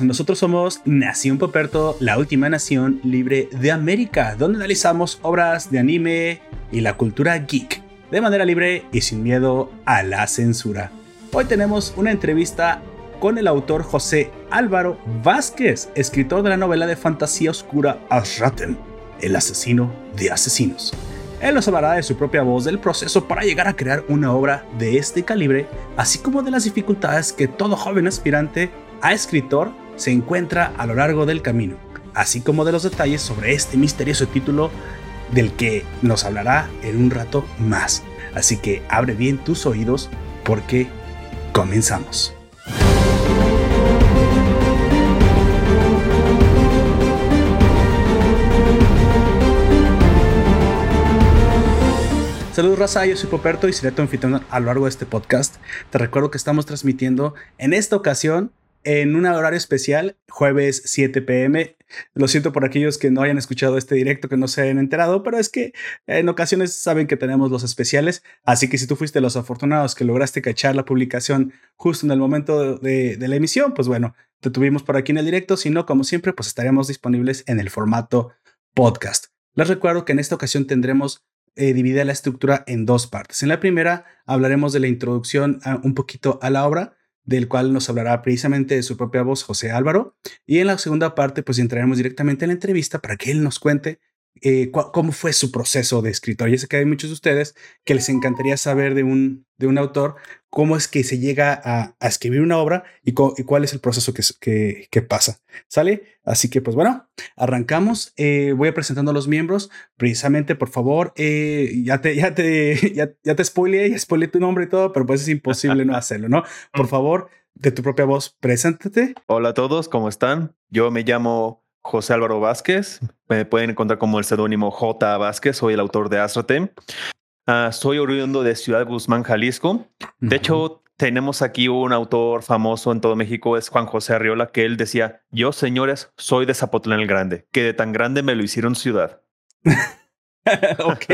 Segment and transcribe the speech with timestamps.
[0.00, 6.40] Nosotros somos Nación Poperto, la última nación libre de América, donde analizamos obras de anime
[6.72, 10.90] y la cultura geek de manera libre y sin miedo a la censura.
[11.32, 12.82] Hoy tenemos una entrevista
[13.20, 18.76] con el autor José Álvaro Vázquez, escritor de la novela de fantasía oscura Ashraten,
[19.20, 20.92] el asesino de asesinos.
[21.40, 24.66] Él nos hablará de su propia voz del proceso para llegar a crear una obra
[24.80, 28.68] de este calibre, así como de las dificultades que todo joven aspirante
[29.02, 31.76] a escritor se encuentra a lo largo del camino,
[32.14, 34.70] así como de los detalles sobre este misterioso título
[35.32, 38.02] del que nos hablará en un rato más.
[38.34, 40.08] Así que abre bien tus oídos
[40.44, 40.88] porque
[41.52, 42.34] comenzamos.
[52.52, 55.56] Saludos raza, yo soy Poperto y seré tu anfitrión a lo largo de este podcast.
[55.88, 58.52] Te recuerdo que estamos transmitiendo en esta ocasión
[58.84, 61.76] en un horario especial, jueves 7 pm.
[62.14, 65.22] Lo siento por aquellos que no hayan escuchado este directo, que no se hayan enterado,
[65.22, 65.72] pero es que
[66.06, 70.04] en ocasiones saben que tenemos los especiales, así que si tú fuiste los afortunados que
[70.04, 74.82] lograste cachar la publicación justo en el momento de, la emisión, pues bueno, te tuvimos
[74.82, 78.30] por aquí en el directo, si no, como siempre, pues estaremos disponibles en el formato
[78.74, 79.26] podcast.
[79.54, 81.24] Les recuerdo que en esta ocasión tendremos
[81.56, 83.42] eh, dividida la estructura en dos partes.
[83.42, 87.88] En la primera hablaremos de la introducción un poquito a la obra, del cual nos
[87.88, 90.16] hablará precisamente de su propia voz José Álvaro.
[90.46, 93.58] Y en la segunda parte, pues entraremos directamente en la entrevista para que él nos
[93.58, 94.00] cuente
[94.42, 96.48] eh, cómo fue su proceso de escritor.
[96.50, 97.54] Ya sé que hay muchos de ustedes
[97.84, 100.16] que les encantaría saber de un, de un autor
[100.50, 104.88] cómo es que se llega a, escribir una obra y, cuál es el proceso que,
[104.90, 105.40] que, pasa.
[105.68, 106.18] ¿Sale?
[106.24, 108.12] Así que pues bueno, arrancamos.
[108.16, 109.70] Eh, voy a presentando a los miembros.
[109.96, 114.40] Precisamente, por favor, eh, ya te, ya te, ya, ya te spoileé, ya spoileé tu
[114.40, 116.42] nombre y todo, pero pues es imposible no hacerlo, ¿no?
[116.72, 119.14] Por favor, de tu propia voz, preséntate.
[119.26, 120.54] Hola a todos, ¿cómo están?
[120.68, 123.00] Yo me llamo José Álvaro Vázquez.
[123.28, 125.16] Me pueden encontrar como el seudónimo J.
[125.18, 125.56] Vázquez.
[125.56, 126.72] Soy el autor de Astrate.
[127.52, 129.88] Ah, soy oriundo de Ciudad Guzmán, Jalisco.
[130.20, 134.64] De hecho, tenemos aquí un autor famoso en todo México, es Juan José Arriola, que
[134.64, 138.44] él decía, yo señores, soy de Zapotlán el Grande, que de tan grande me lo
[138.44, 139.22] hicieron ciudad.
[139.64, 141.04] ok,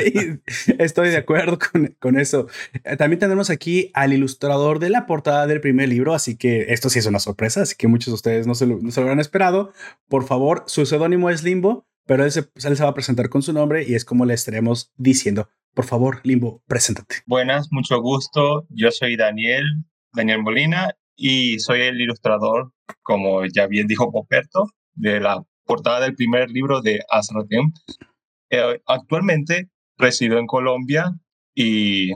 [0.78, 1.58] estoy de acuerdo
[1.98, 2.48] con, eso.
[2.84, 6.90] Eh, también tenemos aquí al ilustrador de la portada del primer libro, así que esto
[6.90, 9.06] sí es una sorpresa, así que muchos de ustedes no se lo, no se lo
[9.06, 9.72] habrán esperado.
[10.06, 13.40] Por favor, su seudónimo es Limbo, pero él se, él se, va a presentar con
[13.40, 15.48] su nombre y es como le estaremos diciendo.
[15.76, 17.16] Por favor, Limbo, preséntate.
[17.26, 18.66] Buenas, mucho gusto.
[18.70, 19.62] Yo soy Daniel,
[20.14, 22.72] Daniel Molina, y soy el ilustrador,
[23.02, 27.74] como ya bien dijo Poperto, de la portada del primer libro de Azratem
[28.48, 31.14] eh, actualmente resido en Colombia
[31.54, 32.12] y,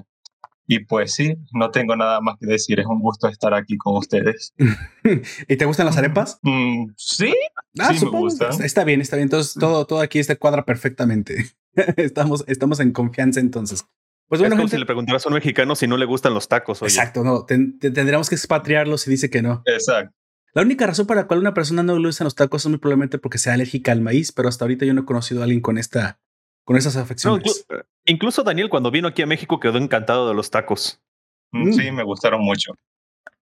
[0.66, 2.80] y pues sí, no tengo nada más que decir.
[2.80, 4.54] Es un gusto estar aquí con ustedes.
[5.48, 6.38] ¿Y te gustan las arepas?
[6.40, 7.34] Mm, sí,
[7.78, 8.62] ah, sí me gustan.
[8.64, 9.26] Está bien, está bien.
[9.26, 11.44] Entonces todo, todo aquí este cuadra perfectamente.
[11.96, 13.84] estamos, estamos en confianza entonces.
[14.28, 16.46] Pues bueno, es como si le preguntaras a un mexicano si no le gustan los
[16.46, 16.82] tacos.
[16.82, 19.62] Exacto, no, tendríamos que expatriarlo si dice que no.
[19.66, 20.14] Exacto.
[20.52, 22.78] La única razón para la cual una persona no le gustan los tacos es muy
[22.78, 25.60] probablemente porque sea alérgica al maíz, pero hasta ahorita yo no he conocido a alguien
[25.60, 26.20] con esta,
[26.64, 27.66] con esas afecciones.
[28.04, 31.00] incluso Daniel cuando vino aquí a México quedó encantado de los tacos.
[31.52, 31.72] Mm, mm.
[31.72, 32.74] Sí, me gustaron mucho.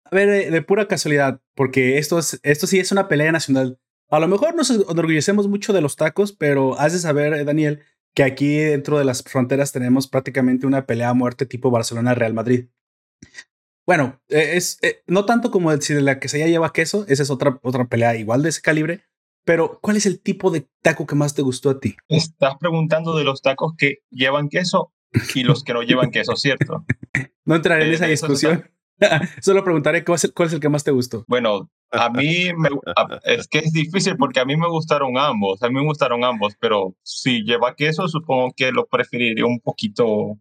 [0.05, 3.79] A ver, de, pura casualidad, porque esto, es, esto sí es una pelea nacional.
[4.09, 7.83] A lo mejor nos enorgullecemos mucho de los tacos, pero has de saber, eh, Daniel,
[8.15, 12.67] que aquí dentro de las fronteras tenemos prácticamente una pelea a muerte tipo Barcelona-Real Madrid.
[13.85, 17.05] Bueno, eh, es eh, no tanto como si de la que se ya lleva queso,
[17.07, 19.03] esa es otra, otra pelea igual de ese calibre,
[19.45, 21.95] pero ¿cuál es el tipo de taco que más te gustó a ti?
[22.07, 24.93] Estás preguntando de los tacos que llevan queso
[25.33, 26.85] y los que no llevan queso, ¿cierto?
[27.45, 28.69] no entraré en eh, esa discusión.
[29.41, 31.25] Solo preguntaré cuál es, el, que más te gustó.
[31.27, 32.69] Bueno, a mí me,
[33.23, 36.55] es que es difícil porque a mí me gustaron ambos, a mí me gustaron ambos,
[36.59, 40.37] pero si lleva queso, supongo que lo preferiría un poquito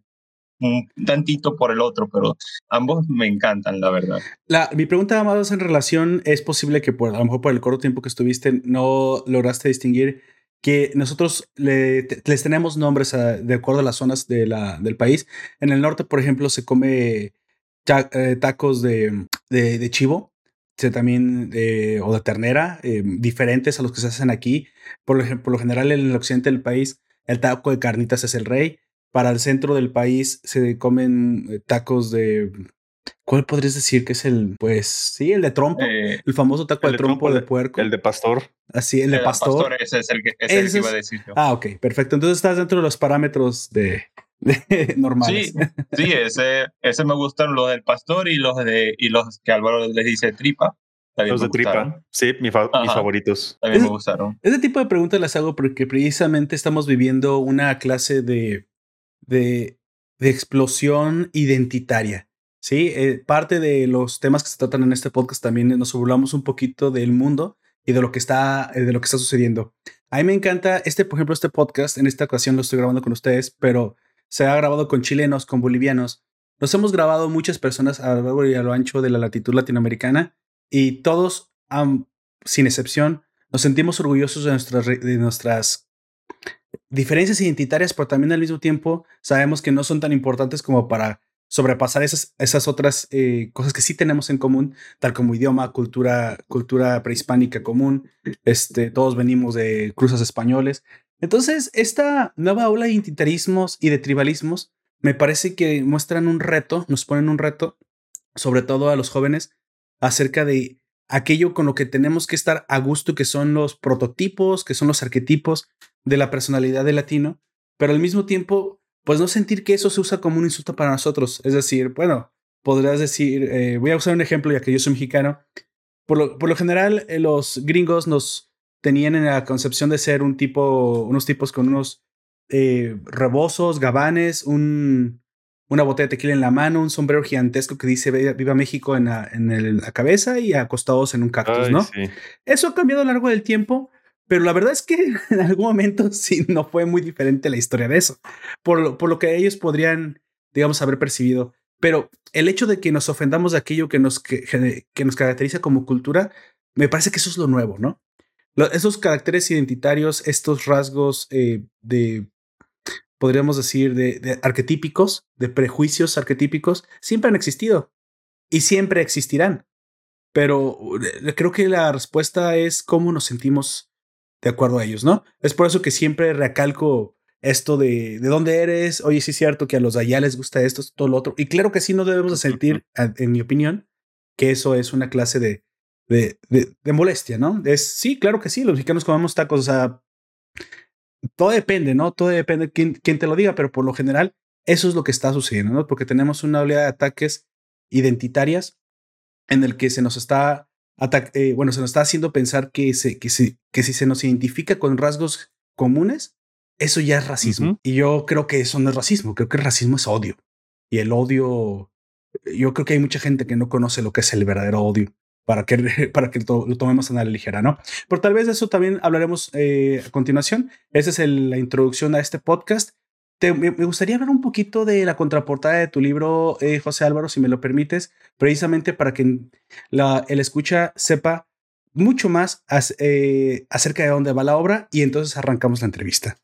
[0.61, 2.35] un tantito por el otro, pero
[2.69, 4.19] ambos me encantan, la verdad.
[4.45, 7.61] La, mi pregunta más en relación, es posible que por, a lo mejor por el
[7.61, 10.21] corto tiempo que estuviste no lograste distinguir
[10.61, 15.25] que nosotros les tenemos nombres de acuerdo a las zonas de la, del país.
[15.61, 17.33] En el norte, por ejemplo, se come eh,
[18.39, 20.33] tacos de, de, chivo,
[20.91, 21.51] también
[22.01, 24.67] o de ternera, eh, diferentes a los que se hacen aquí.
[25.05, 28.45] Por, por lo general, en el occidente del país, el taco de carnitas es el
[28.45, 28.79] rey
[29.11, 32.51] para el centro del país se comen eh, tacos de.
[33.25, 35.83] ¿Cuál podrías decir que es el, pues sí, el de trompo?
[35.83, 37.81] Eh, el famoso taco de, trompo, de, puerco.
[37.81, 38.43] El de pastor.
[38.71, 39.75] Así, el, de pastor.
[39.79, 41.33] ese es el que, ese iba a decir yo.
[41.35, 42.15] Ah, ok, perfecto.
[42.15, 44.03] Entonces estás dentro de los parámetros de,
[44.97, 45.53] normales.
[45.53, 49.51] Sí, sí, ese, ese me gustan los del pastor y los de y los que
[49.51, 50.77] Álvaro les dice tripa.
[51.17, 52.01] Los de tripa.
[52.11, 53.57] Sí, mis favoritos.
[53.61, 54.39] También me gustaron.
[54.41, 58.67] Ese tipo de preguntas las hago porque precisamente estamos viviendo una clase de,
[59.21, 59.79] de,
[60.17, 62.29] de explosión identitaria.
[62.61, 66.33] Sí, eh, parte de los temas que se tratan en este podcast también nos burlamos
[66.33, 69.73] un poquito del mundo y de lo que está, eh, de lo que está sucediendo.
[70.09, 71.97] A mí me encanta este, por ejemplo, este podcast.
[71.97, 73.95] En esta ocasión lo estoy grabando con ustedes, pero
[74.29, 76.23] se ha grabado con chilenos, con bolivianos.
[76.59, 79.53] Nos hemos grabado muchas personas a lo largo y a lo ancho de la latitud
[79.53, 80.35] latinoamericana
[80.69, 81.51] y todos,
[82.45, 85.89] sin excepción, nos sentimos orgullosos de nuestras,
[86.89, 91.21] diferencias identitarias, pero también al mismo tiempo sabemos que no son tan importantes como para
[91.47, 96.37] sobrepasar esas, esas otras eh, cosas que sí tenemos en común, tal como idioma, cultura,
[96.47, 98.09] cultura prehispánica común.
[98.45, 100.83] Este, todos venimos de cruzas españoles.
[101.21, 106.85] Entonces, esta nueva ola de identitarismos y de tribalismos me parece que muestran un reto,
[106.87, 107.77] nos ponen un reto,
[108.35, 109.51] sobre todo a los jóvenes,
[109.99, 110.79] acerca de
[111.09, 114.87] aquello con lo que tenemos que estar a gusto, que son los prototipos, que son
[114.87, 115.67] los arquetipos
[116.05, 117.41] de la personalidad del latino,
[117.77, 120.91] pero al mismo tiempo, pues no sentir que eso se usa como un insulto para
[120.91, 121.41] nosotros.
[121.43, 122.31] Es decir, bueno,
[122.63, 125.39] podrías decir, eh, voy a usar un ejemplo ya que yo soy mexicano.
[126.05, 128.48] Por lo, por lo general, eh, los gringos nos
[128.81, 132.03] tenían en la concepción de ser un tipo, unos tipos con unos
[132.49, 135.21] eh, rebosos, gabanes, un,
[135.69, 139.05] una botella de tequila en la mano, un sombrero gigantesco que dice Viva México en
[139.05, 141.87] la, en la cabeza y acostados en un cactus, ¿no?
[142.45, 143.91] Eso ha cambiado a lo largo del tiempo,
[144.27, 144.95] pero la verdad es que
[145.29, 148.19] en algún momento sí no fue muy diferente la historia de eso,
[148.63, 150.21] por lo, por lo que ellos podrían,
[150.53, 151.53] digamos, haber percibido.
[151.79, 155.59] Pero el hecho de que nos ofendamos de aquello que nos, que, que nos caracteriza
[155.59, 156.31] como cultura,
[156.75, 158.01] me parece que eso es lo nuevo, ¿no?
[158.65, 162.29] Esos caracteres identitarios, estos rasgos eh, de
[163.19, 167.91] podríamos decir, de, arquetípicos, de prejuicios arquetípicos, siempre han existido
[168.49, 169.67] y siempre existirán.
[170.33, 173.91] Pero eh, creo que la respuesta es cómo nos sentimos
[174.41, 175.23] de acuerdo a ellos, ¿no?
[175.41, 179.67] Es por eso que siempre recalco esto de de dónde eres, oye, sí es cierto
[179.67, 181.33] que a los de allá les gusta esto, todo lo otro.
[181.37, 183.87] Y claro que sí, no debemos de sentir, en mi opinión,
[184.37, 185.65] que eso es una clase de,
[186.09, 187.61] de, de, molestia, ¿no?
[187.65, 190.03] Es, sí, claro que sí, los mexicanos comemos tacos, o sea,
[191.35, 192.11] todo depende, ¿no?
[192.11, 194.35] Todo depende de quién, quién, te lo diga, pero por lo general
[194.65, 195.87] eso es lo que está sucediendo, ¿no?
[195.87, 197.47] Porque tenemos una oleada de ataques
[197.91, 198.79] identitarias
[199.47, 200.67] en el que se nos está,
[201.33, 203.29] eh, bueno, se nos está haciendo pensar que, se, que,
[203.71, 206.35] que si se nos identifica con rasgos comunes,
[206.79, 207.79] eso ya es racismo.
[207.83, 210.37] Y yo creo que eso no es racismo, creo que el racismo es odio.
[210.91, 211.91] Y el odio,
[212.45, 215.13] yo creo que hay mucha gente que no conoce lo que es el verdadero odio
[215.49, 215.77] para que,
[216.13, 217.79] para que lo, tomemos en la ligera, ¿no?
[218.07, 220.69] Pero tal vez de eso también hablaremos eh, a continuación.
[220.91, 222.91] Esa es la introducción a este podcast.
[223.41, 227.39] me, gustaría hablar un poquito de la contraportada de tu libro, eh, José Álvaro, si
[227.39, 229.39] me lo permites, precisamente para que
[229.89, 231.47] la, el escucha sepa
[231.93, 232.63] mucho más
[232.99, 236.37] eh, acerca de dónde va la obra y entonces arrancamos la entrevista.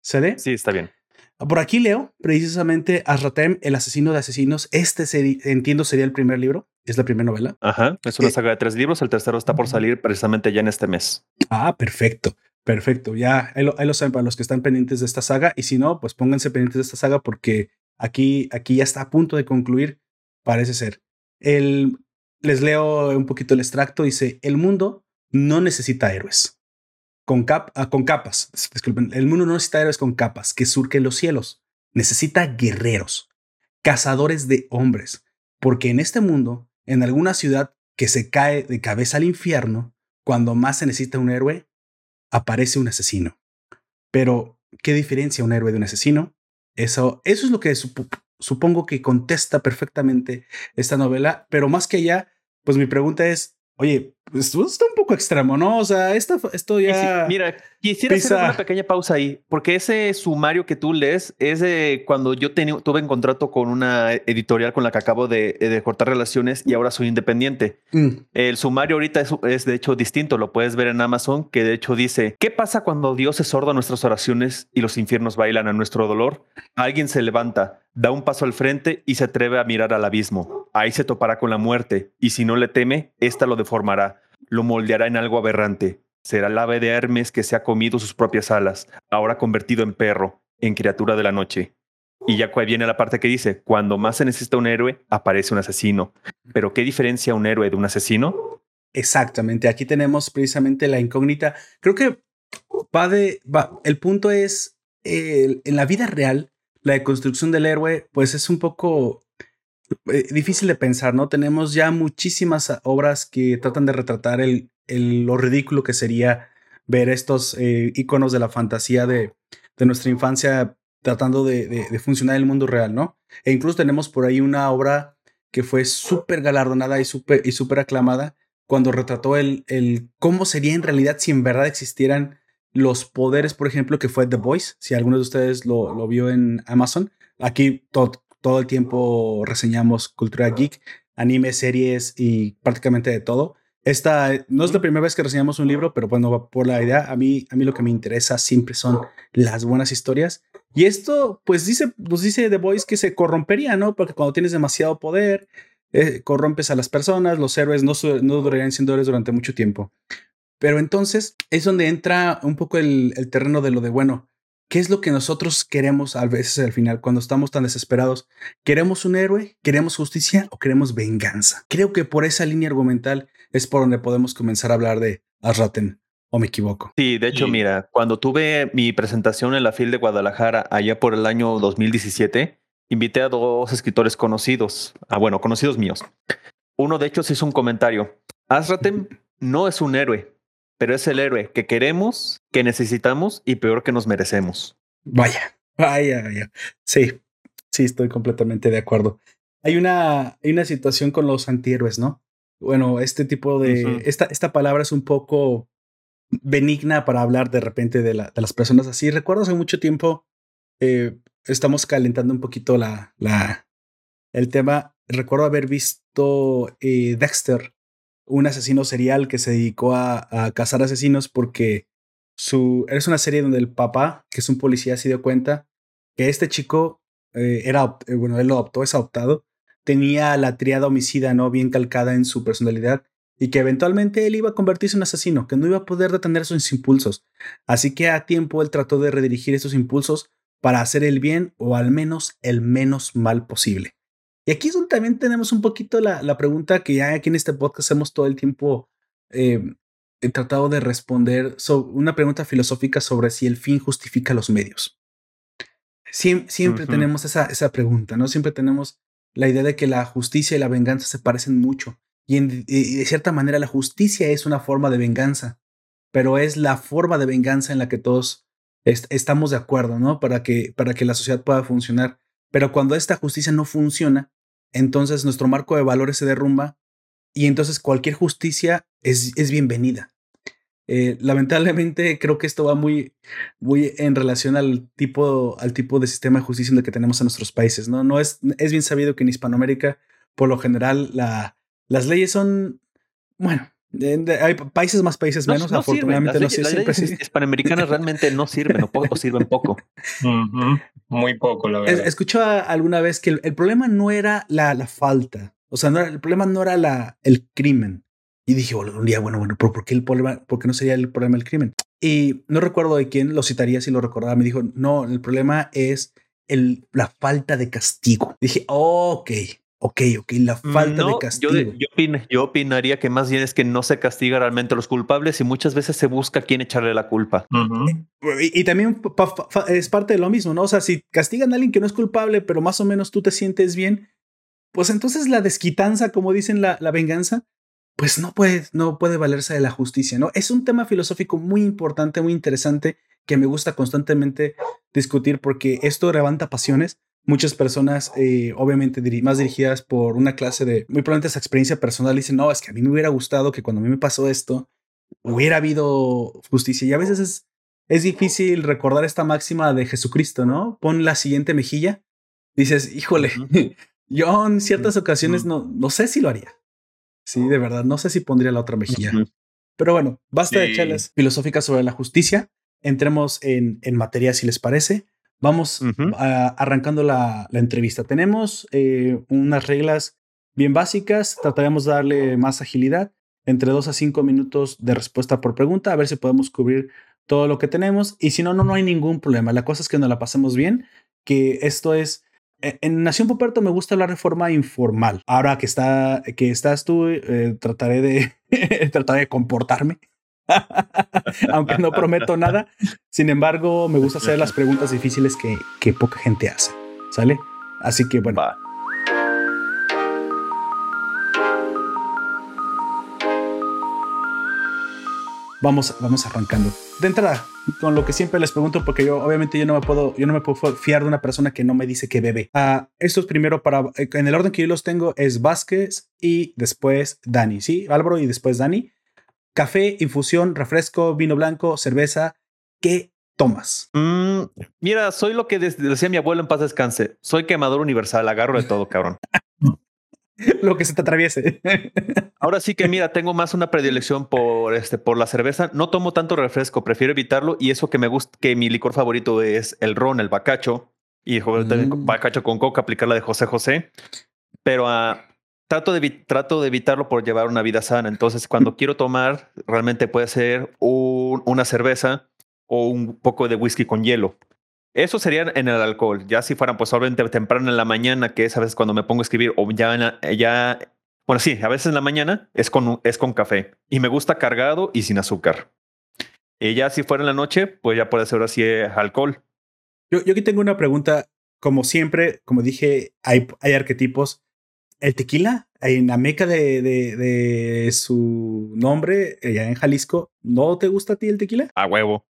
[0.00, 0.90] ¿Se Sí, está bien.
[1.38, 4.68] Por aquí leo precisamente Azratem, el asesino de asesinos.
[4.72, 5.04] Este
[5.44, 7.56] entiendo sería el primer libro, es la primera novela.
[7.60, 9.02] Ajá, es una eh, saga de tres libros.
[9.02, 11.26] El tercero está por salir precisamente ya en este mes.
[11.48, 13.14] Ah, perfecto, perfecto.
[13.14, 15.52] Ya ahí lo, saben para los que están pendientes de esta saga.
[15.54, 19.10] Y si no, pues pónganse pendientes de esta saga porque aquí, aquí ya está a
[19.10, 20.00] punto de concluir,
[20.42, 21.02] parece ser.
[21.38, 21.98] El,
[22.40, 24.02] les leo un poquito el extracto.
[24.02, 26.57] Dice: El mundo no necesita héroes
[27.28, 28.50] con, ah, con capas.
[28.72, 31.62] Disculpen, el mundo no necesita héroes con capas que surquen los cielos.
[31.92, 33.28] Necesita guerreros,
[33.82, 35.26] cazadores de hombres,
[35.60, 39.94] porque en este mundo, en alguna ciudad que se cae de cabeza al infierno,
[40.24, 41.68] cuando más se necesita un héroe,
[42.30, 43.38] aparece un asesino.
[44.10, 46.34] Pero, ¿qué diferencia un héroe de un asesino?
[46.76, 47.74] Eso, eso es lo que
[48.38, 52.32] supongo que contesta perfectamente esta novela, pero más que allá,
[52.64, 55.78] pues mi pregunta es, oye, pues, esto está un poco extremo, ¿no?
[55.78, 57.26] O sea, esto, esto ya.
[57.28, 62.04] mira, quisiera hacer una pequeña pausa ahí, porque ese sumario que tú lees es de
[62.06, 66.62] cuando yo tuve en contrato con una editorial con la que acabo de, cortar relaciones
[66.66, 67.80] y ahora soy independiente.
[67.92, 68.08] Mm.
[68.34, 71.74] El sumario ahorita es, es, de hecho distinto, lo puedes ver en Amazon, que de
[71.74, 75.68] hecho dice: ¿Qué pasa cuando Dios es sordo a nuestras oraciones y los infiernos bailan
[75.68, 76.44] a nuestro dolor?
[76.74, 80.68] Alguien se levanta, da un paso al frente y se atreve a mirar al abismo.
[80.72, 84.17] Ahí se topará con la muerte, y si no le teme, ésta lo deformará
[84.48, 86.02] lo moldeará en algo aberrante.
[86.22, 89.94] Será el ave de Hermes que se ha comido sus propias alas, ahora convertido en
[89.94, 91.74] perro, en criatura de la noche.
[92.26, 95.60] Y ya viene la parte que dice, cuando más se necesita un héroe, aparece un
[95.60, 96.12] asesino.
[96.52, 98.62] Pero ¿qué diferencia un héroe de un asesino?
[98.92, 101.54] Exactamente, aquí tenemos precisamente la incógnita.
[101.80, 102.18] Creo que
[102.94, 106.52] va de, va, el punto es, en la vida real,
[106.82, 109.22] la deconstrucción del héroe, pues es un poco
[110.12, 111.28] eh, difícil de pensar, ¿no?
[111.28, 116.48] Tenemos ya muchísimas obras que tratan de retratar el, lo ridículo que sería
[116.86, 119.34] ver estos eh, iconos de la fantasía de,
[119.76, 123.16] de nuestra infancia tratando de, de, funcionar en el mundo real, ¿no?
[123.44, 125.16] E incluso tenemos por ahí una obra
[125.50, 128.34] que fue súper galardonada y súper y aclamada
[128.66, 132.38] cuando retrató el, el cómo sería en realidad si en verdad existieran
[132.72, 136.28] los poderes, por ejemplo, que fue The Voice, si alguno de ustedes lo, lo vio
[136.30, 137.10] en Amazon.
[137.38, 140.80] Aquí todo, todo el tiempo reseñamos cultura geek,
[141.16, 143.56] anime, series y prácticamente de todo.
[143.84, 147.10] Esta no es la primera vez que reseñamos un libro, pero bueno, por la idea,
[147.10, 149.00] a mí, a mí lo que me interesa siempre son
[149.32, 150.42] las buenas historias.
[150.74, 153.94] Y esto, pues dice, nos dice The Voice que se corrompería, ¿no?
[153.94, 155.48] Porque cuando tienes demasiado poder,
[155.92, 157.92] eh, corrompes a las personas, los héroes no,
[158.22, 159.92] no durarían siendo héroes durante mucho tiempo.
[160.58, 164.28] Pero entonces es donde entra un poco el, el terreno de lo de, bueno,
[164.68, 168.28] ¿Qué es lo que nosotros queremos a veces al final cuando estamos tan desesperados?
[168.64, 169.56] ¿Queremos un héroe?
[169.62, 171.64] ¿Queremos justicia o queremos venganza?
[171.68, 176.02] Creo que por esa línea argumental es por donde podemos comenzar a hablar de Arraten.
[176.28, 176.92] ¿O me equivoco?
[176.98, 181.14] Sí, de hecho, mira, cuando tuve mi presentación en la FIL de Guadalajara allá por
[181.14, 182.60] el año 2017,
[182.90, 186.04] invité a dos escritores conocidos, ah, bueno, conocidos míos.
[186.76, 188.18] Uno de ellos hizo un comentario.
[188.48, 189.08] Azraten
[189.40, 190.37] no es un héroe,
[190.78, 194.78] pero es el héroe que queremos, que necesitamos y peor que nos merecemos.
[195.04, 196.50] Vaya, vaya, vaya.
[196.84, 197.20] Sí,
[197.70, 199.20] sí, estoy completamente de acuerdo.
[199.62, 202.22] Hay una, hay una situación con los antihéroes, ¿no?
[202.60, 205.68] Bueno, este tipo de, esta, esta palabra es un poco
[206.30, 209.10] benigna para hablar de repente de, la, de las personas así.
[209.10, 210.26] Recuerdo hace mucho tiempo,
[210.80, 213.68] eh, estamos calentando un poquito la, la,
[214.32, 214.96] el tema.
[215.08, 217.74] Recuerdo haber visto eh, Dexter,
[218.28, 221.88] un asesino serial que se dedicó a, cazar asesinos porque
[222.36, 225.66] su, es una serie donde el papá, que es un policía, se dio cuenta
[226.16, 227.02] que este chico
[227.34, 229.44] eh, era, eh, bueno, él lo adoptó, es adoptado,
[229.84, 233.04] tenía la triada homicida no bien calcada en su personalidad
[233.38, 236.44] y que eventualmente él iba a convertirse en asesino, que no iba a poder detener
[236.44, 237.24] sus impulsos.
[237.66, 240.30] Así que a tiempo él trató de redirigir esos impulsos
[240.60, 243.97] para hacer el bien o al menos el menos mal posible.
[244.48, 247.34] Y aquí es donde también tenemos un poquito la, la pregunta que ya aquí en
[247.34, 248.88] este podcast hemos todo el tiempo
[249.28, 249.62] eh,
[250.32, 254.98] tratado de responder, sobre una pregunta filosófica sobre si el fin justifica los medios.
[256.10, 258.26] siempre tenemos esa, esa pregunta, ¿no?
[258.26, 258.98] Siempre tenemos
[259.34, 262.00] la idea de que la justicia y la venganza se parecen mucho.
[262.26, 265.60] Y, de cierta manera la justicia es una forma de venganza,
[266.10, 268.48] pero es la forma de venganza en la que todos
[268.86, 270.20] estamos de acuerdo, ¿no?
[270.20, 272.18] Para que, para que la sociedad pueda funcionar.
[272.50, 274.32] Pero cuando esta justicia no funciona,
[274.72, 276.76] entonces nuestro marco de valores se derrumba
[277.34, 280.10] y entonces cualquier justicia es, es bienvenida.
[280.90, 283.12] Eh, lamentablemente creo que esto va muy,
[283.60, 287.20] muy en relación al tipo, al tipo de sistema de justicia en el que tenemos
[287.20, 287.88] en nuestros países.
[287.88, 289.98] No, no es, es bien sabido que en Hispanoamérica,
[290.34, 291.58] por lo general, la,
[291.88, 292.80] las leyes son,
[293.36, 293.70] bueno,
[294.40, 295.72] hay países más, países menos.
[295.72, 299.76] afortunadamente, las leyes, hispanoamericanas realmente no sirven o, sirven poco.
[301.08, 302.06] Muy poco, la verdad.
[302.06, 305.54] Escuché alguna vez que el, problema no era la, la falta.
[305.70, 308.04] O sea, no el problema no era la, el crimen.
[308.46, 310.42] Y dije, un día, bueno, bueno, ¿por qué el problema?
[310.44, 311.74] ¿Por qué no sería el problema el crimen?
[312.00, 314.36] Y no recuerdo de quién lo citaría si lo recordaba.
[314.36, 316.14] Me dijo, no, el problema es
[316.46, 318.36] el, la falta de castigo.
[318.40, 319.30] Dije, ok,
[319.80, 321.52] Ok, ok, la falta de castigo.
[322.28, 325.44] Yo, opinaría que más bien es que no se castiga realmente a los culpables y
[325.44, 327.46] muchas veces se busca quién echarle la culpa.
[328.40, 329.00] y, también
[329.68, 330.62] es parte de lo mismo, ¿no?
[330.62, 333.22] O sea, si castigan a alguien que no es culpable, pero más o menos tú
[333.22, 334.08] te sientes bien,
[334.72, 337.46] pues entonces la desquitanza, como dicen la, la venganza,
[337.96, 340.30] pues no puede, no puede valerse de la justicia, ¿no?
[340.34, 344.56] Es un tema filosófico muy importante, muy interesante, que me gusta constantemente
[344.92, 350.86] discutir porque esto levanta pasiones muchas personas, eh, obviamente más dirigidas por una clase de,
[350.88, 353.62] muy probablemente esa experiencia personal, dicen, no, es que a mí me hubiera gustado que
[353.62, 354.70] cuando a mí me pasó esto,
[355.22, 356.88] hubiera habido justicia.
[356.88, 357.46] Y a veces es,
[357.86, 360.78] es difícil recordar esta máxima de Jesucristo, ¿no?
[360.80, 362.02] Pon la siguiente mejilla.
[362.56, 363.30] Dices, híjole,
[364.08, 366.54] yo en ciertas ocasiones no, no sé si lo haría.
[367.26, 369.12] Sí, de verdad, no sé si pondría la otra mejilla.
[369.76, 372.50] Pero bueno, basta de charlas filosóficas sobre la justicia.
[372.80, 375.06] Entremos en, en materia, si les parece.
[375.40, 375.82] Vamos
[376.16, 378.04] arrancando la, entrevista.
[378.04, 380.18] Tenemos eh, unas reglas
[380.54, 381.38] bien básicas.
[381.40, 383.12] Trataremos de darle más agilidad,
[383.46, 386.90] entre dos a cinco minutos de respuesta por pregunta, a ver si podemos cubrir
[387.26, 388.16] todo lo que tenemos.
[388.18, 389.52] Y si no, no, no hay ningún problema.
[389.52, 390.86] La cosa es que nos la pasemos bien,
[391.24, 392.24] que esto es...
[392.60, 395.22] E, en Nación Poperto me gusta la reforma informal.
[395.26, 398.32] Ahora que, está, que estás tú, eh, trataré, de,
[398.90, 399.98] trataré de comportarme
[401.52, 402.68] aunque no prometo nada.
[403.10, 406.72] Sin embargo, me gusta hacer las preguntas difíciles que, que poca gente hace,
[407.10, 407.38] ¿sale?
[407.82, 408.42] Así que bueno.
[415.60, 416.70] Vamos, vamos arrancando.
[417.00, 417.44] De entrada,
[417.80, 420.32] con lo que siempre les pregunto, porque yo obviamente yo no me puedo, yo no
[420.32, 422.50] me puedo fiar de una persona que no me dice que bebe.
[422.54, 426.10] Ah, uh, estos primero para, eh, en el orden que yo los tengo es Vázquez
[426.20, 427.86] y después Dani, ¿sí?
[427.90, 428.92] Álvaro y después Dani.
[429.58, 432.36] Café, infusión, refresco, vino blanco, cerveza.
[432.80, 433.90] ¿Qué tomas?
[433.92, 434.42] Mm,
[434.78, 437.16] mira, soy lo que decía mi abuelo en paz descanse.
[437.22, 439.18] Soy quemador universal, agarro de todo, cabrón.
[440.62, 441.60] lo que se te atraviese.
[442.38, 445.72] Ahora sí que mira, tengo más una predilección por este por la cerveza.
[445.74, 449.42] No tomo tanto refresco, prefiero evitarlo y eso que me gusta que mi licor favorito
[449.42, 450.92] es el ron, el bacacho
[451.24, 452.06] y mm.
[452.06, 453.90] bacacho con coca, aplicar la de José José.
[454.62, 455.16] Pero uh,
[455.68, 458.08] trato de trato de evitarlo por llevar una vida sana.
[458.08, 462.28] Entonces, cuando quiero tomar, realmente puede ser una cerveza
[462.66, 464.36] o un poco de whisky con hielo.
[464.94, 466.26] Eso sería en el alcohol.
[466.26, 469.04] Ya si fueran pues obviamente temprano en la mañana, que es a veces cuando me
[469.04, 470.78] pongo a escribir, o ya, ya
[471.26, 474.38] bueno, sí, a veces en la mañana es con, es con café y me gusta
[474.38, 475.70] cargado y sin azúcar.
[476.58, 479.44] Y ya si fuera en la noche, pues ya puede ser así eh, alcohol.
[480.10, 481.26] Yo, yo aquí tengo una pregunta.
[481.60, 484.42] Como siempre, como dije, hay, hay arquetipos.
[485.00, 490.88] El tequila, en la meca de, de, de su nombre, allá en Jalisco, ¿no te
[490.88, 491.70] gusta a ti el tequila?
[491.74, 492.26] A huevo.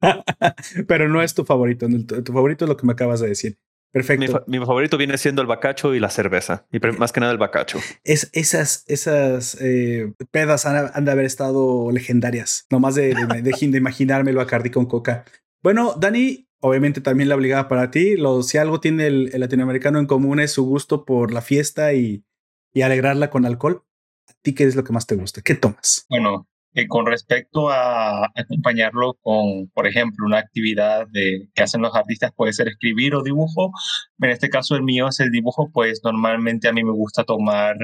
[0.88, 1.86] Pero no es tu favorito.
[2.24, 3.58] Tu favorito es lo que me acabas de decir.
[3.90, 4.44] Perfecto.
[4.46, 6.66] Mi, favorito viene siendo el bacacho y la cerveza.
[6.70, 7.80] Y más que nada el bacacho.
[8.04, 12.66] Es, esas esas eh, pedas han, de haber estado legendarias.
[12.70, 15.24] Nomás de, de, de, imaginarme el Bacardi con coca.
[15.62, 18.16] Bueno, Dani, obviamente también la obligada para ti.
[18.16, 22.24] Lo, si algo tiene el, latinoamericano en común es su gusto por la fiesta y,
[22.72, 23.84] y alegrarla con alcohol.
[24.28, 25.40] ¿A ti qué es lo que más te gusta?
[25.42, 26.06] ¿Qué tomas?
[26.08, 26.46] Bueno,
[26.86, 32.52] con respecto a acompañarlo con, por ejemplo, una actividad de, que hacen los artistas, puede
[32.52, 33.72] ser escribir o dibujo.
[34.20, 37.76] En este caso, el mío es el dibujo, pues normalmente a mí me gusta tomar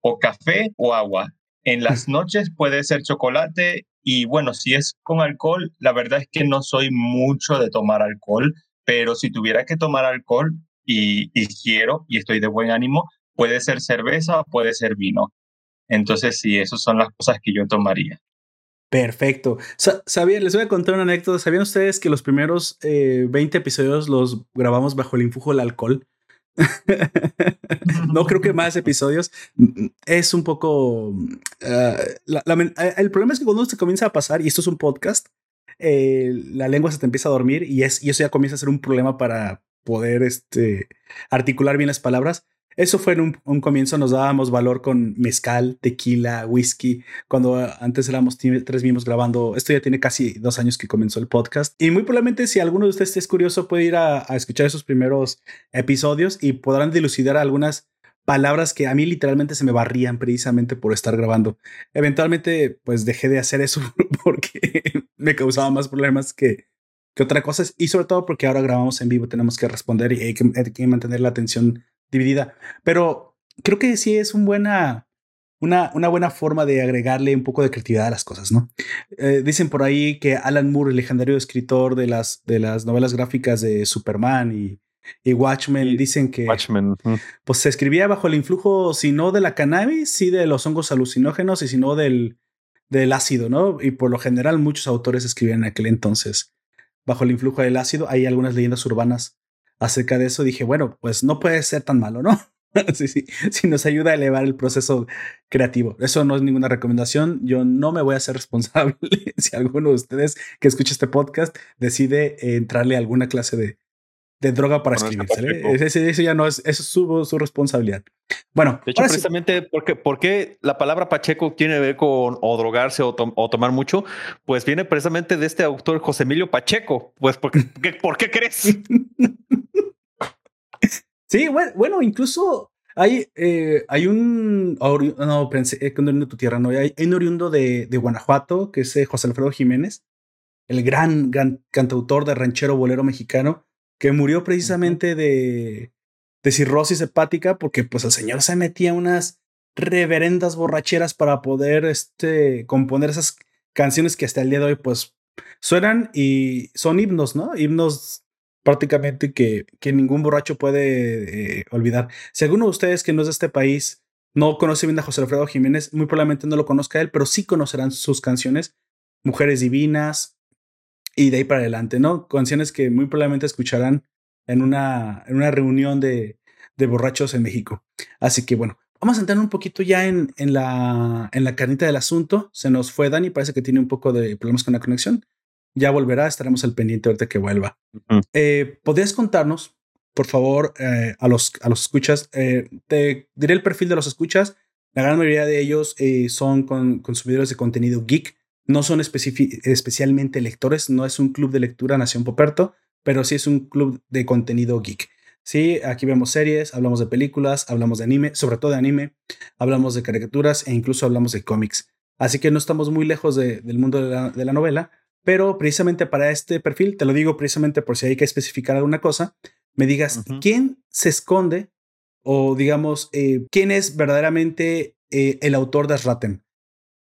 [0.00, 1.32] o café o agua.
[1.62, 6.28] En las noches puede ser chocolate y bueno, si es con alcohol, la verdad es
[6.30, 10.52] que no soy mucho de tomar alcohol, pero si tuviera que tomar alcohol
[10.84, 15.32] y, y quiero y estoy de buen ánimo, puede ser cerveza puede ser vino.
[15.88, 18.20] Entonces, sí, esas son las cosas que yo tomaría.
[18.88, 19.58] Perfecto.
[19.76, 20.44] ¿Sabían?
[20.44, 21.40] Les voy a contar una anécdota.
[21.40, 22.88] ¿Sabían ustedes que los primeros 20
[23.38, 26.06] eh, episodios los grabamos bajo el influjo del alcohol?
[28.12, 29.32] no creo que más episodios.
[30.04, 31.14] Es un poco...
[31.62, 34.78] Ah, eh, el problema es que cuando se comienza a pasar, y esto es un
[34.78, 35.28] podcast,
[35.78, 38.58] eh, la lengua se te empieza a dormir y, es, y eso ya comienza a
[38.58, 40.88] ser un problema para poder este,
[41.30, 42.46] articular bien las palabras.
[42.76, 48.36] Eso fue en un, comienzo, nos dábamos valor con mezcal, tequila, whisky, cuando antes éramos
[48.36, 49.56] tres mismos grabando.
[49.56, 51.74] Esto ya tiene casi dos años que comenzó el podcast.
[51.80, 55.42] Y muy probablemente si alguno de ustedes es curioso puede ir a, escuchar esos primeros
[55.72, 57.88] episodios y podrán dilucidar algunas
[58.26, 61.56] palabras que a mí literalmente se me barrían precisamente por estar grabando.
[61.94, 63.80] Eventualmente, pues dejé de hacer eso
[64.24, 64.82] porque
[65.16, 66.66] me causaba más problemas que,
[67.14, 67.64] que otra cosa.
[67.78, 71.20] Y sobre todo porque ahora grabamos en vivo, tenemos que responder y hay que mantener
[71.20, 72.54] la atención dividida.
[72.84, 75.06] Pero creo que sí es un buena,
[75.60, 78.70] una, una buena forma de agregarle un poco de creatividad a las cosas, ¿no?
[79.18, 83.14] Eh, dicen por ahí que Alan Moore, el legendario escritor de las, de las novelas
[83.14, 84.80] gráficas de Superman y,
[85.22, 86.96] y Watchmen, dicen que Watchmen.
[87.44, 90.92] pues se escribía bajo el influjo, si no de la cannabis, sí de los hongos
[90.92, 92.38] alucinógenos y si no del,
[92.88, 93.78] del ácido, ¿no?
[93.80, 96.52] Y por lo general muchos autores escribían en aquel entonces
[97.04, 98.08] bajo el influjo del ácido.
[98.10, 99.38] Hay algunas leyendas urbanas
[99.78, 102.40] acerca de eso, dije, bueno, pues no puede ser tan malo, ¿no?
[102.94, 105.06] sí, sí, sí nos ayuda a elevar el proceso
[105.48, 105.96] creativo.
[106.00, 107.40] Eso no es ninguna recomendación.
[107.44, 108.96] Yo no me voy a ser responsable
[109.36, 113.78] si alguno de ustedes que escucha este podcast decide entrarle a alguna clase de,
[114.40, 115.26] de droga para escribir.
[115.80, 118.02] Eso, ya no es, eso es su, su responsabilidad.
[118.52, 123.02] Bueno, de hecho, precisamente porque, porque la palabra Pacheco tiene que ver con o drogarse
[123.02, 124.04] o, o, tomar mucho,
[124.44, 127.14] pues viene precisamente de este autor José Emilio Pacheco.
[127.16, 127.60] Pues, ¿por qué,
[128.02, 128.78] ¿por qué crees?
[131.28, 134.74] sí, bueno, bueno, incluso hay, eh, hay un.
[134.74, 136.70] No, pensé que no de tu tierra, no.
[136.70, 140.02] Hay, un oriundo de, de Guanajuato, que es eh, José Alfredo Jiménez,
[140.68, 143.66] el gran, gran cantautor de ranchero bolero mexicano
[143.98, 145.92] que murió precisamente de,
[146.42, 149.40] de cirrosis hepática porque pues el señor se metía unas
[149.74, 153.36] reverendas borracheras para poder este, componer esas
[153.72, 155.14] canciones que hasta el día de hoy pues
[155.60, 157.56] suenan y son himnos, ¿no?
[157.56, 158.24] Himnos
[158.62, 162.08] prácticamente que, que ningún borracho puede eh, olvidar.
[162.32, 164.02] Si alguno de ustedes que no es de este país
[164.34, 167.44] no conoce bien a José Alfredo Jiménez, muy probablemente no lo conozca él, pero sí
[167.44, 168.76] conocerán sus canciones,
[169.24, 170.35] Mujeres Divinas,
[171.16, 172.28] y de ahí para adelante, ¿no?
[172.28, 174.04] Canciones que muy probablemente escucharán
[174.46, 176.38] en una, en una reunión de,
[176.76, 177.82] de borrachos en México.
[178.20, 181.86] Así que bueno, vamos a entrar un poquito ya en, en, la, en la carnita
[181.86, 182.50] del asunto.
[182.52, 185.24] Se nos fue Dani, parece que tiene un poco de problemas con la conexión.
[185.74, 187.78] Ya volverá, estaremos al pendiente ahorita que vuelva.
[188.32, 189.74] Eh, ¿Podrías contarnos,
[190.14, 192.28] por favor, eh, a, los, a los escuchas?
[192.32, 194.56] Eh, te diré el perfil de los escuchas.
[194.94, 195.94] La gran mayoría de ellos
[196.28, 198.35] son con, consumidores de contenido geek.
[198.66, 203.46] No son especialmente lectores, no es un club de lectura Nación Poperto, pero sí es
[203.46, 205.08] un club de contenido geek.
[205.44, 209.14] Sí, aquí vemos series, hablamos de películas, hablamos de anime, sobre todo de anime,
[209.58, 211.88] hablamos de caricaturas e incluso hablamos de cómics.
[212.18, 214.90] Así que no estamos muy lejos del mundo de la, novela,
[215.22, 219.00] pero precisamente para este perfil, te lo digo precisamente por si hay que especificar alguna
[219.00, 219.36] cosa,
[219.74, 221.70] me digas quién se esconde
[222.22, 226.40] o digamos, eh, quién es verdaderamente eh, el autor de Asratem.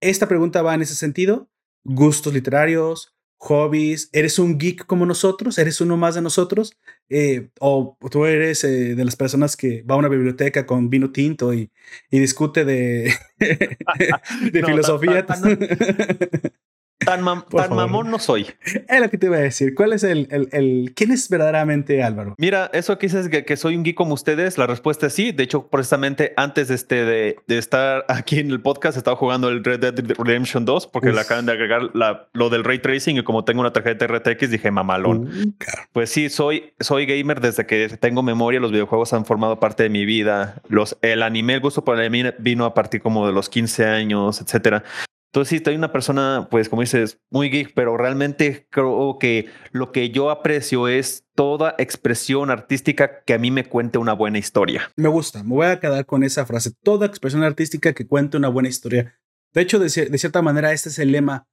[0.00, 1.49] Esta pregunta va en ese sentido,
[1.84, 6.76] gustos literarios, hobbies, eres un geek como nosotros, eres uno más de nosotros,
[7.08, 11.10] eh, o tú eres eh, de las personas que va a una biblioteca con vino
[11.10, 11.70] tinto y,
[12.10, 13.14] y discute de,
[14.52, 15.24] de filosofía.
[15.24, 15.40] Tan,
[17.06, 18.46] mamón no soy.
[18.88, 19.74] Es lo que te iba a decir.
[19.74, 22.34] ¿Cuál es el, el, el quién es verdaderamente Álvaro?
[22.38, 25.32] Mira, eso que dices que, que, soy un geek como ustedes, la respuesta es sí.
[25.32, 29.48] De hecho, precisamente antes de, este, de, de estar aquí en el podcast, estaba jugando
[29.48, 33.18] el Red Dead Redemption 2 porque le acaban de agregar la, lo del ray tracing
[33.18, 35.26] y como tengo una tarjeta RTX dije mamalón.
[35.26, 35.52] Uh,
[35.92, 38.60] pues sí, soy, soy gamer desde que tengo memoria.
[38.60, 40.62] Los videojuegos han formado parte de mi vida.
[40.68, 43.86] Los, el anime, el gusto por el anime vino a partir como de los 15
[43.86, 44.84] años, etcétera.
[45.30, 49.92] Entonces, sí, estoy una persona, pues, como dices, muy geek, pero realmente creo que lo
[49.92, 54.90] que yo aprecio es toda expresión artística que a mí me cuente una buena historia.
[54.96, 58.48] Me gusta, me voy a quedar con esa frase, toda expresión artística que cuente una
[58.48, 59.20] buena historia.
[59.54, 61.46] De hecho, de, cierta manera, este es el lema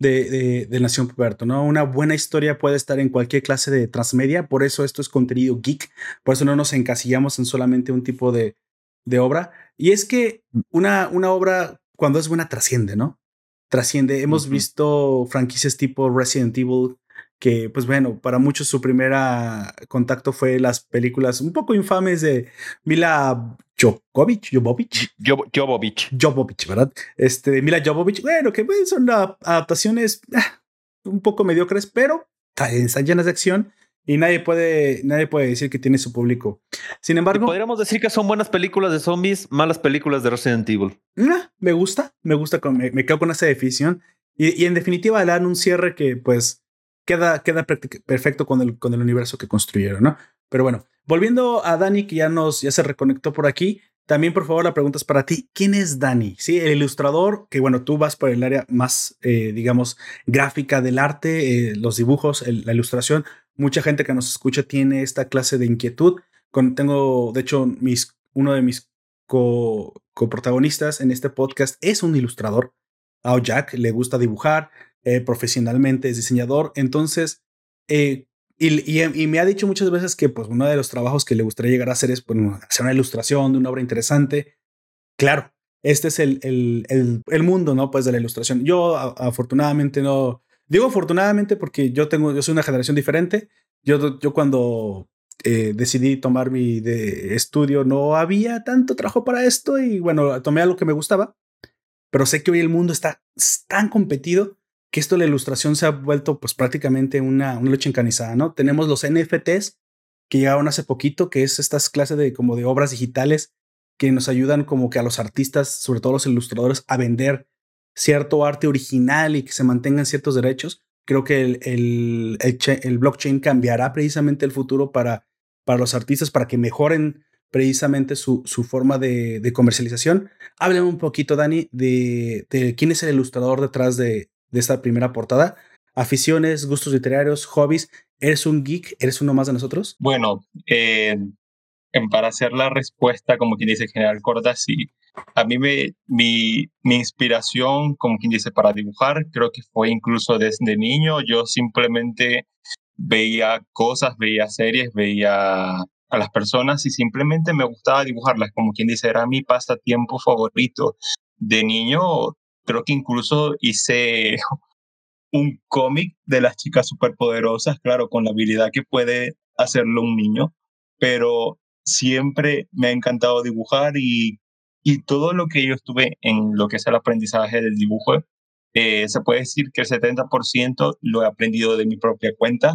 [0.00, 1.64] de, de, Nación Puberto, ¿no?
[1.64, 5.60] Una buena historia puede estar en cualquier clase de transmedia, por eso esto es contenido
[5.60, 5.88] geek,
[6.24, 8.56] por eso no nos encasillamos en solamente un tipo de,
[9.04, 9.52] de obra.
[9.76, 13.19] Y es que una, una obra, cuando es buena, trasciende, ¿no?
[13.70, 14.20] Trasciende.
[14.20, 16.96] Hemos visto franquicias tipo Resident Evil,
[17.38, 22.48] que pues bueno, para muchos su primera contacto fue las películas un poco infames de
[22.84, 25.14] Mila Jovovich, Jovovich,
[25.54, 26.92] Jovovich, Jovovich, ¿verdad?
[27.16, 30.60] Este, Mila Jovovich, bueno, que pues, son adaptaciones ah,
[31.04, 33.72] un poco mediocres, pero están llenas de acción
[34.06, 36.62] y nadie puede, nadie puede decir que tiene su público.
[37.00, 40.98] Sin embargo, podríamos decir que son buenas películas de zombies, malas películas de Resident Evil.
[41.58, 44.02] me gusta, me gusta, me, me quedo con esa definición.
[44.36, 46.64] Y, en definitiva le dan un cierre que pues
[47.04, 50.16] queda, queda perfecto con el, con el universo que construyeron, ¿no?
[50.48, 53.82] Pero bueno, volviendo a Dani, que ya nos, ya se reconectó por aquí.
[54.06, 55.50] También, por favor, la pregunta es para ti.
[55.52, 56.36] ¿Quién es Dani?
[56.38, 60.98] Sí, el ilustrador, que bueno, tú vas por el área más, eh, digamos, gráfica del
[60.98, 63.24] arte, eh, los dibujos, la ilustración
[63.60, 66.20] mucha gente que nos escucha tiene esta clase de inquietud.
[66.74, 67.70] Tengo, de hecho,
[68.34, 68.90] uno de mis
[69.26, 72.74] coprotagonistas en este podcast es un ilustrador.
[73.22, 74.70] A Jack le gusta dibujar,
[75.04, 76.72] eh, profesionalmente es diseñador.
[76.74, 77.44] Entonces,
[77.86, 78.26] eh,
[78.58, 81.72] y, me ha dicho muchas veces que pues, uno de los trabajos que le gustaría
[81.72, 84.54] llegar a hacer es hacer una ilustración de una obra interesante.
[85.18, 87.90] Claro, este es el, el, el, el mundo, ¿no?
[87.90, 88.64] Pues de la ilustración.
[88.64, 93.48] Yo afortunadamente no, Digo afortunadamente porque yo tengo, yo soy una generación diferente.
[93.82, 95.10] Yo, yo cuando
[95.42, 100.62] eh, decidí tomar mi de estudio no había tanto trabajo para esto y bueno, tomé
[100.62, 101.36] algo que me gustaba.
[102.10, 103.20] Pero sé que hoy el mundo está
[103.66, 104.58] tan competido
[104.92, 108.52] que esto la ilustración se ha vuelto pues prácticamente una, una lucha encanizada, ¿no?
[108.54, 109.80] Tenemos los NFTs
[110.28, 113.52] que llegaron hace poquito, que es estas clases de como de obras digitales
[113.98, 117.48] que nos ayudan como que a los artistas, sobre todo los ilustradores, a vender
[118.00, 122.38] cierto arte original y que se mantengan ciertos derechos, creo que el, el,
[122.82, 125.26] el, blockchain cambiará precisamente el futuro para,
[125.66, 130.30] para los artistas, para que mejoren precisamente su, su forma de, de, comercialización.
[130.58, 135.12] Háblame un poquito, Dani, de, de, quién es el ilustrador detrás de, de esta primera
[135.12, 135.56] portada.
[135.94, 137.90] Aficiones, gustos literarios, hobbies.
[138.18, 138.96] ¿Eres un geek?
[139.00, 139.96] ¿Eres uno más de nosotros?
[139.98, 141.18] Bueno, eh,
[142.10, 144.90] para hacer la respuesta, como quien dice, general corta, sí.
[145.34, 150.38] A mí me, mi, mi inspiración, como quien dice, para dibujar, creo que fue incluso
[150.38, 151.18] desde niño.
[151.20, 152.46] Yo simplemente
[152.96, 155.76] veía cosas, veía series, veía
[156.10, 160.96] a las personas y simplemente me gustaba dibujarlas, como quien dice, era mi pasatiempo favorito.
[161.36, 162.00] De niño,
[162.64, 164.36] creo que incluso hice
[165.32, 170.52] un cómic de las chicas superpoderosas, claro, con la habilidad que puede hacerlo un niño,
[170.98, 174.40] pero siempre me ha encantado dibujar y,
[174.82, 178.24] y todo lo que yo estuve en lo que es el aprendizaje del dibujo,
[178.72, 182.74] eh, se puede decir que el 70% lo he aprendido de mi propia cuenta.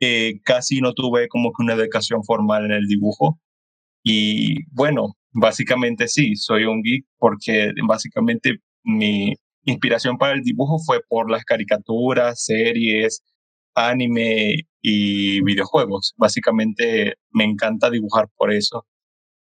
[0.00, 3.40] Eh, casi no tuve como que una educación formal en el dibujo.
[4.02, 11.00] Y bueno, básicamente sí, soy un geek porque básicamente mi inspiración para el dibujo fue
[11.08, 13.22] por las caricaturas, series,
[13.74, 16.14] anime y videojuegos.
[16.16, 18.86] Básicamente me encanta dibujar por eso.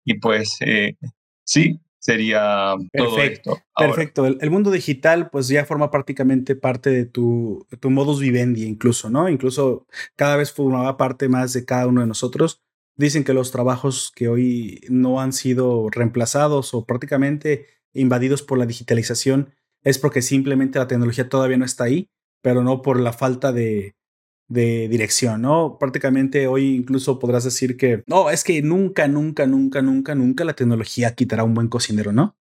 [0.04, 0.96] Y pues eh,
[1.44, 3.58] sí, sería todo esto.
[3.76, 4.26] Perfecto.
[4.26, 9.28] El, mundo digital pues ya forma prácticamente parte de tu, tu modus vivendi incluso, ¿no?
[9.28, 9.86] Incluso
[10.16, 12.62] cada vez formaba parte más de cada uno de nosotros.
[12.96, 18.66] Dicen que los trabajos que hoy no han sido reemplazados o prácticamente invadidos por la
[18.66, 22.10] digitalización es porque simplemente la tecnología todavía no está ahí,
[22.42, 23.94] pero no por la falta de,
[24.48, 25.76] de dirección, ¿no?
[25.78, 30.54] Prácticamente hoy incluso podrás decir que, no, es que nunca, nunca, nunca, nunca, nunca la
[30.54, 32.36] tecnología quitará un buen cocinero, ¿no?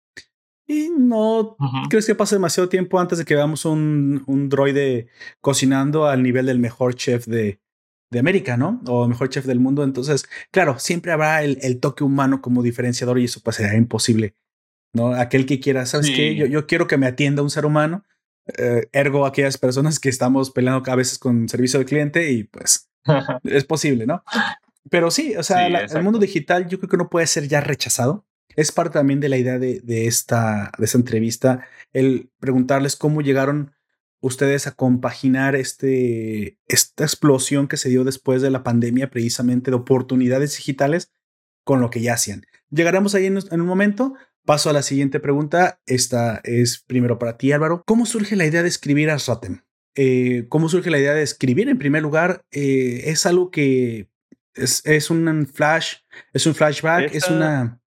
[0.68, 1.56] Y no
[1.90, 5.08] crees que pase demasiado tiempo antes de que veamos un, un droide
[5.40, 7.60] cocinando al nivel del mejor chef de,
[8.10, 8.80] de América, ¿no?
[8.86, 9.84] O mejor chef del mundo.
[9.84, 14.34] Entonces, claro, siempre habrá el, el toque humano como diferenciador y eso pues será imposible,
[14.92, 15.12] ¿no?
[15.14, 16.34] Aquel que quiera, ¿sabes qué?
[16.34, 18.04] Yo, yo quiero que me atienda un ser humano
[18.58, 22.88] eh, ergo aquellas personas que estamos peleando a veces con servicio al cliente y pues
[23.44, 24.22] es posible, ¿no?
[24.90, 28.24] Pero sí, o sea, el mundo digital yo creo que no puede ser ya rechazado.
[28.54, 33.20] Es parte también de la idea de, de, esta, de esta entrevista, el preguntarles cómo
[33.20, 33.72] llegaron
[34.20, 39.76] ustedes a compaginar este, esta explosión que se dio después de la pandemia, precisamente de
[39.76, 41.12] oportunidades digitales,
[41.64, 42.46] con lo que ya hacían.
[42.70, 44.14] Llegaremos ahí en, en un momento,
[44.46, 45.80] Paso a la siguiente pregunta.
[45.86, 47.82] Esta es primero para ti, Álvaro.
[47.84, 49.18] ¿Cómo surge la idea de escribir a
[49.96, 51.68] Eh, ¿Cómo surge la idea de escribir?
[51.68, 54.08] En primer lugar, eh, es algo que
[54.54, 55.96] es, un flash,
[56.32, 57.80] es un flashback, es una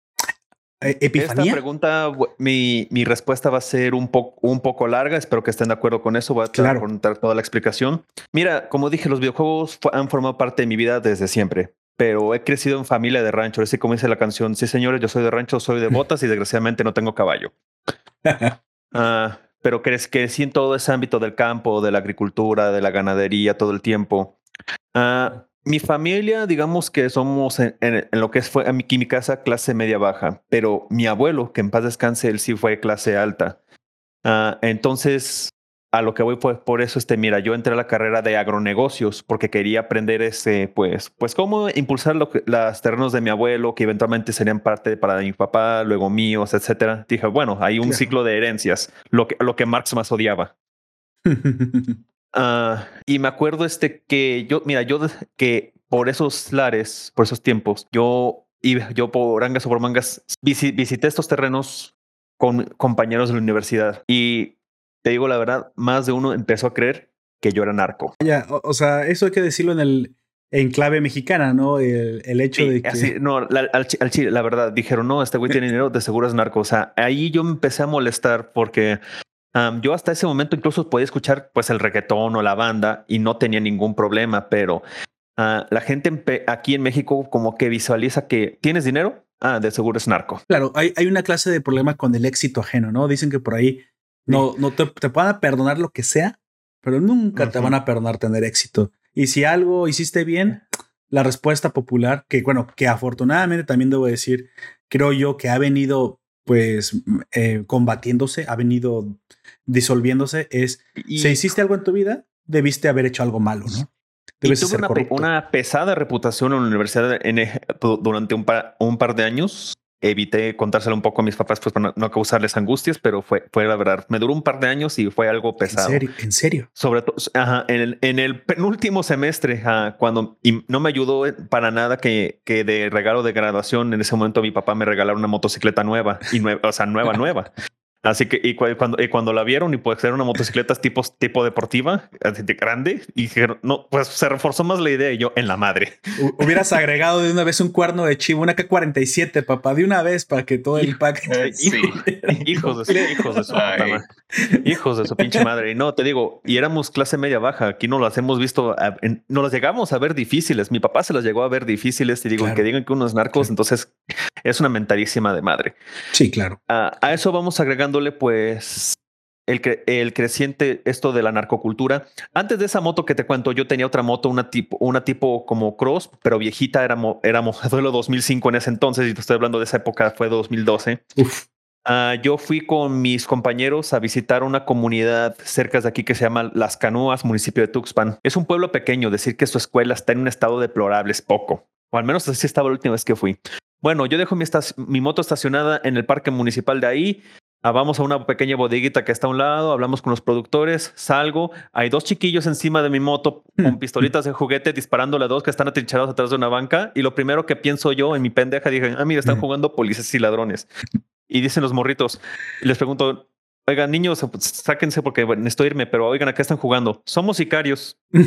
[0.81, 1.45] eh, epifanía.
[1.45, 5.15] Esta pregunta, mi, mi, respuesta va a ser un, poco un poco larga.
[5.15, 6.33] Espero que estén de acuerdo con eso.
[6.33, 6.81] Voy a claro.
[6.81, 8.03] contar toda la explicación.
[8.33, 12.45] Mira, como dije, los videojuegos han formado parte de mi vida desde siempre pero he
[12.45, 13.61] crecido en familia de rancho.
[13.61, 16.27] Así como dice la canción, sí señores, yo soy de rancho, soy de botas y
[16.27, 17.51] desgraciadamente no tengo caballo.
[18.23, 23.57] uh, pero crecí en todo ese ámbito del campo, de la agricultura, de la ganadería,
[23.57, 24.39] todo el tiempo.
[24.95, 29.73] Uh, mi familia, digamos que somos en, en, lo que fue mi, mi casa clase
[29.73, 33.61] media baja, pero mi abuelo, que en paz descanse, él sí fue clase alta.
[34.23, 35.49] Uh, entonces,
[35.91, 38.37] a lo que voy pues por eso este mira yo entré a la carrera de
[38.37, 43.29] agronegocios porque quería aprender ese pues pues cómo impulsar lo que, los terrenos de mi
[43.29, 47.05] abuelo que eventualmente serían parte para mi papá luego míos etcétera.
[47.07, 50.55] Dije bueno hay un ciclo de herencias lo que lo que Marx más odiaba.
[51.25, 52.75] Uh,
[53.05, 54.99] y me acuerdo este que yo mira yo
[55.37, 60.23] que por esos lares por esos tiempos yo iba yo por angas o por mangas
[60.41, 61.95] visité estos terrenos
[62.37, 64.58] con compañeros de la universidad y
[65.03, 68.15] te digo la verdad, más de uno empezó a creer que yo era narco.
[68.23, 70.15] Ya, o, sea, eso hay que decirlo en el
[70.51, 71.79] en clave mexicana, ¿no?
[71.79, 72.87] El, hecho de que.
[72.87, 76.27] Así, no, la, al, chile, la verdad, dijeron, no, este güey tiene dinero, de seguro
[76.27, 76.59] es narco.
[76.59, 78.99] O sea, ahí yo me empecé a molestar porque
[79.81, 83.37] yo hasta ese momento incluso podía escuchar pues el reggaetón o la banda y no
[83.37, 84.77] tenía ningún problema, pero
[85.37, 89.97] uh, la gente aquí en México como que visualiza que tienes dinero, ah, de seguro
[89.97, 90.41] es narco.
[90.47, 93.07] Claro, hay, hay una clase de problema con el éxito ajeno, ¿no?
[93.07, 93.81] Dicen que por ahí
[94.29, 96.39] no, no te, te puedan perdonar lo que sea,
[96.81, 98.91] pero nunca te van a perdonar tener éxito.
[99.13, 100.63] Y si algo hiciste bien,
[101.09, 104.49] la respuesta popular, que bueno, que afortunadamente también debo decir,
[104.87, 109.07] creo yo que ha venido pues eh, combatiéndose, ha venido
[109.65, 113.91] disolviéndose, es, si hiciste algo en tu vida, debiste haber hecho algo malo, ¿no?
[114.41, 117.49] Debes tuve una, una, pesada reputación en la universidad en,
[118.01, 118.45] durante un
[118.79, 122.55] un par de años evité contárselo un poco a mis papás pues para no, causarles
[122.57, 124.05] angustias, pero fue, fue la verdad.
[124.09, 125.87] Me duró un par de años y fue algo pesado.
[125.87, 126.11] ¿En serio?
[126.19, 126.69] ¿En serio?
[126.73, 127.15] Sobre todo
[127.67, 129.61] en, el, en el penúltimo semestre,
[129.97, 134.15] cuando y no me ayudó para nada que, que de regalo de graduación en ese
[134.15, 137.51] momento mi papá me regalara una motocicleta nueva y nueva, o sea, nueva, nueva.
[138.01, 141.43] Así que y cuando, y cuando la vieron y puede ser una motocicleta tipo, tipo
[141.43, 145.47] deportiva, de grande, y dijeron, no, pues se reforzó más la idea y yo en
[145.49, 145.99] la madre.
[146.37, 150.23] Hubieras agregado de una vez un cuerno de chivo, una K-47, papá, de una vez
[150.25, 151.27] para que todo el pack.
[151.29, 151.51] Eh,
[152.45, 153.55] hijos de su, hijos de su
[154.63, 155.71] Hijos de su pinche madre.
[155.71, 157.67] Y no, te digo, y éramos clase media baja.
[157.67, 158.77] Aquí no las hemos visto,
[159.27, 160.71] no las llegamos a ver difíciles.
[160.71, 163.13] Mi papá se las llegó a ver difíciles y digo, que digan que uno es
[163.13, 163.91] narcos, entonces
[164.43, 165.75] es una mentalísima de madre.
[166.13, 166.61] Sí, claro.
[166.67, 168.93] a eso vamos agregando pues
[169.49, 172.07] el, el, creciente esto de la narcocultura.
[172.33, 175.45] Antes de esa moto que te cuento, yo tenía otra moto, una tipo, una tipo
[175.45, 179.57] como cross, pero viejita, era, era modelo 2005 en ese entonces, y te estoy hablando
[179.57, 181.03] de esa época, fue 2012.
[181.87, 186.25] Uh, yo fui con mis compañeros a visitar una comunidad cerca de aquí que se
[186.25, 188.19] llama Las Canoas, municipio de Tuxpan.
[188.21, 191.67] Es un pueblo pequeño, decir que su escuela está en un estado deplorable es poco,
[191.91, 193.39] o al menos así estaba la última vez que fui.
[193.81, 194.45] bueno, yo dejo mi,
[194.77, 197.23] mi moto estacionada en el parque municipal de ahí,
[197.61, 200.93] Ah, vamos a una pequeña bodeguita que está a un lado, hablamos con los productores,
[200.95, 205.43] salgo, hay dos chiquillos encima de mi moto con pistolitas de juguete disparándole a dos
[205.43, 208.29] que están atrincherados atrás de una banca y lo primero que pienso yo en mi
[208.29, 210.69] pendeja dije, ah, mira, están jugando policías y ladrones.
[211.27, 212.21] Y dicen los morritos,
[212.61, 213.27] y les pregunto,
[213.67, 217.03] oigan, niños, sáquense porque necesito irme, pero oigan, ¿a qué están jugando?
[217.05, 217.99] Somos sicarios.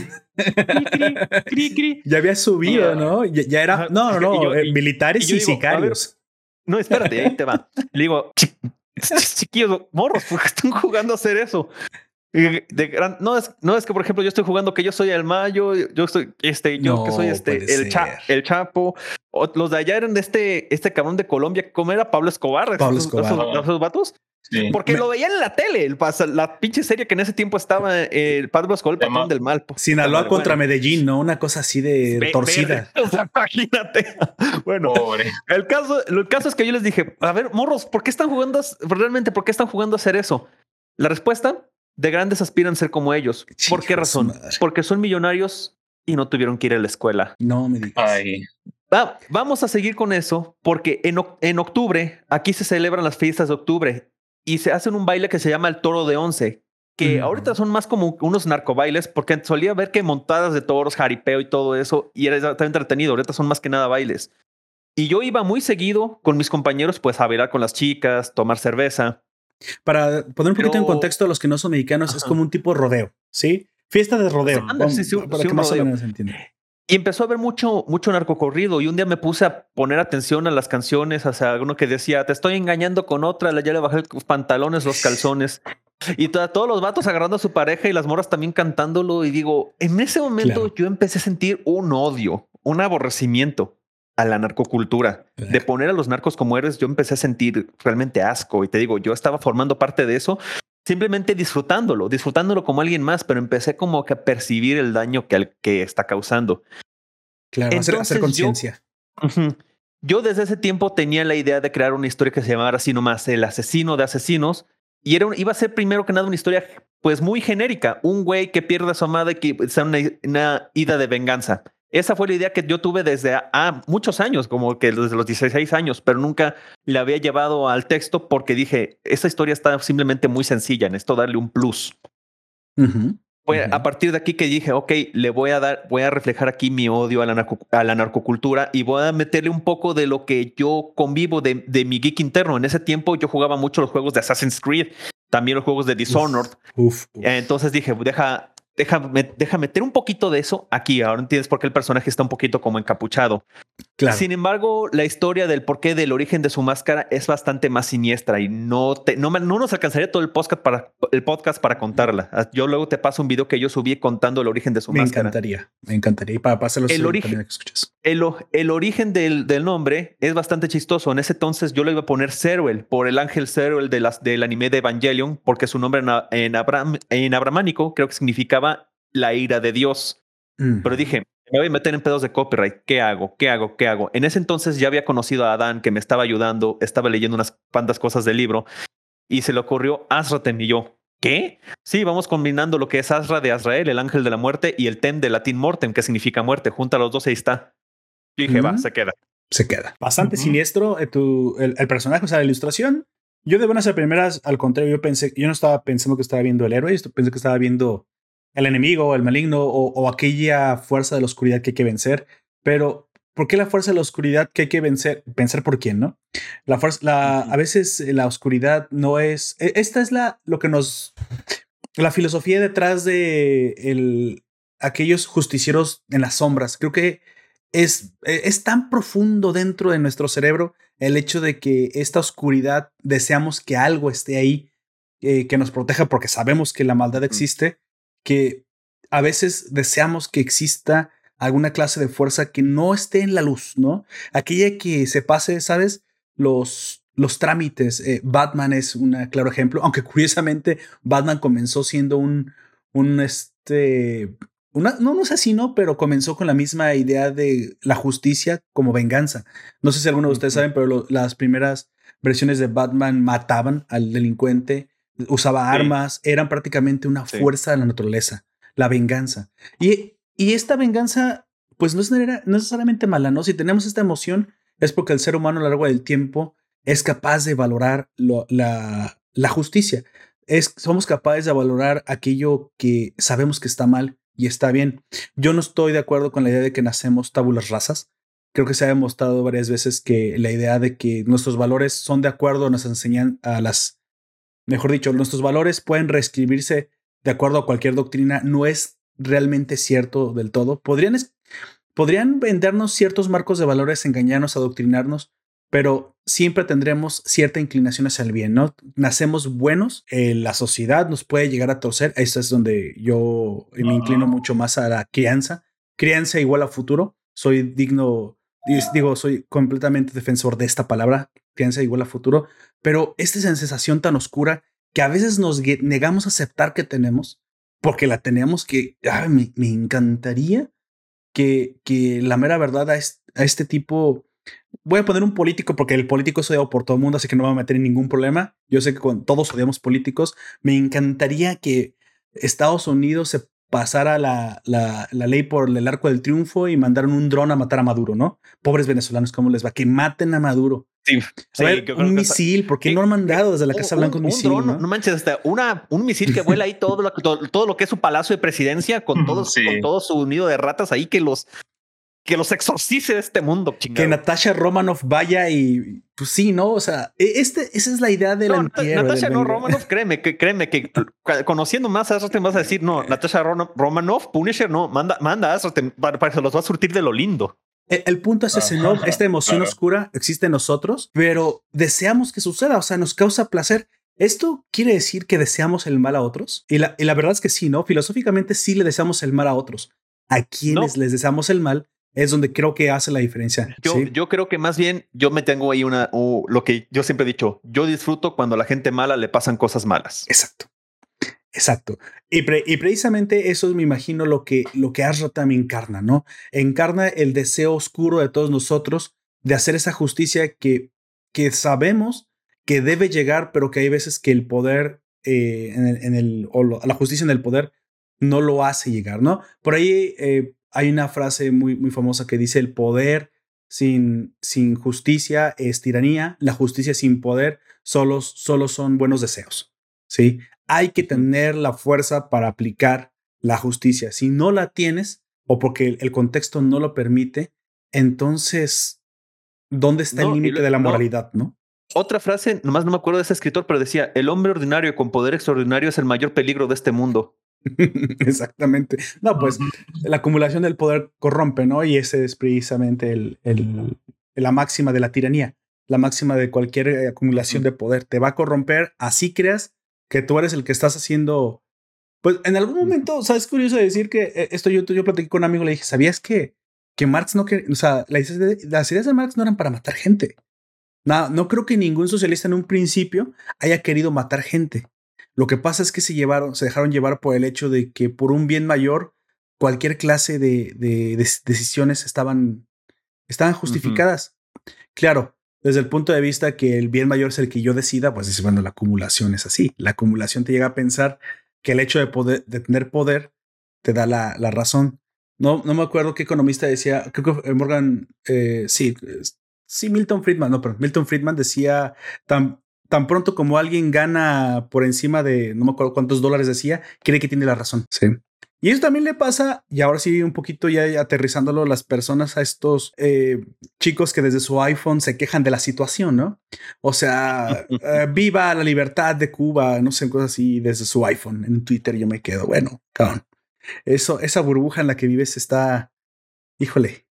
[2.05, 3.25] Ya había subido, ¿no?
[3.25, 6.18] Ya, era, no, no, no, eh, militares y, sicarios.
[6.66, 7.68] no, espérate, ahí te va.
[7.92, 8.33] Le digo,
[9.35, 11.69] chiquillos, morros, porque están jugando a hacer eso.
[12.33, 15.11] De gran, no es no es que por ejemplo yo estoy jugando que yo soy
[15.11, 17.93] el mayo yo estoy este yo que soy este el,
[18.29, 18.97] el chapo
[19.55, 22.97] los de allá eran de este este cabrón de Colombia cómo era Pablo Escobar Pablo
[22.97, 24.15] Escobar esos, vatos
[24.73, 25.97] porque lo veían en la tele el,
[26.35, 29.65] la pinche serie que en ese tiempo estaba el Pablo Escobar el patrón del mal
[29.77, 32.91] Sinaloa contra Medellín no una cosa así de torcida.
[33.35, 34.17] imagínate.
[34.65, 34.93] Bueno
[35.49, 38.29] el caso el caso es que yo les dije a ver morros ¿por qué están
[38.29, 40.49] jugando realmente por qué están jugando a hacer eso
[40.97, 43.47] la respuesta de grandes aspiran a ser como ellos.
[43.69, 44.33] ¿Por qué razón?
[44.61, 47.37] Porque son millonarios y no tuvieron que ir a la escuela.
[47.38, 48.23] No me digas.
[49.29, 53.55] vamos a seguir con eso porque en, en, octubre aquí se celebran las fiestas de
[53.55, 54.12] octubre
[54.44, 56.64] y se hacen un baile que se llama el toro de once,
[56.96, 57.24] que mm.
[57.24, 61.48] ahorita son más como unos narcobailes porque solía ver que montadas de toros, jaripeo y
[61.48, 63.12] todo eso y era tan entretenido.
[63.12, 64.31] Ahorita son más que nada bailes.
[64.94, 68.59] Y yo iba muy seguido con mis compañeros pues a bailar con las chicas, tomar
[68.59, 69.22] cerveza.
[69.85, 72.50] Para poner un poquito en contexto a los que no son mexicanos, es como un
[72.50, 73.68] tipo de rodeo, ¿sí?
[73.88, 74.66] Fiesta de rodeo.
[75.31, 76.02] para que más o menos
[76.92, 78.83] Y empezó a haber mucho, mucho narcocorrido.
[78.83, 81.87] Y un día me puse a poner atención a las canciones, o sea, uno que
[81.87, 85.62] decía, te estoy engañando con otra, ya le bajé los pantalones, los calzones.
[86.18, 89.24] Y todos los vatos agarrando a su pareja y las moras también cantándolo.
[89.24, 93.78] Y digo, en ese momento yo empecé a sentir un odio, un aborrecimiento
[94.18, 98.20] a la narcocultura, de poner a los narcos como eres, yo empecé a sentir realmente
[98.20, 100.38] asco y te digo, yo estaba formando parte de eso,
[100.85, 105.53] simplemente disfrutándolo, disfrutándolo como alguien más, pero empecé como que a percibir el daño que,
[105.61, 106.62] que está causando.
[107.51, 108.83] Claro, hacer, hacer conciencia.
[110.01, 112.92] Yo, desde ese tiempo tenía la idea de crear una historia que se llamara así
[112.92, 114.66] nomás El asesino de asesinos
[115.05, 116.64] y era iba a ser primero que nada una historia
[117.01, 120.71] pues muy genérica, un güey que pierde a su amada y que sea una, una
[120.75, 121.64] ida de venganza.
[121.92, 125.26] Esa fue la idea que yo tuve desde a, muchos años, como que desde los
[125.26, 130.26] 16 años, pero nunca le había llevado al texto porque dije, esa historia está simplemente
[130.26, 131.94] muy sencilla, en esto darle un plus.
[133.44, 136.48] Fue a partir de aquí que dije, ok, le voy a dar, voy a reflejar
[136.48, 140.07] aquí mi odio a la, a la narcocultura y voy a meterle un poco de
[140.07, 142.57] lo que yo convivo de, de, mi geek interno.
[142.57, 144.92] En ese tiempo yo jugaba mucho los juegos de Assassin's Creed,
[145.28, 146.50] también los juegos de Dishonored.
[147.14, 151.03] Entonces dije, deja, deja, deja meter un poquito de eso aquí.
[151.03, 153.45] Ahora entiendes por qué el personaje está un poquito como encapuchado.
[154.13, 158.41] Sin embargo, la historia del porqué del origen de su máscara es bastante más siniestra
[158.41, 162.29] y no, te, no, no nos alcanzaría todo el podcast, para, el podcast para contarla.
[162.33, 164.93] Ah, yo luego te paso un video que yo subí contando el origen de su
[164.93, 165.25] máscara.
[165.25, 166.37] Me encantaría, me encantaría.
[166.37, 167.47] Y para pasarlo el origen,
[168.03, 171.13] el, el, origen del, del, nombre es bastante chistoso.
[171.13, 174.23] En ese entonces yo le iba a poner Ceruel por el ángel Ceruel de las,
[174.25, 176.55] del anime de Evangelion, porque su nombre en, en,
[177.11, 178.62] en abramánico creo que significaba
[179.12, 180.25] la ira de Dios.
[180.59, 180.83] Mm.
[180.83, 181.22] Pero dije,
[181.53, 182.77] me voy a meter en pedos de copyright.
[182.87, 183.37] ¿Qué hago?
[183.38, 183.77] ¿Qué hago?
[183.77, 184.11] ¿Qué hago?
[184.14, 187.59] En ese entonces ya había conocido a Adán que me estaba ayudando, estaba leyendo unas
[187.70, 188.64] cuantas cosas del libro
[189.29, 190.98] y se le ocurrió Azratem y yo.
[191.20, 191.61] ¿Qué?
[191.85, 194.88] Sí, vamos combinando lo que es Azra de Azrael, el ángel de la muerte, y
[194.88, 196.70] el Tem de latín mortem, que significa muerte.
[196.70, 197.75] Junta los dos y ahí está.
[198.37, 199.12] Y dije, va, se queda.
[199.48, 199.94] Se queda.
[200.01, 203.07] Bastante siniestro eh, tu, el, personaje, o sea, la ilustración.
[203.44, 206.42] Yo de buenas a primeras, al contrario, yo pensé, yo no estaba pensando que estaba
[206.42, 208.07] viendo el héroe, pensé que estaba viendo
[208.55, 212.27] el enemigo, el maligno o, aquella fuerza de la oscuridad que hay que vencer.
[212.62, 215.23] Pero, ¿por qué la fuerza de la oscuridad que hay que vencer?
[215.27, 216.19] Vencer por quién, ¿no?
[216.67, 219.57] La fuerza, la, a veces eh, la oscuridad no es.
[219.59, 221.15] E, esta es la, lo que nos.
[221.97, 224.45] La filosofía detrás de el,
[224.81, 226.79] aquellos justicieros en las sombras.
[226.79, 227.20] Creo que
[227.72, 232.93] es, e, es tan profundo dentro de nuestro cerebro el hecho de que esta oscuridad
[233.03, 234.70] deseamos que algo esté ahí,
[235.20, 237.82] eh, que nos proteja porque sabemos que la maldad existe
[238.23, 238.64] que
[239.11, 243.75] a veces deseamos que exista alguna clase de fuerza que no esté en la luz,
[243.77, 244.05] ¿no?
[244.33, 246.05] Aquella que se pase, ¿sabes?
[246.37, 248.01] Los, los trámites.
[248.01, 252.53] Eh, Batman es un claro ejemplo, aunque curiosamente Batman comenzó siendo un,
[252.93, 254.37] un este,
[254.73, 259.45] una, no un asesino, pero comenzó con la misma idea de la justicia como venganza.
[259.83, 261.91] No sé si alguno de ustedes saben, pero las primeras
[262.23, 264.89] versiones de Batman mataban al delincuente
[265.29, 268.45] usaba armas, eran prácticamente una fuerza de la naturaleza,
[268.75, 269.51] la venganza.
[269.79, 271.47] Y, y esta venganza,
[271.77, 273.43] pues no es, no necesariamente mala, ¿no?
[273.43, 277.03] Si tenemos esta emoción, es porque el ser humano a lo largo del tiempo es
[277.03, 280.05] capaz de valorar la, la justicia.
[280.47, 285.05] Es, somos capaces de valorar aquello que sabemos que está mal y está bien.
[285.37, 288.11] Yo no estoy de acuerdo con la idea de que nacemos tabulas rasas.
[288.53, 292.21] Creo que se ha demostrado varias veces que la idea de que nuestros valores son
[292.21, 294.01] de acuerdo nos enseñan a las,
[294.67, 296.91] mejor dicho, nuestros valores pueden reescribirse
[297.25, 300.81] de acuerdo a cualquier doctrina no es realmente cierto del todo.
[300.81, 301.17] Podrían,
[301.95, 305.33] podrían vendernos ciertos marcos de valores, engañarnos, adoctrinarnos,
[305.71, 308.75] pero siempre tendremos cierta inclinación hacia el bien, ¿no?
[308.95, 313.95] Nacemos buenos, eh, la sociedad nos puede llegar a torcer, esto es donde yo me
[313.95, 315.65] inclino mucho más a la crianza,
[315.97, 318.39] crianza igual a futuro, soy digno,
[318.93, 322.46] digo, soy completamente defensor de esta palabra, crianza igual a futuro,
[322.82, 327.40] pero esta sensación tan oscura que a veces nos negamos a aceptar que tenemos,
[327.80, 328.96] porque la tenemos que,
[329.28, 330.70] me, encantaría
[331.32, 334.26] que, que la mera verdad a este tipo
[334.84, 337.28] voy a poner un político porque el político es odiado por todo el mundo, así
[337.28, 338.57] que no me voy a meter en ningún problema.
[338.68, 340.34] Yo sé que con, todos odiamos políticos.
[340.61, 341.96] Me encantaría que
[342.32, 343.40] Estados Unidos se
[343.73, 347.57] pasara la, la, la, ley por el arco del triunfo y mandaron un dron a
[347.57, 348.39] matar a Maduro, ¿no?
[348.61, 349.70] Pobres venezolanos, ¿cómo les va?
[349.70, 350.87] Que maten a Maduro.
[351.05, 351.18] Sí,
[351.97, 354.51] un misil, ¿por qué no han mandado desde la Casa Blanca un, misil?
[354.51, 354.61] ¿no?
[354.61, 354.87] ¿no?
[354.87, 357.97] manches, hasta una, un misil que vuela ahí todo lo, todo, lo que es su
[357.97, 361.49] palacio de presidencia con, todos, con todo su nido de ratas ahí que los
[362.25, 363.77] que los exorcice de este mundo.
[363.79, 366.70] Que Natasha Romanoff vaya y pues sí, ¿no?
[366.70, 370.37] O sea, e, este, esa es la idea de la Natasha no Romanoff, créeme que
[370.37, 370.93] créeme que
[371.45, 375.61] conociendo más a te vas a decir, no, Natasha Romanoff, Punisher, no, manda, manda a
[375.99, 377.59] para, para, que se los va a surtir de lo lindo.
[377.89, 379.05] El, punto es ese, ¿no?
[379.05, 383.89] Esta emoción oscura existe en nosotros, pero deseamos que suceda, o sea, nos causa placer.
[384.16, 386.64] ¿Esto quiere decir que deseamos el mal a otros?
[386.68, 387.85] Y la, y la verdad es que sí, ¿no?
[387.85, 389.91] Filosóficamente sí le deseamos el mal a otros.
[390.29, 393.75] A quienes les deseamos el mal es donde creo que hace la diferencia.
[393.83, 397.25] Yo, yo creo que más bien yo me tengo ahí una, lo que yo siempre
[397.25, 400.25] he dicho, yo disfruto cuando a la gente mala le pasan cosas malas.
[400.29, 400.67] Exacto.
[401.55, 401.99] Exacto.
[402.31, 406.25] Y, y precisamente eso es, me imagino, lo que, lo que Asra también encarna, ¿no?
[406.51, 410.91] Encarna el deseo oscuro de todos nosotros de hacer esa justicia que,
[411.33, 412.31] que sabemos
[412.65, 416.49] que debe llegar, pero que hay veces que el poder eh, en el, en el
[416.53, 417.73] o la justicia en el poder
[418.19, 419.43] no lo hace llegar, ¿no?
[419.63, 423.31] Por ahí eh, hay una frase muy, muy famosa que dice el poder
[423.68, 429.75] sin, sin justicia es tiranía, la justicia sin poder solo, solo son buenos deseos.
[430.09, 430.41] ¿sí?
[430.66, 434.12] Hay que tener la fuerza para aplicar la justicia.
[434.12, 437.53] Si no la tienes o porque el, contexto no lo permite,
[437.93, 439.03] entonces,
[439.70, 441.33] ¿dónde está el límite de la moralidad?
[441.35, 441.57] No,
[441.95, 445.11] Otra frase, nomás no me acuerdo de ese escritor, pero decía, el hombre ordinario con
[445.11, 447.37] poder extraordinario es el mayor peligro de este mundo.
[448.19, 448.97] Exactamente.
[449.21, 449.59] No, pues
[450.03, 451.85] la acumulación del poder corrompe, ¿no?
[451.85, 453.99] Y ese es precisamente el, el,
[454.35, 455.57] la máxima de la tiranía,
[455.87, 458.05] la máxima de cualquier eh, acumulación de poder.
[458.05, 459.75] Te va a corromper, así creas
[460.09, 461.63] que tú eres el que estás haciendo.
[462.21, 463.47] Pues en algún momento, ¿sabes?
[463.47, 466.55] curioso decir que eh, esto yo, yo platiqué con un amigo, le dije, ¿sabías que,
[466.97, 470.37] que Marx no quería, o sea, las ideas de Marx no eran para matar gente?
[471.05, 474.87] No, no creo que ningún socialista en un principio haya querido matar gente.
[475.35, 478.11] Lo que pasa es que se llevaron, se dejaron llevar por el hecho de que
[478.11, 479.14] por un bien mayor,
[479.59, 482.66] cualquier clase de, decisiones estaban,
[483.28, 484.37] estaban justificadas.
[484.95, 488.12] Claro, desde el punto de vista que el bien mayor es el que yo decida,
[488.12, 489.72] pues dice, bueno, la acumulación es así.
[489.78, 491.18] La acumulación te llega a pensar
[491.62, 493.33] que el hecho de poder, de tener poder,
[493.83, 495.01] te da la, la razón.
[495.39, 498.95] No, no me acuerdo qué economista decía, creo que Morgan, eh, sí,
[499.66, 501.95] sí, Milton Friedman, no, pero Milton Friedman decía,
[502.26, 502.62] tan,
[502.93, 507.18] tan pronto como alguien gana por encima de, no me acuerdo cuántos dólares decía, cree
[507.20, 507.86] que tiene la razón.
[507.88, 508.09] Sí.
[508.61, 512.43] Y eso también le pasa, y ahora sí un poquito ya aterrizándolo las personas a
[512.43, 513.47] estos eh,
[513.80, 516.38] chicos que desde su iPhone se quejan de la situación, ¿no?
[516.82, 521.47] O sea, eh, viva la libertad de Cuba, no sé, cosas así, desde su iPhone.
[521.47, 523.24] En Twitter yo me quedo, bueno, cabrón.
[523.86, 525.95] Eso, esa burbuja en la que vives está,
[526.59, 527.07] híjole,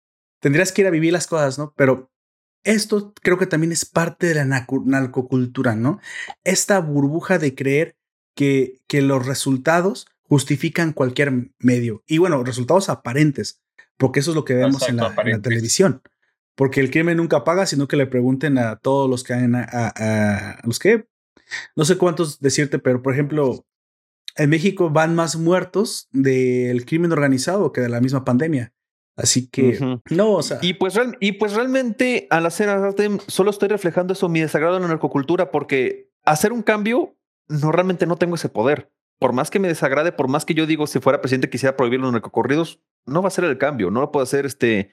[0.41, 1.74] tendrías que ir a vivir las cosas, ¿no?
[1.77, 2.11] Pero
[2.67, 6.01] esto creo que también es parte de la narcocultura, ¿no?
[6.45, 7.97] Esta burbuja de creer
[8.35, 12.03] que, que los resultados justifican cualquier medio.
[12.07, 13.62] Y bueno, resultados aparentes,
[13.97, 16.03] porque eso es lo que vemos en, la, televisión.
[16.57, 20.79] Porque el crimen nunca paga, sino que le pregunten a todos los que a, los
[20.79, 21.07] que,
[21.77, 23.64] no sé cuántos decirte, pero por ejemplo,
[24.35, 28.73] en México van más muertos del crimen organizado que de la misma pandemia.
[29.17, 29.79] Así que
[30.11, 30.59] no, o sea.
[30.61, 34.83] Y pues, y pues realmente al hacer arte solo estoy reflejando eso, mi desagrado en
[34.83, 37.17] la narcocultura, porque hacer un cambio,
[37.49, 38.93] no realmente no tengo ese poder.
[39.19, 42.01] Por más que me desagrade, por más que yo digo, si fuera presidente quisiera prohibir
[42.01, 44.93] los narcocorridos, no va a ser el cambio, no lo puedo hacer este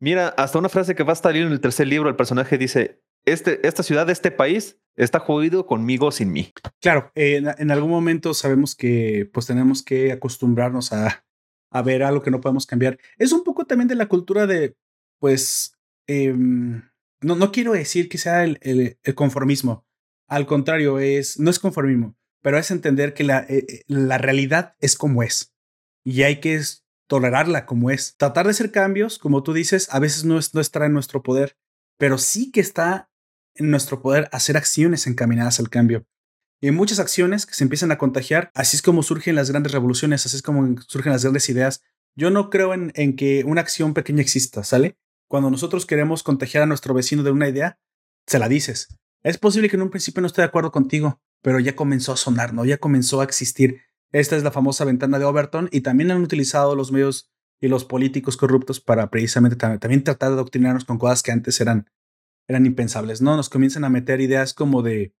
[0.00, 3.02] Mira, hasta una frase que va a salir en el tercer libro, el personaje dice,
[3.24, 6.52] este, esta ciudad, este país está jodido conmigo sin mí.
[6.80, 11.23] Claro, eh, en, en, algún momento sabemos que pues tenemos que acostumbrarnos a,
[11.74, 12.98] a, ver algo que no podemos cambiar.
[13.18, 14.76] Es un poco también de la cultura de,
[15.18, 19.86] pues, eh, no, no quiero decir que sea el, el, conformismo.
[20.28, 24.96] Al contrario, es, no es conformismo, pero es entender que la, eh, la realidad es
[24.96, 25.54] como es.
[26.04, 26.60] Y hay que
[27.08, 28.16] tolerarla como es.
[28.16, 31.22] Tratar de hacer cambios, como tú dices, a veces no, es, no estará en nuestro
[31.22, 31.56] poder,
[31.98, 33.10] pero sí que está
[33.54, 36.06] en nuestro poder hacer acciones encaminadas al cambio.
[36.64, 40.24] Y muchas acciones que se empiezan a contagiar, así es como surgen las grandes revoluciones,
[40.24, 41.82] así es como surgen las grandes ideas.
[42.16, 44.96] Yo no creo en, en que una acción pequeña exista, ¿sale?
[45.28, 47.78] Cuando nosotros queremos contagiar a nuestro vecino de una idea,
[48.26, 48.88] se la dices.
[49.22, 52.16] Es posible que en un principio no esté de acuerdo contigo, pero ya comenzó a
[52.16, 52.64] sonar, ¿no?
[52.64, 53.82] Ya comenzó a existir.
[54.10, 57.84] Esta es la famosa ventana de Overton y también han utilizado los medios y los
[57.84, 61.90] políticos corruptos para precisamente también, tratar de adoctrinarnos con cosas que antes eran
[62.48, 63.36] eran impensables, ¿no?
[63.36, 65.14] Nos comienzan a meter ideas como de,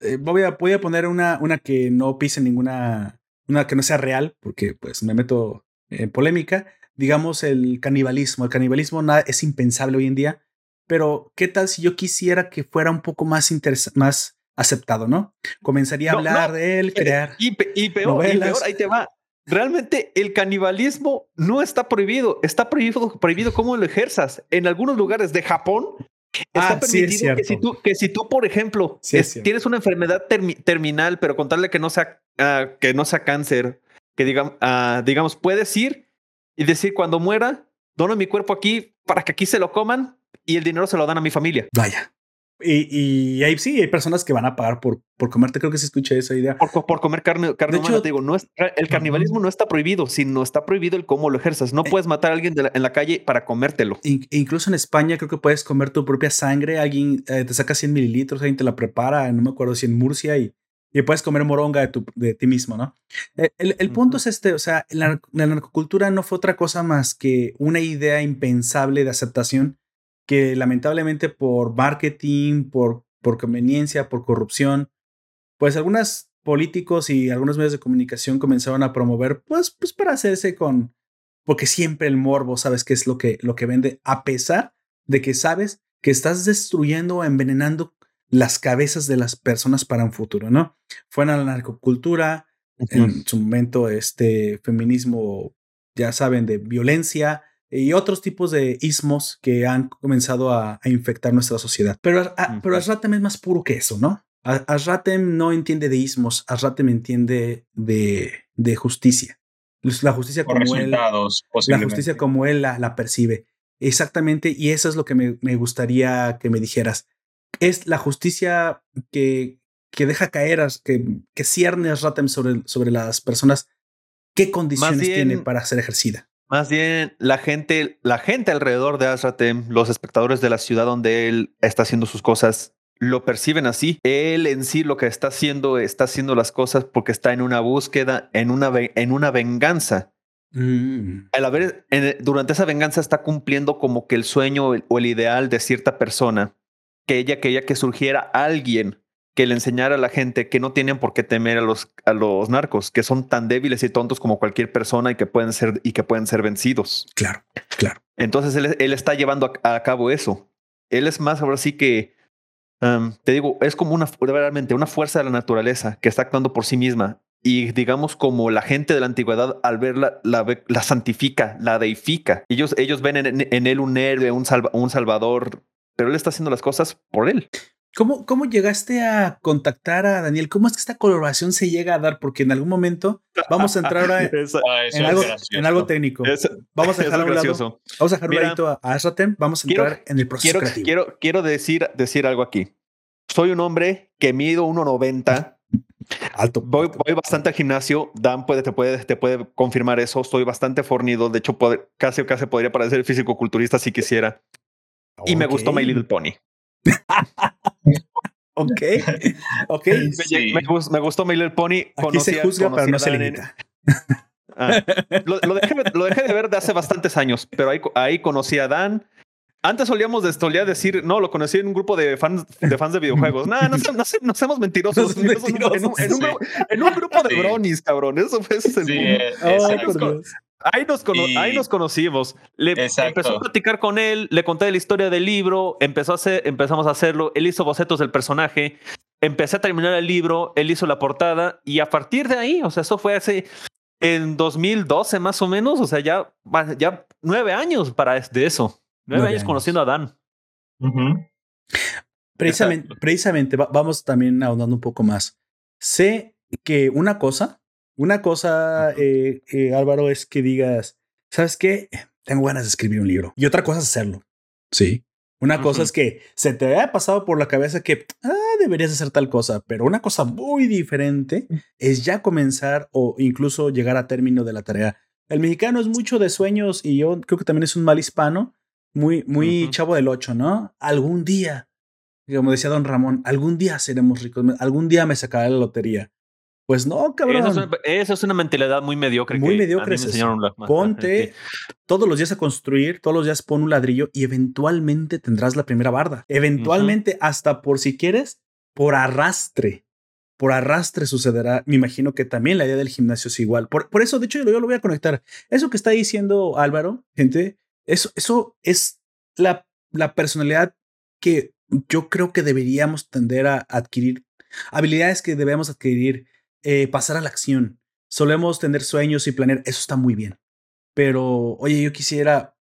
[0.00, 3.82] eh, voy, a, voy a poner una, una que no pise ninguna, una que no
[3.82, 8.44] sea real, porque pues me meto en polémica, digamos el canibalismo.
[8.44, 10.42] El canibalismo nada, es impensable hoy en día,
[10.86, 13.52] pero ¿qué tal si yo quisiera que fuera un poco más,
[13.94, 15.34] más aceptado, ¿no?
[15.62, 17.36] Comenzaría a hablar no, de él, eh, crear.
[17.38, 19.08] Y, y, peor, y peor, ahí te va.
[19.46, 24.44] Realmente el canibalismo no está prohibido, está prohibido, prohibido cómo lo ejerzas.
[24.50, 25.96] En algunos lugares de Japón
[26.32, 29.66] Está ah, permitido sí que, si tú, que si tú, por ejemplo, sí es, tienes
[29.66, 33.80] una enfermedad termi terminal, pero contarle que no sea, uh, que no sea cáncer,
[34.16, 36.08] que digamos, uh, digamos, puedes ir
[36.56, 37.66] y decir cuando muera,
[37.96, 41.06] dono mi cuerpo aquí para que aquí se lo coman y el dinero se lo
[41.06, 41.66] dan a mi familia.
[41.74, 42.12] Vaya.
[42.62, 42.88] Y,
[43.38, 45.58] y ahí sí, hay personas que van a pagar por, por comerte.
[45.60, 46.56] Creo que se escucha esa idea.
[46.58, 49.48] Por, por comer carne, carne De humana, hecho- te digo, no es, el canibalismo no
[49.48, 51.72] está prohibido, sino está prohibido el cómo lo ejerzas.
[51.72, 51.90] No Eh.
[51.90, 53.98] puedes matar a alguien la- en la calle para comértelo.
[54.02, 56.78] In- incluso en España creo que puedes comer tu propia sangre.
[56.78, 59.96] Alguien eh, te saca 100 mililitros, alguien te la prepara, no me acuerdo si en
[59.98, 60.52] Murcia y,
[60.92, 62.94] y puedes comer moronga de, tu, de ti mismo, ¿no?
[63.36, 66.82] Eh, El, el punto es este, o sea, la, la narcocultura no fue otra cosa
[66.82, 69.78] más que una idea impensable de aceptación
[70.26, 74.90] que lamentablemente por marketing, por, por conveniencia, por corrupción,
[75.58, 80.54] pues algunos políticos y algunos medios de comunicación comenzaron a promover, pues, pues para hacerse
[80.54, 80.94] con,
[81.44, 84.74] porque siempre el morbo, sabes qué es lo que, lo que vende, a pesar
[85.06, 87.94] de que sabes que estás destruyendo o envenenando
[88.28, 90.78] las cabezas de las personas para un futuro, ¿no?
[91.08, 92.46] Fue en la narcocultura,
[92.78, 95.54] en su momento este feminismo,
[95.94, 101.32] ya saben, de violencia y otros tipos de ismos que han comenzado a, a infectar
[101.32, 101.96] nuestra sociedad.
[102.00, 102.60] Pero, a- Ujú.
[102.62, 104.24] pero Asratem es más puro que eso, ¿no?
[104.42, 109.38] A- Asratem no entiende de ismos, Asratem entiende de, de justicia.
[110.02, 113.46] La justicia Por como él, la justicia como él la, la percibe.
[113.80, 117.06] Exactamente, y eso es lo que me, me gustaría que me dijeras.
[117.60, 119.58] Es la justicia que,
[119.90, 123.68] que deja caer, que, que cierne a Ratem sobre, sobre las personas.
[124.34, 126.29] ¿Qué condiciones bien- tiene para ser ejercida?
[126.50, 131.28] Más bien, la gente, la gente alrededor de Azratem, los espectadores de la ciudad donde
[131.28, 133.98] él está haciendo sus cosas, lo perciben así.
[134.02, 137.60] Él en sí lo que está haciendo, está haciendo las cosas porque está en una
[137.60, 140.12] búsqueda, en una, en una venganza.
[140.52, 144.84] Mm, Al haber, en- durante esa venganza está cumpliendo como que el sueño o el-
[144.88, 146.56] o el ideal de cierta persona,
[147.06, 149.00] que ella quería que surgiera alguien
[149.34, 152.12] que le enseñara a la gente que no tienen por qué temer a los, a
[152.12, 155.80] los narcos, que son tan débiles y tontos como cualquier persona y que pueden ser,
[155.84, 157.06] y que pueden ser vencidos.
[157.14, 157.42] claro,
[157.78, 158.00] claro.
[158.16, 160.50] Entonces él, él está llevando a, a cabo eso.
[160.90, 162.14] Él es más ahora sí que,
[162.82, 166.52] um, te digo, es como una, realmente una fuerza de la naturaleza que está actuando
[166.52, 167.20] por sí misma.
[167.42, 170.44] Y digamos como la gente de la antigüedad al verla la,
[170.82, 172.44] santifica, la deifica.
[172.50, 175.62] Ellos, ellos ven en, en él un héroe, un, salva- un salvador,
[175.96, 177.48] pero él está haciendo las cosas por él.
[177.96, 180.48] ¿Cómo, ¿Cómo llegaste a contactar a Daniel?
[180.48, 182.18] ¿Cómo es que esta colaboración se llega a dar?
[182.20, 186.24] Porque en algún momento vamos a entrar Esa- eso en algo, en algo técnico.
[186.24, 187.78] esa- Vamos a dejar a un lado.
[187.98, 189.34] Vamos a dejar un Mira, ladito a Asratem.
[189.38, 190.84] Vamos a quiero- entrar en el proceso Quiero, creativo.
[190.84, 192.76] quiero, quiero decir, decir algo aquí.
[193.28, 195.56] Soy un hombre que mido 1.90.
[196.34, 196.60] Alto.
[196.60, 198.10] Voy, voy bastante al gimnasio.
[198.14, 200.20] Dan puede, te, puede, te puede confirmar eso.
[200.20, 201.28] Estoy bastante fornido.
[201.28, 204.42] De hecho, puede- casi casi podría parecer físico-culturista si quisiera.
[205.26, 205.72] Y me gustó.
[205.72, 206.30] My Little Pony.
[208.54, 208.82] Ok.
[209.68, 209.86] Ok.
[209.86, 210.52] Me, Sí.
[210.90, 211.72] me gustó My Little Pony.
[211.72, 213.54] Aquí se Conocí a- juzga, pero no se limita.
[214.56, 214.84] Ah,
[215.24, 218.58] lo, lo dejé, lo dejé de ver de hace bastantes años, pero ahí, ahí conocí
[218.58, 219.06] a Dan.
[219.62, 222.92] Antes solíamos de, solía decir, no, lo conocí en un grupo de fans de, fans
[222.92, 223.46] de videojuegos.
[223.46, 225.16] Nah, no, se- no, se- no seamos mentirosos.
[225.16, 226.18] No seamos En un- en, un, en un mentirosos.
[226.20, 227.36] grupo, en un grupo de Sí.
[227.40, 228.18] bronis, cabrón.
[228.18, 230.14] Eso fue ese es el Sí, punto.
[230.14, 230.20] eh, Oh,
[230.62, 231.04] Ahí nos,
[231.38, 232.36] ahí nos conocimos.
[232.56, 236.42] Le empezó a platicar con él, le conté la historia del libro, empezó a hacer,
[236.44, 238.78] empezamos a hacerlo, él hizo bocetos del personaje,
[239.22, 242.70] empecé a terminar el libro, él hizo la portada y a partir de ahí, o
[242.70, 243.46] sea, eso fue hace
[244.00, 246.32] en 2012 más o menos, o sea, ya,
[246.76, 250.18] ya nueve años para de eso, nueve, años, conociendo a Dan.
[252.36, 255.38] Precisamente, precisamente vamos también ahondando un poco más.
[255.78, 257.59] Sé que una cosa
[258.00, 260.98] una cosa, eh, eh, Álvaro, es que digas,
[261.30, 261.90] ¿sabes qué?
[262.24, 263.34] Tengo ganas de escribir un libro.
[263.36, 264.22] Y otra cosa es hacerlo.
[264.72, 265.04] Sí.
[265.38, 269.10] Una cosa es que se te haya pasado por la cabeza que ah, deberías hacer
[269.10, 271.46] tal cosa, pero una cosa muy diferente
[271.78, 274.96] es ya comenzar o incluso llegar a término de la tarea.
[275.28, 278.54] El mexicano es mucho de sueños y yo creo que también es un mal hispano,
[278.94, 280.74] muy, muy chavo del ocho, ¿no?
[280.78, 281.68] Algún día,
[282.34, 286.10] como decía don Ramón, algún día seremos ricos, algún día me sacaré la lotería.
[286.70, 287.42] Pues no, cabrón.
[287.82, 289.40] Esa es una, mentalidad muy mediocre.
[289.40, 289.96] Muy mediocre.
[290.68, 291.34] Ponte
[291.84, 295.66] todos los días a construir, todos los días pon un ladrillo y eventualmente tendrás la
[295.66, 296.24] primera barda.
[296.28, 298.40] Eventualmente, hasta por si quieres,
[298.72, 299.84] por arrastre.
[300.36, 301.64] Por arrastre sucederá.
[301.66, 303.66] Me imagino que también la idea del gimnasio es igual.
[303.66, 305.24] Por, por eso, de hecho, yo lo voy a conectar.
[305.48, 309.00] Eso que está diciendo Álvaro, gente, eso, eso es
[309.34, 310.76] la, la personalidad
[311.20, 311.52] que
[311.88, 314.24] yo creo que deberíamos tender a adquirir.
[314.70, 316.26] Habilidades que debemos adquirir
[316.62, 317.80] eh, pasar a la acción.
[318.08, 320.38] Solemos tener sueños y planear, eso está muy bien.
[320.94, 322.56] Pero, oye, yo quisiera,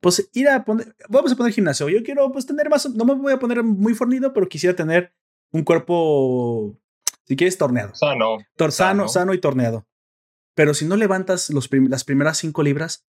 [0.00, 1.88] pues, ir a poner, vamos a poner gimnasio.
[1.88, 5.12] Yo quiero, pues, tener más, no me voy a poner muy fornido, pero quisiera tener
[5.52, 6.76] un cuerpo,
[7.24, 7.94] si quieres, torneado.
[7.94, 8.38] Sano.
[8.70, 9.86] sano, sano y torneado.
[10.54, 13.06] Pero si no levantas los las primeras cinco libras,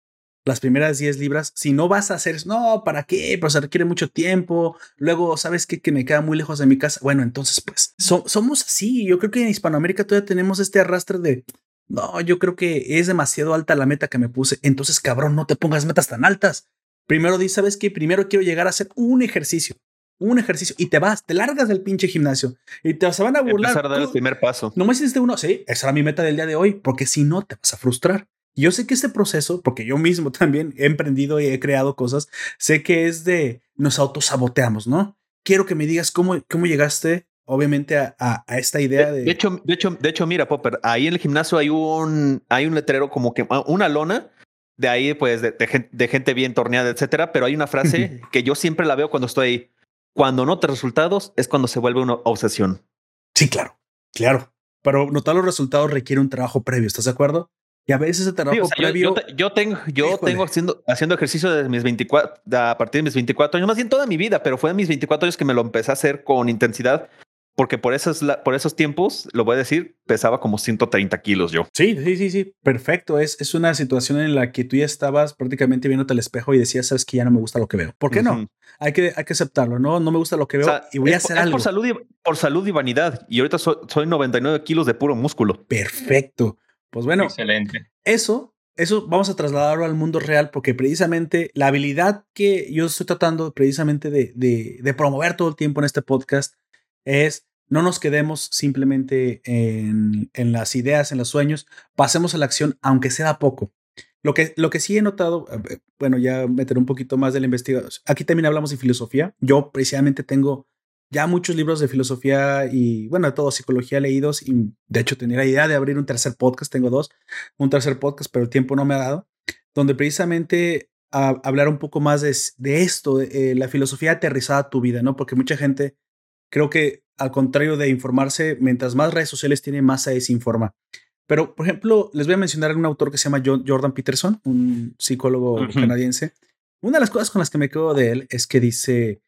[0.45, 3.37] las primeras 10 libras, si no vas a hacer, no, ¿para qué?
[3.41, 4.77] Pues se requiere mucho tiempo.
[4.97, 5.81] Luego, ¿sabes qué?
[5.81, 7.01] Que me queda muy lejos de mi casa.
[7.03, 9.07] Bueno, entonces, pues, somos así.
[9.07, 11.45] Yo creo que en Hispanoamérica todavía tenemos este arrastre de,
[11.89, 14.59] no, yo creo que es demasiado alta la meta que me puse.
[14.63, 16.69] Entonces, cabrón, no te pongas metas tan altas.
[17.07, 17.91] Primero di, ¿sabes qué?
[17.91, 19.77] Primero quiero llegar a hacer un ejercicio.
[20.19, 23.41] Un ejercicio y te vas, te largas del pinche gimnasio y te se van a
[23.41, 23.73] burlar.
[23.73, 24.73] Empezar a dar el primer paso.
[24.77, 25.37] No me hiciste uno.
[25.37, 27.77] Sí, esa era mi meta del día de hoy, porque si no te vas a
[27.77, 28.29] frustrar.
[28.55, 32.29] Yo sé que este proceso, porque yo mismo también he emprendido y he creado cosas,
[32.59, 35.17] sé que es de nos autosaboteamos, ¿no?
[35.45, 39.25] Quiero que me digas cómo, cómo llegaste, obviamente, a, a, esta idea de...
[39.25, 39.31] de...
[39.31, 42.75] hecho, de hecho, de hecho, mira, Popper, ahí en el gimnasio hay un, hay un
[42.75, 44.31] letrero como que ah, una lona
[44.77, 47.33] de ahí, pues, de, de, gente bien torneada, etcétera.
[47.33, 49.71] Pero hay una frase que yo siempre la veo cuando estoy ahí.
[50.15, 52.83] Cuando notas resultados es cuando se vuelve una obsesión.
[53.35, 53.79] Sí, claro,
[54.13, 54.53] claro.
[54.83, 57.51] Pero notar los resultados requiere un trabajo previo, ¿estás de acuerdo?
[57.87, 59.15] Y a veces ese trabajo previo.
[59.37, 63.59] Yo, tengo, yo tengo haciendo, haciendo ejercicio desde mis 24, a partir de mis 24
[63.59, 65.63] años, más bien toda mi vida, pero fue en mis 24 años que me lo
[65.63, 67.09] empecé a hacer con intensidad.
[67.55, 71.67] Porque por esos, por esos tiempos, lo voy a decir, pesaba como 130 kilos yo.
[71.75, 72.55] Sí, sí, sí, sí.
[72.63, 73.19] Perfecto.
[73.19, 76.59] Es, es una situación en la que tú ya estabas prácticamente viéndote al espejo y
[76.59, 77.95] decías, sabes que ya no me gusta lo que veo.
[77.99, 78.49] ¿Por qué no?
[78.79, 80.01] Hay que, hay que aceptarlo, ¿no?
[80.01, 81.53] No me gusta lo que veo y voy a hacer algo.
[81.53, 81.93] Por salud, y,
[82.25, 83.27] por salud y vanidad.
[83.29, 85.67] Y ahorita soy, soy 99 kilos de puro músculo.
[85.67, 86.57] Perfecto.
[86.93, 87.91] Pues bueno, excelente.
[88.05, 93.07] Eso, eso vamos a trasladarlo al mundo real porque precisamente la habilidad que yo estoy
[93.07, 96.55] tratando precisamente de, de, promover todo el tiempo en este podcast
[97.07, 101.67] es no nos quedemos simplemente en, en, las ideas, en los sueños,
[101.97, 103.73] pasemos a la acción, aunque sea poco.
[104.23, 107.41] Lo que, lo que sí he notado, eh, bueno, ya meteré un poquito más de
[107.41, 107.91] la investigación.
[108.05, 109.35] Aquí también hablamos de filosofía.
[109.41, 110.69] Yo precisamente tengo
[111.13, 115.37] ya muchos libros de filosofía y, bueno, de todo, psicología leídos y de hecho tenía
[115.37, 117.11] la idea de abrir un tercer podcast, tengo dos,
[117.59, 119.29] un tercer podcast, pero el tiempo no me ha dado,
[119.75, 124.61] donde precisamente a, hablar un poco más de, de esto, de, eh, la filosofía aterrizada
[124.61, 125.15] a tu vida, ¿no?
[125.15, 125.97] Porque mucha gente,
[126.51, 130.75] creo que al contrario de informarse, mientras más redes sociales tiene, más se desinforma.
[131.27, 134.95] Pero, por ejemplo, les voy a mencionar un autor que se llama Jordan Peterson, un
[134.99, 136.33] psicólogo canadiense.
[136.81, 139.21] Una de las cosas con las que me quedo de él es que dice,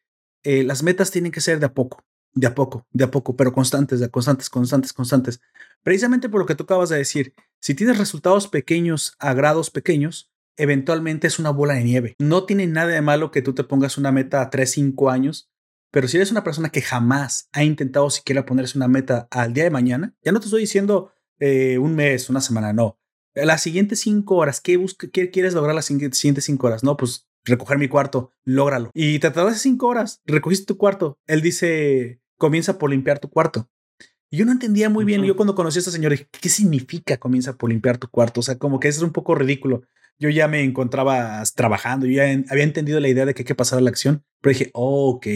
[0.45, 3.37] eh, las metas tienen que ser de a poco, de a poco, de a poco,
[3.37, 5.41] pero constantes, de constantes, constantes, constantes.
[5.83, 10.31] Precisamente por lo que tú acabas de decir, si tienes resultados pequeños a grados pequeños,
[10.57, 12.15] eventualmente es una bola de nieve.
[12.19, 15.51] No tiene nada de malo que tú te pongas una meta a 3, 5 años,
[15.91, 19.65] pero si eres una persona que jamás ha intentado siquiera ponerse una meta al día
[19.65, 22.99] de mañana, ya no te estoy diciendo eh, un mes, una semana, no.
[23.35, 26.85] Las siguientes cinco horas, ¿qué, ¿qué quieres lograr las siguientes cinco horas?
[26.85, 28.91] No, pues recoger mi cuarto, lógralo.
[28.95, 31.19] Y te tardaste cinco horas, recogiste tu cuarto.
[31.27, 33.69] Él dice, comienza por limpiar tu cuarto.
[34.31, 35.23] Y yo no entendía muy bien.
[35.23, 38.41] Yo cuando conocí a esta señora dije, ¿qué significa comienza por limpiar tu cuarto?
[38.41, 39.83] O sea, como que eso es un poco ridículo.
[40.19, 43.55] Yo ya me encontraba trabajando, yo ya había entendido la idea de que hay que
[43.55, 45.27] pasar a la acción, pero dije, ok,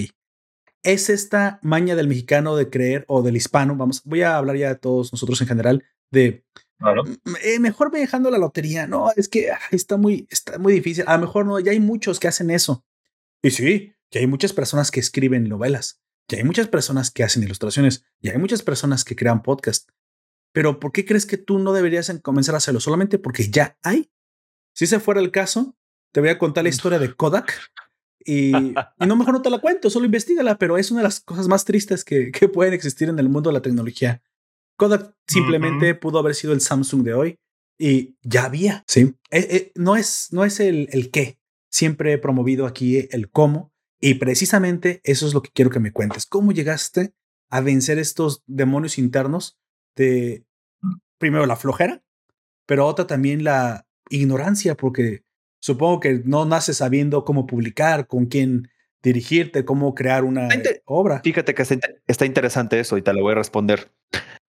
[0.84, 4.68] es esta maña del mexicano de creer o del hispano, vamos, voy a hablar ya
[4.68, 6.44] de todos nosotros en general, de
[6.78, 7.02] Claro.
[7.42, 8.86] eh, mejor me dejando la lotería.
[8.86, 11.04] No, es que ah, está muy, está muy difícil.
[11.06, 12.84] A lo mejor no, ya hay muchos que hacen eso.
[13.42, 17.42] Y sí, ya hay muchas personas que escriben novelas, ya hay muchas personas que hacen
[17.42, 19.90] ilustraciones, ya hay muchas personas que crean podcast.
[20.52, 22.80] Pero ¿por qué crees que tú no deberías en- comenzar a hacerlo?
[22.80, 24.10] Solamente porque ya hay.
[24.74, 25.76] Si ese fuera el caso,
[26.12, 27.52] te voy a contar la historia de Kodak.
[28.24, 28.74] Y, y
[29.06, 31.64] no, mejor no te la cuento, solo investigala, pero es una de las cosas más
[31.64, 34.22] tristes que, que pueden existir en el mundo de la tecnología.
[34.78, 37.38] Kodak simplemente pudo haber sido el Samsung de hoy
[37.78, 38.84] y ya había.
[38.86, 39.14] Sí.
[39.30, 41.38] Eh, eh, no es, no es el, el qué.
[41.68, 43.72] Siempre he promovido aquí el cómo.
[44.00, 46.24] Y precisamente eso es lo que quiero que me cuentes.
[46.24, 47.12] ¿Cómo llegaste
[47.50, 49.58] a vencer estos demonios internos
[49.96, 50.44] de,
[51.18, 52.02] primero, la flojera,
[52.66, 55.24] pero otra también la ignorancia, porque
[55.60, 58.70] supongo que no naces sabiendo cómo publicar, con quién
[59.02, 60.48] dirigirte, cómo crear una
[60.84, 61.20] obra.
[61.22, 63.90] Fíjate que está, está interesante eso y te lo voy a responder.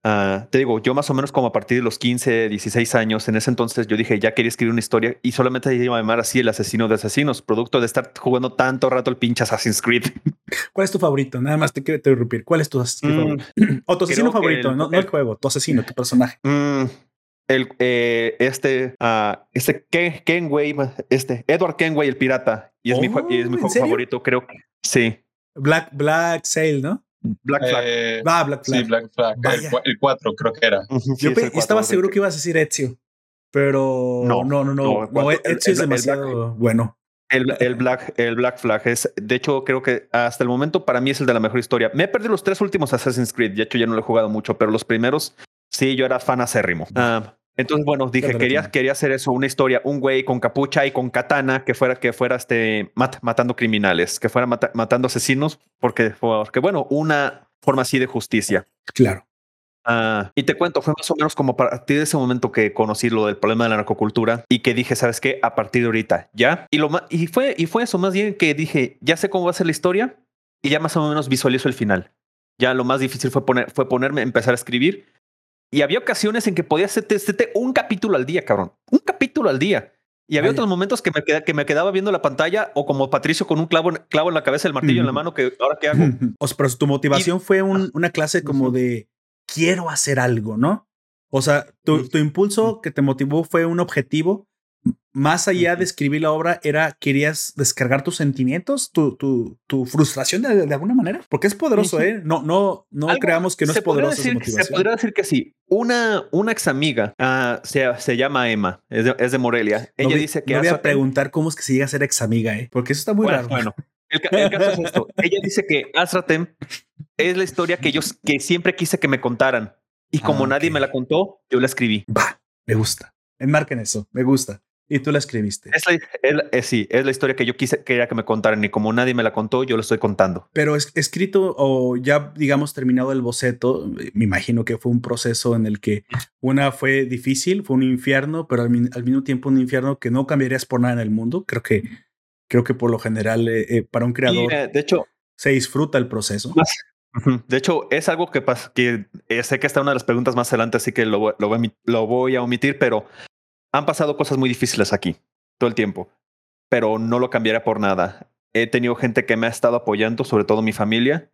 [0.05, 3.27] Ah, te digo, yo más o menos como a partir de los 15, 16 años,
[3.27, 6.21] en ese entonces yo dije, ya quería escribir una historia y solamente iba a llamar
[6.21, 10.03] así el asesino de asesinos, producto de estar jugando tanto rato el pinche Assassin's Creed.
[10.73, 11.41] ¿Cuál es tu favorito?
[11.41, 12.45] Nada más te quiero interrumpir.
[12.45, 13.45] ¿Cuál es tu asesino Mm, favorito?
[13.87, 16.37] O tu asesino favorito, el- no, no el el- juego, tu asesino, tu personaje.
[16.43, 16.83] Mm,
[17.49, 20.75] el, eh, este, ah, este Ken, Kenway,
[21.09, 23.69] este Edward Kenway, el pirata, y es mi, jue- y es mi Oh, ¿en juego
[23.69, 23.85] serio?
[23.87, 25.19] favorito, creo que sí.
[25.55, 27.03] Black, Black Sail, ¿no?
[27.21, 27.83] Black Flag.
[27.85, 28.79] Eh, Va, Black Flag.
[28.81, 29.35] sí, Black Flag.
[29.35, 29.71] El, Vaya.
[29.71, 30.81] cua- el 4 creo que era.
[30.99, 32.97] Sí, Yo cuatro, estaba seguro que- que ibas a decir Ezio,
[33.51, 34.83] pero no, No, no, no, no.
[34.83, 36.95] no, el cuatro- el- Ezio es demasiado bueno.
[37.31, 40.99] El, el Black, el Black Flag es, de hecho, creo que hasta el momento para
[40.99, 41.91] mí es el de la mejor historia.
[41.93, 43.51] Me he perdido los tres últimos Assassin's Creed.
[43.55, 45.35] De hecho, ya no lo he jugado mucho, pero los primeros
[45.71, 46.87] sí, yo era fan acérrimo.
[46.95, 50.91] Ah, entonces, bueno, dije, quería, quería hacer eso, una historia, un güey con capucha y
[50.91, 55.59] con katana que fuera, que fuera este, mat- matando criminales, que fuera mata- matando asesinos,
[55.79, 58.65] porque, porque, bueno, una forma así de justicia.
[58.93, 59.25] Claro.
[59.85, 62.73] Ah, y te cuento, fue más o menos como a partir de ese momento que
[62.73, 65.39] conocí lo del problema de la narcocultura y que dije, ¿sabes qué?
[65.41, 66.67] A partir de ahorita, ya.
[66.69, 69.45] Y, lo ma- y, fue, y fue eso más bien que dije, ya sé cómo
[69.45, 70.17] va a ser la historia
[70.61, 72.11] y ya más o menos visualizo el final.
[72.59, 75.05] Ya lo más difícil fue, poner, fue ponerme, empezar a escribir.
[75.71, 77.17] Y había ocasiones en que podía hacerte,
[77.53, 78.73] un capítulo al día, cabrón.
[78.91, 79.93] Un capítulo al día.
[80.27, 83.09] Y había otros momentos que me, queda- que me quedaba viendo la pantalla o como
[83.09, 85.53] Patricio con un clavo, en- clavo en la cabeza, el martillo en la mano, que
[85.59, 86.03] ahora qué hago.
[86.39, 89.09] O sea, pero tu motivación fue un- una clase como de
[89.51, 90.87] quiero hacer algo, ¿no?
[91.31, 94.47] O sea, tu, tu impulso que te motivó fue un objetivo.
[95.11, 100.43] Más allá de escribir la obra, era querías descargar tus sentimientos, tu, tu, tu frustración
[100.43, 101.99] de, de alguna manera, porque es poderoso.
[101.99, 102.21] ¿eh?
[102.23, 105.55] No, no, no creamos que no es esa decir, Se podría decir que sí.
[105.67, 109.91] Una, una ex amiga ah, se, se llama Emma, es de, es de Morelia.
[109.97, 112.03] Ella no dice que no voy a preguntar cómo es que se llega a ser
[112.03, 112.69] ex amiga, ¿eh?
[112.71, 113.49] Porque eso está muy bueno, raro.
[113.49, 113.75] bueno,
[114.09, 115.07] el, ca- el caso es esto.
[115.17, 116.47] Ella dice que Azratem
[117.17, 119.75] es la historia que yo que siempre quise que me contaran.
[120.11, 122.05] Y como Ah, nadie me la contó, yo la escribí.
[122.15, 123.15] Va, me gusta.
[123.39, 124.61] Enmarquen eso, me gusta.
[124.91, 125.69] Y tú la escribiste.
[125.73, 128.63] Es la, es es- sí, es la historia que yo quise quería que me contaran.
[128.63, 130.49] Y como nadie me la contó, yo la estoy contando.
[130.51, 135.55] Pero es, escrito o ya, digamos, terminado el boceto, me imagino que fue un proceso
[135.55, 136.05] en el que
[136.41, 140.25] una fue difícil, fue un infierno, pero al, al mismo tiempo un infierno que no
[140.25, 141.45] cambiarías por nada en el mundo.
[141.47, 141.83] Creo que,
[142.49, 145.05] creo que por lo general, eh, eh, para un Y, creador eh, de hecho,
[145.37, 146.53] se disfruta el proceso.
[147.47, 150.35] De hecho, es algo que, pas- que eh, sé que está una de las preguntas
[150.35, 153.05] más adelante, así que lo, lo, lo voy a omitir, pero
[153.71, 155.15] han pasado cosas muy difíciles aquí
[155.57, 156.09] todo el tiempo,
[156.69, 158.31] pero no lo cambiaría por nada.
[158.53, 161.29] He tenido gente que me ha estado apoyando, sobre todo mi familia,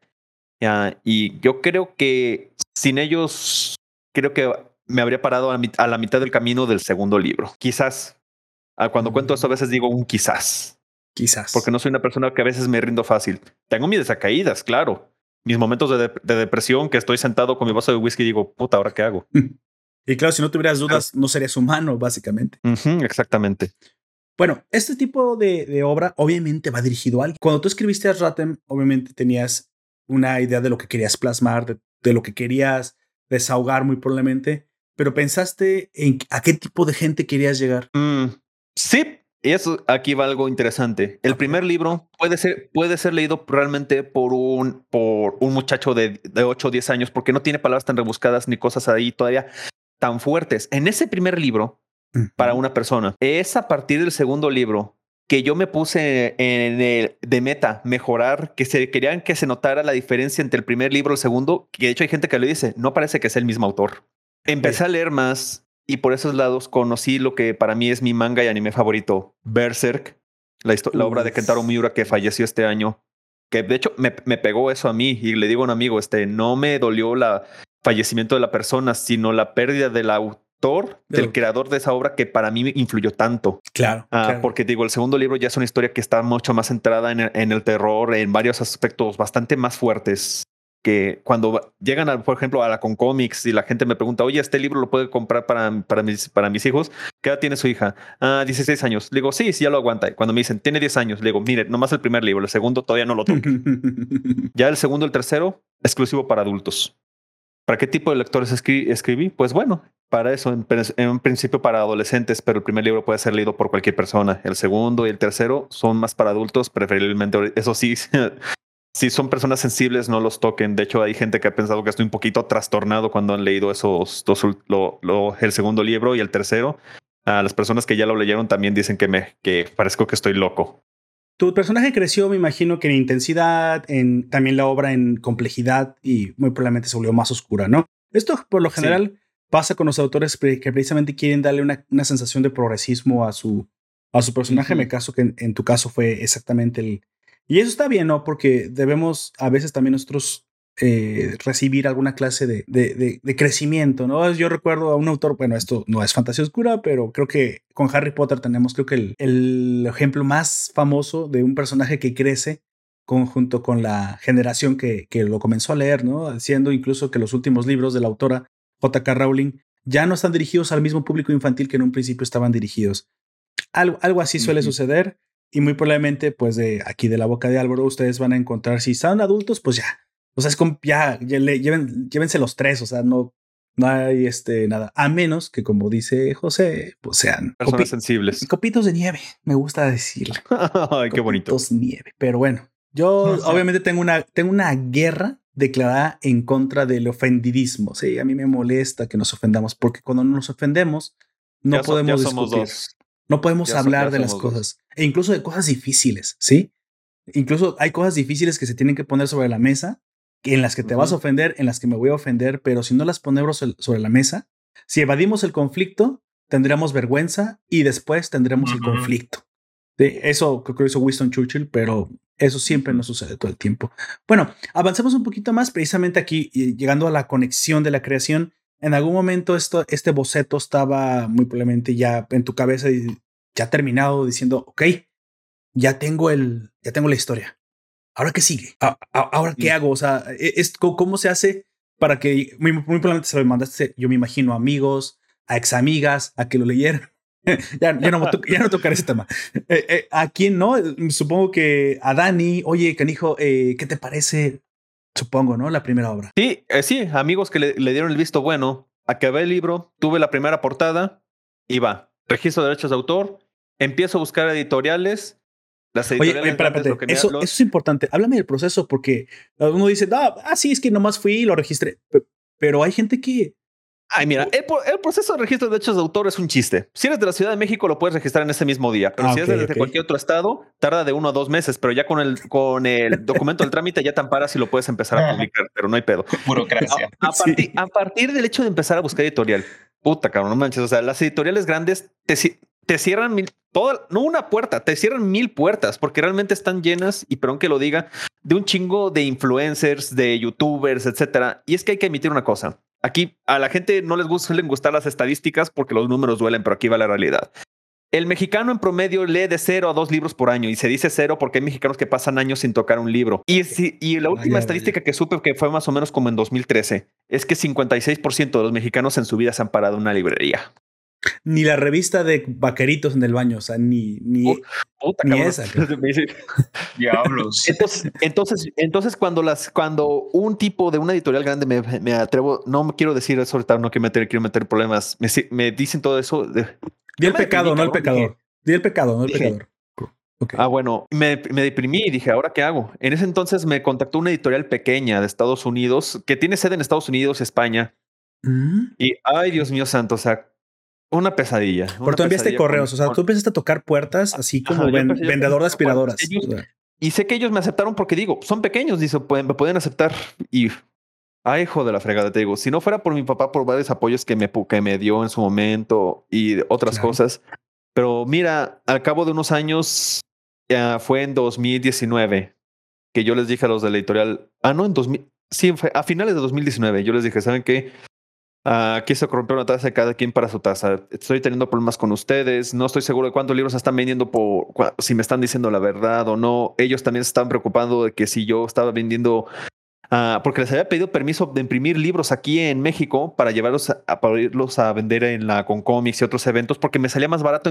[1.03, 3.75] y yo creo que sin ellos,
[4.13, 4.51] creo que
[4.87, 7.51] me habría parado a, la mitad del camino del segundo libro.
[7.59, 8.19] Quizás,
[8.77, 10.79] ah, cuando cuento esto a veces digo un quizás
[11.15, 11.53] Quizás.
[11.53, 13.39] porque no soy una persona que a veces me rindo fácil.
[13.69, 15.11] Tengo mis desacaídas, claro.
[15.45, 18.53] Mis momentos de, de depresión, que estoy sentado con mi vaso de whisky y digo,
[18.53, 19.27] puta, ¿ahora qué hago?
[20.05, 22.59] Y claro, si no tuvieras dudas, no serías humano, básicamente.
[23.01, 23.71] Exactamente.
[24.37, 27.37] Bueno, este tipo de, de obra obviamente va dirigido a alguien.
[27.39, 29.71] Cuando tú escribiste a Ratem, obviamente tenías
[30.07, 32.95] una idea de lo que querías plasmar, de, de lo que querías
[33.29, 37.89] desahogar muy probablemente, pero pensaste en a qué tipo de gente querías llegar.
[37.93, 38.25] Mm,
[38.75, 41.19] sí, y eso aquí va algo interesante.
[41.23, 46.19] El primer libro puede ser, puede ser leído realmente por un, por un muchacho de,
[46.23, 49.47] de 8 o 10 años, porque no tiene palabras tan rebuscadas ni cosas ahí todavía
[49.99, 50.67] tan fuertes.
[50.71, 51.81] En ese primer libro,
[52.35, 53.15] para una persona.
[53.19, 58.53] Es a partir del segundo libro que yo me puse en el de meta mejorar,
[58.55, 61.67] que se querían que se notara la diferencia entre el primer libro y el segundo,
[61.71, 64.03] que de hecho hay gente que lo dice, no parece que es el mismo autor.
[64.45, 68.13] Empecé a leer más y por esos lados conocí lo que para mí es mi
[68.13, 70.19] manga y anime favorito, Berserk,
[70.63, 71.31] la, la obra de.
[71.31, 73.03] Kentaro Miura que falleció este año,
[73.51, 75.97] que de hecho me, me pegó eso a mí y le digo a un amigo,
[75.97, 77.45] este, no me dolió la
[77.85, 81.93] fallecimiento de la persona, sino la pérdida de la, au- autor, del creador de esa
[81.93, 83.59] obra que para mí influyó tanto.
[83.73, 86.67] Claro, ah, Porque digo, el segundo libro ya es una historia que está mucho más
[86.67, 90.43] centrada en en el terror, en varios aspectos bastante más fuertes
[90.83, 94.23] que cuando llegan, a, por ejemplo, a la con cómics y la gente me pregunta,
[94.23, 97.57] oye, este libro lo puede comprar para, para, mis, para mis hijos, ¿qué edad tiene
[97.57, 97.95] su hija?
[98.19, 99.09] Ah, 16 años.
[99.11, 100.15] Le digo, sí, sí, ya lo aguanta.
[100.15, 102.83] Cuando me dicen, tiene 10 años, le digo, mire, nomás el primer libro, el segundo
[102.83, 103.41] todavía no lo toque.
[104.53, 106.95] ya el segundo, el tercero, exclusivo para adultos.
[107.65, 109.29] ¿Para qué tipo de lectores escribí?
[109.29, 110.55] Pues bueno, para eso,
[110.97, 114.39] en, un principio para adolescentes, pero el primer libro puede ser leído por cualquier persona.
[114.43, 117.95] El segundo y el tercero son más para adultos, preferiblemente, eso sí,
[118.95, 120.75] si son personas sensibles, no los toquen.
[120.75, 123.71] De hecho, hay gente que ha pensado que estoy un poquito trastornado cuando han leído
[123.71, 124.45] esos dos,
[125.41, 126.77] el segundo libro y el tercero.
[127.25, 130.33] A las personas que ya lo leyeron también dicen que me que parezco que estoy
[130.33, 130.84] loco.
[131.37, 136.33] Tu personaje creció, me imagino que en intensidad, en también la obra en complejidad y
[136.37, 137.85] muy probablemente se volvió más oscura, ¿no?
[138.11, 139.19] Esto por lo general
[139.49, 143.67] pasa con los autores que precisamente quieren darle una, una sensación de progresismo a su,
[144.13, 144.75] a su personaje.
[144.75, 147.01] Me caso que en, tu caso fue exactamente el,
[147.47, 148.23] y eso está bien, ¿no?
[148.23, 150.47] Porque debemos a veces también nosotros
[150.81, 154.29] eh, recibir alguna clase de, de, de, crecimiento, ¿no?
[154.33, 157.89] Yo recuerdo a un autor, bueno, esto no es fantasía oscura, pero creo que con
[157.93, 162.61] Harry Potter tenemos, creo que el, el ejemplo más famoso de un personaje que crece
[163.05, 166.39] conjunto con la generación que, que lo comenzó a leer, ¿no?
[166.39, 168.47] Siendo incluso que los últimos libros de la autora
[168.81, 169.13] J.K.
[169.13, 173.07] Rowling ya no están dirigidos al mismo público infantil que en un principio estaban dirigidos.
[173.71, 175.19] Algo, algo así suele suceder.
[175.51, 178.81] Y muy probablemente, pues de aquí de la boca de Álvaro, ustedes van a encontrar,
[178.81, 180.04] si son adultos, pues ya.
[180.35, 183.33] O sea, es como, ya, lleven, llévense los tres, o sea, no,
[183.77, 184.91] no hay este, nada.
[184.95, 188.45] A menos que, como dice José, pues sean personas sensibles.
[188.47, 190.35] Copitos de nieve, me gusta decirlo.
[190.91, 191.51] Ay, qué bonito.
[191.51, 192.11] Copitos nieve.
[192.17, 193.07] Pero bueno, yo
[193.45, 197.95] obviamente tengo una, tengo una guerra declarada en contra del ofendidismo.
[197.95, 201.15] Sí, a mí me molesta que nos ofendamos porque cuando nos ofendemos
[201.61, 202.67] no podemos discutir.
[203.27, 204.77] No podemos hablar de las cosas.
[204.95, 206.71] E incluso de cosas difíciles, ¿sí?
[207.33, 209.99] Incluso hay cosas difíciles que se tienen que poner sobre la mesa,
[210.45, 212.83] en las que te vas a ofender, en las que me voy a ofender, pero
[212.83, 214.47] si no las ponemos sobre la mesa,
[214.87, 219.45] si evadimos el conflicto, tendremos vergüenza y después tendremos el conflicto.
[219.97, 223.91] De eso creo que hizo Winston Churchill, pero eso siempre no sucede todo el tiempo.
[224.27, 228.53] Bueno, avancemos un poquito más, precisamente aquí, llegando a la conexión de la creación
[228.85, 233.17] en algún momento esto, este boceto estaba muy probablemente ya en tu cabeza y
[233.55, 234.83] ya terminado diciendo, ok,
[235.73, 237.57] ya tengo el, ya tengo la historia.
[238.15, 238.75] Ahora qué sigue?
[239.11, 239.89] Ahora qué hago?
[239.89, 241.65] O sea, e, es, ¿cómo se hace
[241.99, 246.47] para que muy, probablemente se lo mandaste, yo me imagino, amigos, a ex amigas, a
[246.47, 247.11] que lo leyeran?
[247.79, 249.27] ya, ya, no, ya no tocar ese tema.
[249.53, 250.75] Eh, eh, ¿A quién no?
[251.09, 254.63] Supongo que a Dani, oye, canijo, eh, ¿qué te parece
[255.15, 255.69] Supongo, ¿no?
[255.69, 256.31] La primera obra.
[256.35, 258.89] Sí, eh, sí, amigos que le, dieron el visto bueno.
[259.07, 261.23] Acabé el libro, tuve la primera portada
[261.67, 262.11] y va.
[262.27, 263.39] Registro de derechos de autor,
[263.79, 265.39] empiezo a buscar editoriales.
[265.95, 268.07] Las editoriales oye, eso, eso, es importante.
[268.11, 269.27] Háblame del proceso porque
[269.57, 271.99] uno dice, ah, ah, sí, es que nomás fui y lo registré.
[272.59, 273.55] Pero hay gente que
[274.09, 276.89] Ay, mira, el, proceso de registro de derechos de autor es un chiste.
[276.93, 279.13] Si eres de la Ciudad de México, lo puedes registrar en ese mismo día.
[279.15, 281.77] Pero ah, si eres de cualquier otro estado, tarda de uno a dos meses.
[281.77, 284.87] Pero ya con el, con el documento del trámite ya te amparas y lo puedes
[284.89, 286.25] empezar a publicar, pero no hay pedo.
[286.45, 287.09] Burocracia.
[287.19, 289.65] A, partir, del hecho de empezar a buscar editorial,
[290.01, 290.83] puta cabrón, no manches.
[290.83, 292.35] O sea, las editoriales grandes te,
[292.85, 297.25] te cierran mil, toda, no una puerta, te cierran mil puertas porque realmente están llenas,
[297.29, 298.09] y perdón que lo diga,
[298.43, 301.63] de un chingo de influencers, de youtubers, etcétera.
[301.65, 302.79] Y es que hay que emitir una cosa.
[303.01, 306.75] Aquí a la gente no les suelen gustar las estadísticas porque los números duelen, pero
[306.75, 307.51] aquí va la realidad.
[308.11, 311.09] El mexicano en promedio lee de cero a dos libros por año y se dice
[311.09, 313.43] cero porque hay mexicanos que pasan años sin tocar un libro.
[313.45, 313.61] Y,
[313.99, 317.45] y la última estadística que supe que fue más o menos como en 2013 es
[317.45, 320.71] que 56% de los mexicanos en su vida se han parado en una librería.
[321.43, 324.55] Ni la revista de vaqueritos en el baño, o sea, ni, ni,
[325.23, 325.63] ni esa.
[326.97, 327.63] Diablos.
[327.69, 332.63] Entonces, entonces, entonces, cuando las, cuando un tipo de una editorial grande me, me atrevo,
[332.65, 336.01] no me quiero decir eso ahorita, no quiero meter, quiero meter problemas, me, me dicen
[336.01, 336.45] todo eso.
[336.45, 336.67] De,
[337.17, 338.37] Di el pecado, no el pecador.
[338.63, 339.69] Di el pecado, no el pecador.
[340.57, 342.91] Ah, bueno, me, me, deprimí y dije, ¿ahora qué hago?
[342.99, 346.81] En ese entonces me contactó una editorial pequeña de Estados Unidos que tiene sede en
[346.81, 347.95] Estados Unidos, España.
[348.43, 348.95] Mm.
[348.97, 350.49] Y, ay, Dios mío santo, o sea,
[351.17, 351.87] una pesadilla.
[351.99, 355.67] Pero tú enviaste correos, o sea, tú empezaste a tocar puertas así como vendedor de
[355.67, 356.15] aspiradoras.
[356.99, 360.13] y sé que ellos me aceptaron porque digo, son pequeños, dice, pueden, me pueden aceptar.
[360.51, 360.69] Y,
[361.43, 363.89] ay, hijo de la fregada, te digo, si no fuera por mi papá, por varios
[363.89, 367.41] apoyos que me, que me dio en su momento y otras cosas.
[367.93, 370.21] Pero mira, al cabo de unos años,
[370.69, 372.55] ya fue en 2019
[373.13, 375.89] que yo les dije a los de la editorial, ah, no, en 2000, sí, fue
[375.95, 377.93] a finales de 2019, yo les dije, ¿saben qué?
[378.67, 380.99] Aquí se corrompió una taza de cada quien para su taza.
[381.11, 382.73] Estoy teniendo problemas con ustedes.
[382.73, 386.27] No estoy seguro de cuántos libros están vendiendo por si me están diciendo la verdad
[386.27, 386.73] o no.
[386.79, 389.45] Ellos también se están preocupando de que si yo estaba vendiendo
[390.11, 394.21] Ah, porque les había pedido permiso de imprimir libros aquí en México para llevarlos a,
[394.21, 394.35] para
[394.77, 397.69] a vender en la Concomics y otros eventos, porque me salía más barato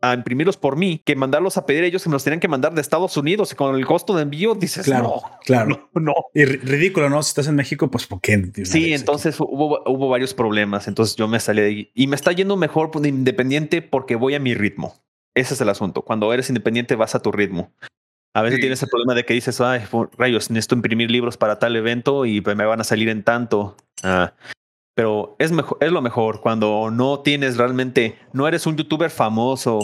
[0.00, 2.74] a imprimirlos por mí que mandarlos a pedir ellos que me los tenían que mandar
[2.74, 6.44] de Estados Unidos y con el costo de envío dices claro, no, claro, no, Y
[6.44, 7.22] ridículo, ¿no?
[7.22, 8.50] Si estás en México, pues ¿por qué?
[8.64, 10.88] Sí, entonces hubo, hubo varios problemas.
[10.88, 14.40] Entonces yo me salí de ahí y me está yendo mejor independiente porque voy a
[14.40, 14.94] mi ritmo.
[15.34, 16.02] Ese es el asunto.
[16.02, 17.72] Cuando eres independiente vas a tu ritmo.
[18.34, 19.80] A veces tienes el problema de que dices, ay,
[20.18, 23.78] rayos, necesito imprimir libros para tal evento y pues me van a salir en tanto.
[24.02, 24.34] Ah,
[24.96, 29.78] pero es, mejor, es lo mejor cuando no tienes realmente, no eres un youtuber famoso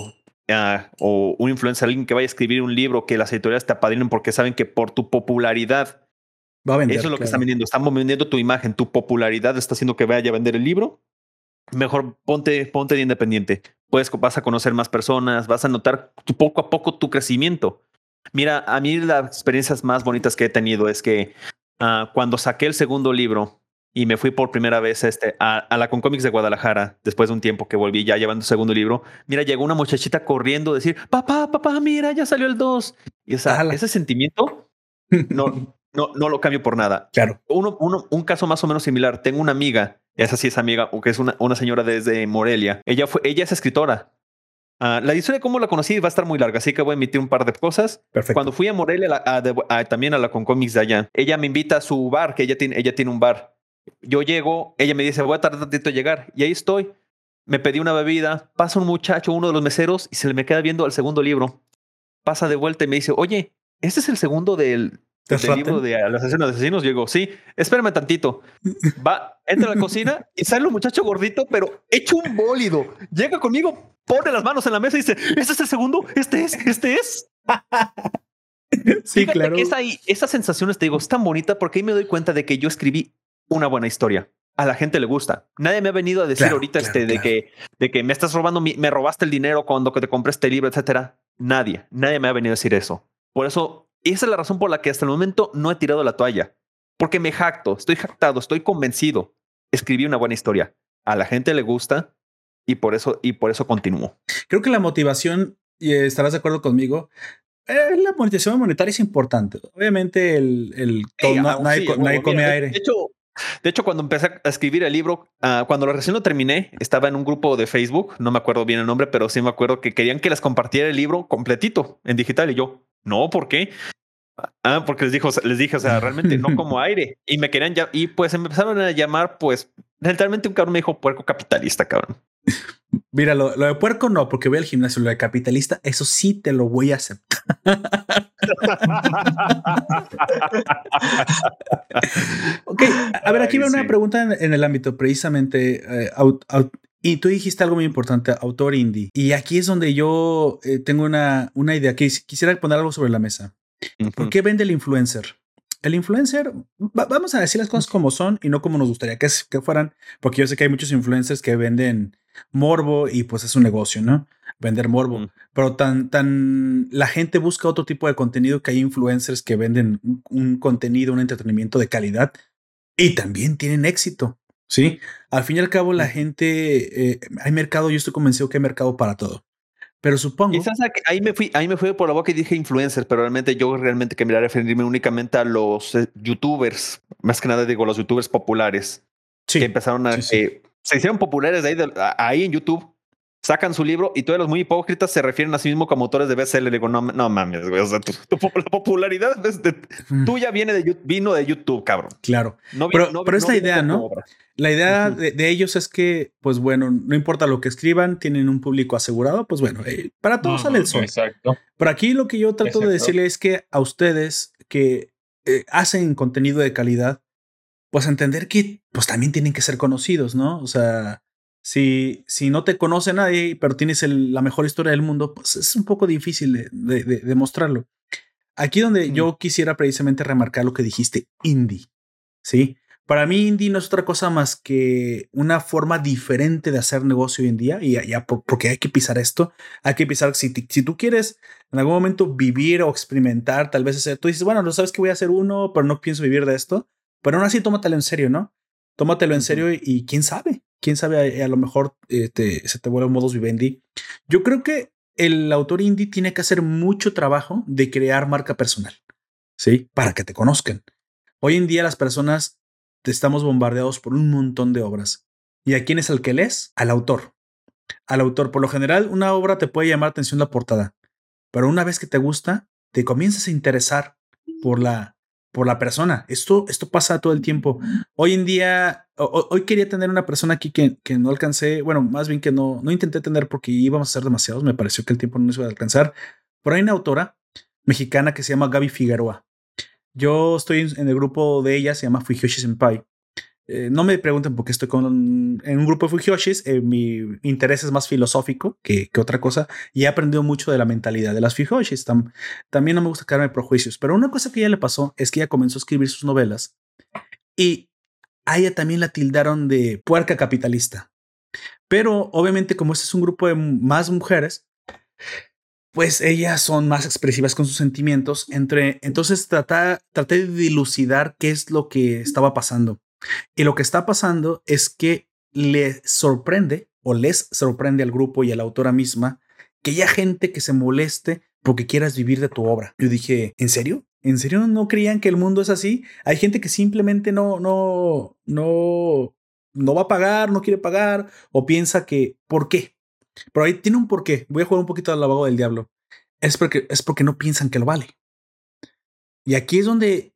[0.51, 3.75] ah, o un influencer, alguien que vaya a escribir un libro que las editoriales te
[3.75, 6.09] apadrinen porque saben que por tu popularidad,
[6.69, 9.59] Va a vender, eso es lo que están vendiendo, están vendiendo tu imagen, tu popularidad
[9.59, 11.03] está haciendo que vaya a vender el libro.
[11.73, 13.63] Mejor ponte, ponte de independiente.
[13.91, 17.83] Puedes, vas a conocer más personas, vas a notar poco a poco tu crecimiento
[18.33, 21.35] Mira, a mí las experiencias más bonitas que he tenido es que
[21.81, 23.62] uh, cuando saqué el segundo libro
[23.95, 27.34] y me fui por primera vez este, a, a la Concomics de Guadalajara, después de
[27.34, 30.97] un tiempo que volví ya llevando segundo libro, mira, llegó una muchachita corriendo a decir,
[31.11, 32.95] papá, papá, mira, ya salió el 2.
[33.26, 34.70] Y esa, ese sentimiento
[35.28, 37.11] no, no, no lo cambio por nada.
[37.12, 37.40] Claro.
[37.49, 39.22] Uno, uno, un caso más o menos similar.
[39.22, 42.80] Tengo una amiga, esa sí es amiga, que es una, una señora desde Morelia.
[42.86, 44.12] Ella, fue, ella es escritora
[44.84, 46.95] Ah, la historia de cómo la conocí va a estar muy larga, así que voy
[46.95, 48.03] a emitir un par de cosas.
[48.11, 48.34] Perfecto.
[48.34, 49.22] Cuando fui a Morelia,
[49.88, 52.76] también a la Concomics de allá, ella me invita a su bar, que ella tiene,
[52.76, 53.52] ella tiene un bar.
[54.01, 56.93] Yo llego, ella me dice, voy a tardar tantito en llegar, y ahí estoy.
[57.45, 60.45] Me pedí una bebida, pasa un muchacho, uno de los meseros, y se le me
[60.45, 61.61] queda viendo al segundo libro.
[62.24, 65.99] Pasa de vuelta y me dice, oye, este es el segundo del, del libro de
[66.09, 66.83] los asesinos de asesinos.
[66.83, 68.43] Yo digo, sí, espérame tantito.
[69.07, 72.95] Va, entra a la cocina y sale un muchacho gordito, pero hecho un bólido.
[73.11, 76.05] Llega conmigo, pone las manos en la mesa y dice, ¿este es el segundo?
[76.14, 76.55] ¿Este es?
[76.66, 77.28] ¿Este es?
[79.05, 79.57] sí, claro.
[79.57, 82.59] esa, esa sensación, te digo, es tan bonita porque ahí me doy cuenta de que
[82.59, 83.12] yo escribí
[83.49, 84.30] una buena historia.
[84.57, 85.49] A la gente le gusta.
[85.59, 88.61] Nadie me ha venido a decir ahorita este de que de que me estás robando,
[88.61, 91.18] me robaste el dinero cuando te compré este libro, etcétera.
[91.38, 93.09] Nadie, nadie me ha venido a decir eso.
[93.32, 96.05] Por eso, esa es la razón por la que hasta el momento no he tirado
[96.05, 96.55] la toalla.
[96.99, 99.34] Porque me jacto, estoy jactado, estoy convencido.
[99.72, 100.76] Escribí una buena historia.
[101.05, 102.14] A la gente le gusta
[102.66, 104.18] y por eso, y por eso continúo.
[104.49, 107.09] Creo que la motivación, y estarás de acuerdo conmigo,
[107.66, 109.61] eh, la motivación monetaria es importante.
[109.72, 111.03] Obviamente, el, el
[111.43, 112.70] nadie, come aire.
[112.70, 113.11] De hecho,
[113.62, 117.09] de hecho, cuando empecé a escribir el libro, uh, cuando lo recién lo terminé, estaba
[117.09, 119.80] en un grupo de Facebook, no me acuerdo bien el nombre, pero sí me acuerdo
[119.80, 123.70] que querían que les compartiera el libro completito en digital y yo, no, ¿por qué?
[124.62, 127.18] Ah, porque les dijo, les dije, o sea, realmente no como aire.
[127.26, 129.70] Y me querían ya, y pues empezaron a llamar, pues,
[130.01, 132.16] literalmente un cabrón me dijo puerco capitalista, cabrón.
[133.11, 135.03] Mira, lo, de puerco no, porque voy al gimnasio.
[135.03, 137.43] Lo de capitalista, eso sí te lo voy a aceptar.
[142.64, 142.82] ok,
[143.24, 145.82] a ver, aquí veo una pregunta en, el ámbito precisamente.
[145.88, 146.11] Eh,
[147.03, 149.11] y tú dijiste algo muy importante, autor indie.
[149.12, 153.11] Y aquí es donde yo eh, tengo una, una idea que quisiera poner algo sobre
[153.11, 153.55] la mesa.
[154.14, 155.34] ¿Por qué vende el influencer?
[155.82, 159.26] El influencer, vamos a decir las cosas como son y no como nos gustaría que,
[159.51, 162.16] que fueran, porque yo sé que hay muchos influencers que venden
[162.51, 164.26] morbo y pues es un negocio, ¿no?
[164.59, 165.30] Vender morbo.
[165.53, 170.01] Pero tan, tan, la gente busca otro tipo de contenido que hay influencers que venden
[170.30, 172.33] un, contenido, un entretenimiento de calidad
[172.97, 174.39] y también tienen éxito.
[174.68, 178.57] Sí, al fin y al cabo la gente, eh, hay mercado, yo estoy convencido que
[178.57, 179.45] hay mercado para todo.
[180.03, 180.53] Pero supongo.
[180.53, 183.55] Quizás ahí me fui, ahí me fui por la boca y dije influencers, pero realmente
[183.55, 188.28] yo realmente quería referirme únicamente a los eh, youtubers, más que nada digo los youtubers
[188.28, 189.05] populares,
[189.47, 191.76] sí, que empezaron a, eh, se hicieron populares de ahí,
[192.18, 192.93] ahí en YouTube,
[193.43, 196.28] sacan su libro y todos los muy hipócritas se refieren a sí mismo como autores
[196.28, 196.64] de bestseller.
[196.64, 197.80] Le digo, no, no mames, güey.
[197.80, 199.33] O sea, tu, la popularidad
[200.24, 202.11] tuya viene de, vino de YouTube, cabrón.
[202.20, 202.57] Claro.
[202.91, 204.11] pero, pero esta idea, ¿no?
[204.57, 208.61] La idea de, ellos es que, pues bueno, no importa lo que escriban, tienen un
[208.61, 211.03] público asegurado, pues bueno, eh, para todos sale el sol.
[211.03, 211.57] Exacto.
[211.76, 215.12] Pero aquí lo que yo trato de decirle es que a ustedes que
[215.47, 217.22] eh, hacen contenido de calidad,
[217.93, 220.59] pues entender que pues también tienen que ser conocidos, ¿no?
[220.61, 221.22] O sea,
[221.62, 225.76] si, si no te conoce nadie, pero tienes la mejor historia del mundo, pues es
[225.76, 227.86] un poco difícil de, demostrarlo.
[228.57, 231.84] Aquí donde yo quisiera precisamente remarcar lo que dijiste, indie,
[232.43, 232.78] ¿sí?
[233.05, 237.43] Para mí indie no es otra cosa más que una forma diferente de hacer negocio
[237.43, 240.82] hoy en día y ya porque hay que pisar esto, hay que pisar, si, si
[240.82, 241.36] tú quieres
[241.70, 245.03] en algún momento vivir o experimentar, tal vez hacer, tú dices, bueno, no sabes que
[245.03, 246.88] voy a hacer uno, pero no pienso vivir de esto,
[247.23, 248.53] pero aún así tómatelo en serio, ¿no?
[248.97, 253.07] tómatelo en serio y, quién sabe, quién sabe, a, lo mejor este, se te vuelve
[253.07, 253.83] un modus vivendi.
[254.29, 258.95] Yo creo que el autor indie tiene que hacer mucho trabajo de crear marca personal,
[259.57, 259.91] ¿sí?
[259.95, 260.83] Para que te conozcan.
[261.41, 262.59] Hoy en día las personas
[263.05, 265.27] estamos bombardeados por un montón de obras.
[265.64, 266.73] ¿Y a quién es el que lees?
[266.77, 267.35] Al autor.
[268.07, 268.51] Al autor.
[268.51, 270.95] Por lo general, una obra te puede llamar atención la portada,
[271.51, 274.16] pero una vez que te gusta, te comienzas a interesar
[274.62, 275.16] por la,
[275.53, 276.25] por la persona.
[276.29, 277.79] Esto, esto pasa todo el tiempo.
[278.15, 282.29] Hoy en día, hoy quería tener una persona aquí que, que, no alcancé, bueno, más
[282.29, 285.19] bien que no, no intenté tener porque íbamos a ser demasiados, me pareció que el
[285.19, 286.15] tiempo no nos iba a alcanzar,
[286.63, 287.37] pero hay una autora
[287.85, 289.45] mexicana que se llama Gaby Figueroa.
[290.15, 293.03] Yo estoy en el grupo de ella, se llama Fujoshi Senpai.
[293.69, 296.67] Eh, no me pregunten por qué estoy con, en un grupo de Fujoshis.
[296.67, 300.79] Eh, mi interés es más filosófico que, que, otra cosa y he aprendido mucho de
[300.79, 302.05] la mentalidad de las Fujoshis.
[302.05, 305.41] también no me gusta quedarme prejuicios, pero una cosa que ella le pasó es que
[305.41, 306.77] ella comenzó a escribir sus novelas
[307.57, 307.91] y
[308.45, 311.13] a ella también la tildaron de puerca capitalista.
[311.89, 314.67] Pero obviamente, como este es un grupo de más mujeres,
[315.93, 318.47] pues ellas son más expresivas con sus sentimientos.
[318.51, 319.99] Entonces traté
[320.39, 323.01] de dilucidar qué es lo que estaba pasando.
[323.55, 328.53] Y lo que está pasando es que le sorprende o les sorprende al grupo y
[328.53, 329.41] a la autora misma
[329.83, 332.95] que haya gente que se moleste porque quieras vivir de tu obra.
[332.99, 334.05] Yo dije, ¿en serio?
[334.23, 336.05] ¿En serio no creían que el mundo es así?
[336.25, 339.35] Hay gente que simplemente no, no, no,
[339.75, 342.97] no va a pagar, no quiere pagar o piensa que, ¿por qué?
[343.53, 344.47] Pero ahí tiene un porqué.
[344.49, 345.91] Voy a jugar un poquito al lavado del diablo.
[346.41, 348.07] Es porque, es porque no piensan que lo vale.
[349.45, 350.35] Y aquí es donde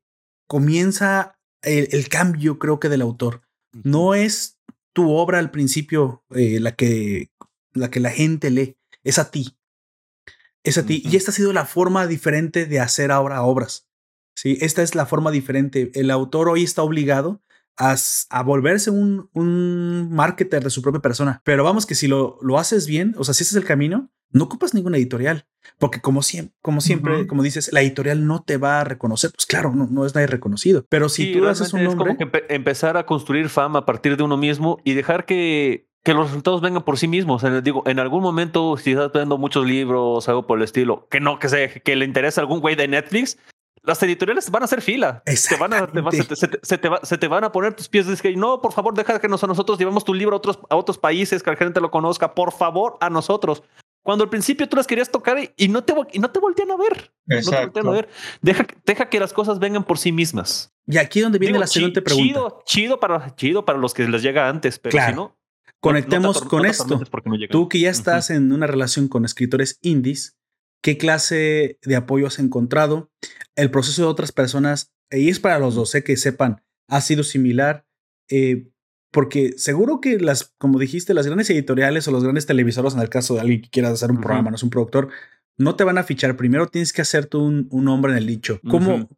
[0.49, 1.36] comienza
[1.67, 3.43] el, cambio, creo que del autor.
[3.73, 4.59] No es
[4.93, 7.31] tu obra al principio eh, la, que,
[7.75, 9.59] la que la gente lee, es a ti.
[10.65, 11.03] Es a ti.
[11.05, 13.89] Y esta ha sido la forma diferente de hacer ahora obras.
[14.35, 15.91] Sí, esta es la forma diferente.
[15.95, 17.43] El autor hoy está obligado
[17.77, 17.95] a,
[18.31, 21.41] a, volverse un, un marketer de su propia persona.
[21.45, 24.11] Pero vamos que si lo, lo haces bien, o sea, si ese es el camino,
[24.31, 25.47] no ocupas ninguna editorial,
[25.79, 29.31] porque como siempre, como siempre, como dices, la editorial no te va a reconocer.
[29.33, 30.85] Pues claro, no, no es nadie reconocido.
[30.89, 34.17] Pero si tú haces un nombre, es como que empezar a construir fama a partir
[34.17, 37.43] de uno mismo y dejar que que los resultados vengan por sí mismos.
[37.65, 41.41] digo, en algún momento, si estás viendo muchos libros, algo por el estilo, que no,
[41.41, 43.39] que se, que le interesa a algún güey de Netflix,
[43.87, 45.23] las editoriales van a hacer fila.
[45.27, 45.89] Se, van a,
[47.03, 48.07] se, te van a poner tus pies.
[48.07, 50.99] de que no, por favor, deja que nosotros llevemos tu libro a otros, a otros
[50.99, 52.35] países, que la gente lo conozca.
[52.35, 53.63] Por favor, a nosotros.
[54.03, 56.77] Cuando al principio tú las querías tocar y no te, y no te voltean a
[56.77, 57.13] ver.
[57.29, 57.83] Exacto.
[57.83, 58.09] No te a ver.
[58.41, 60.73] Deja, deja que las cosas vengan por sí mismas.
[60.87, 62.29] Y aquí donde viene la siguiente pregunta.
[62.29, 65.37] Chido, chido, para, chido para los que les llega antes, pero si no.
[65.81, 67.01] Conectemos con esto.
[67.51, 70.37] tú que ya estás en una relación con escritores indies,
[70.83, 73.11] ¿qué clase de apoyo has encontrado?
[73.55, 77.23] El proceso de otras personas, y es para los dos, sé que sepan, ha sido
[77.23, 77.87] similar.
[78.29, 78.71] Eh,
[79.13, 83.09] porque seguro que las, como dijiste, las grandes editoriales o los grandes televisores, en el
[83.09, 85.09] caso de alguien que quiera hacer un programa, no es un productor,
[85.57, 86.37] no te van a fichar.
[86.37, 88.61] Primero tienes que hacerte un, un nombre en el dicho.
[88.69, 89.09] ¿Cómo,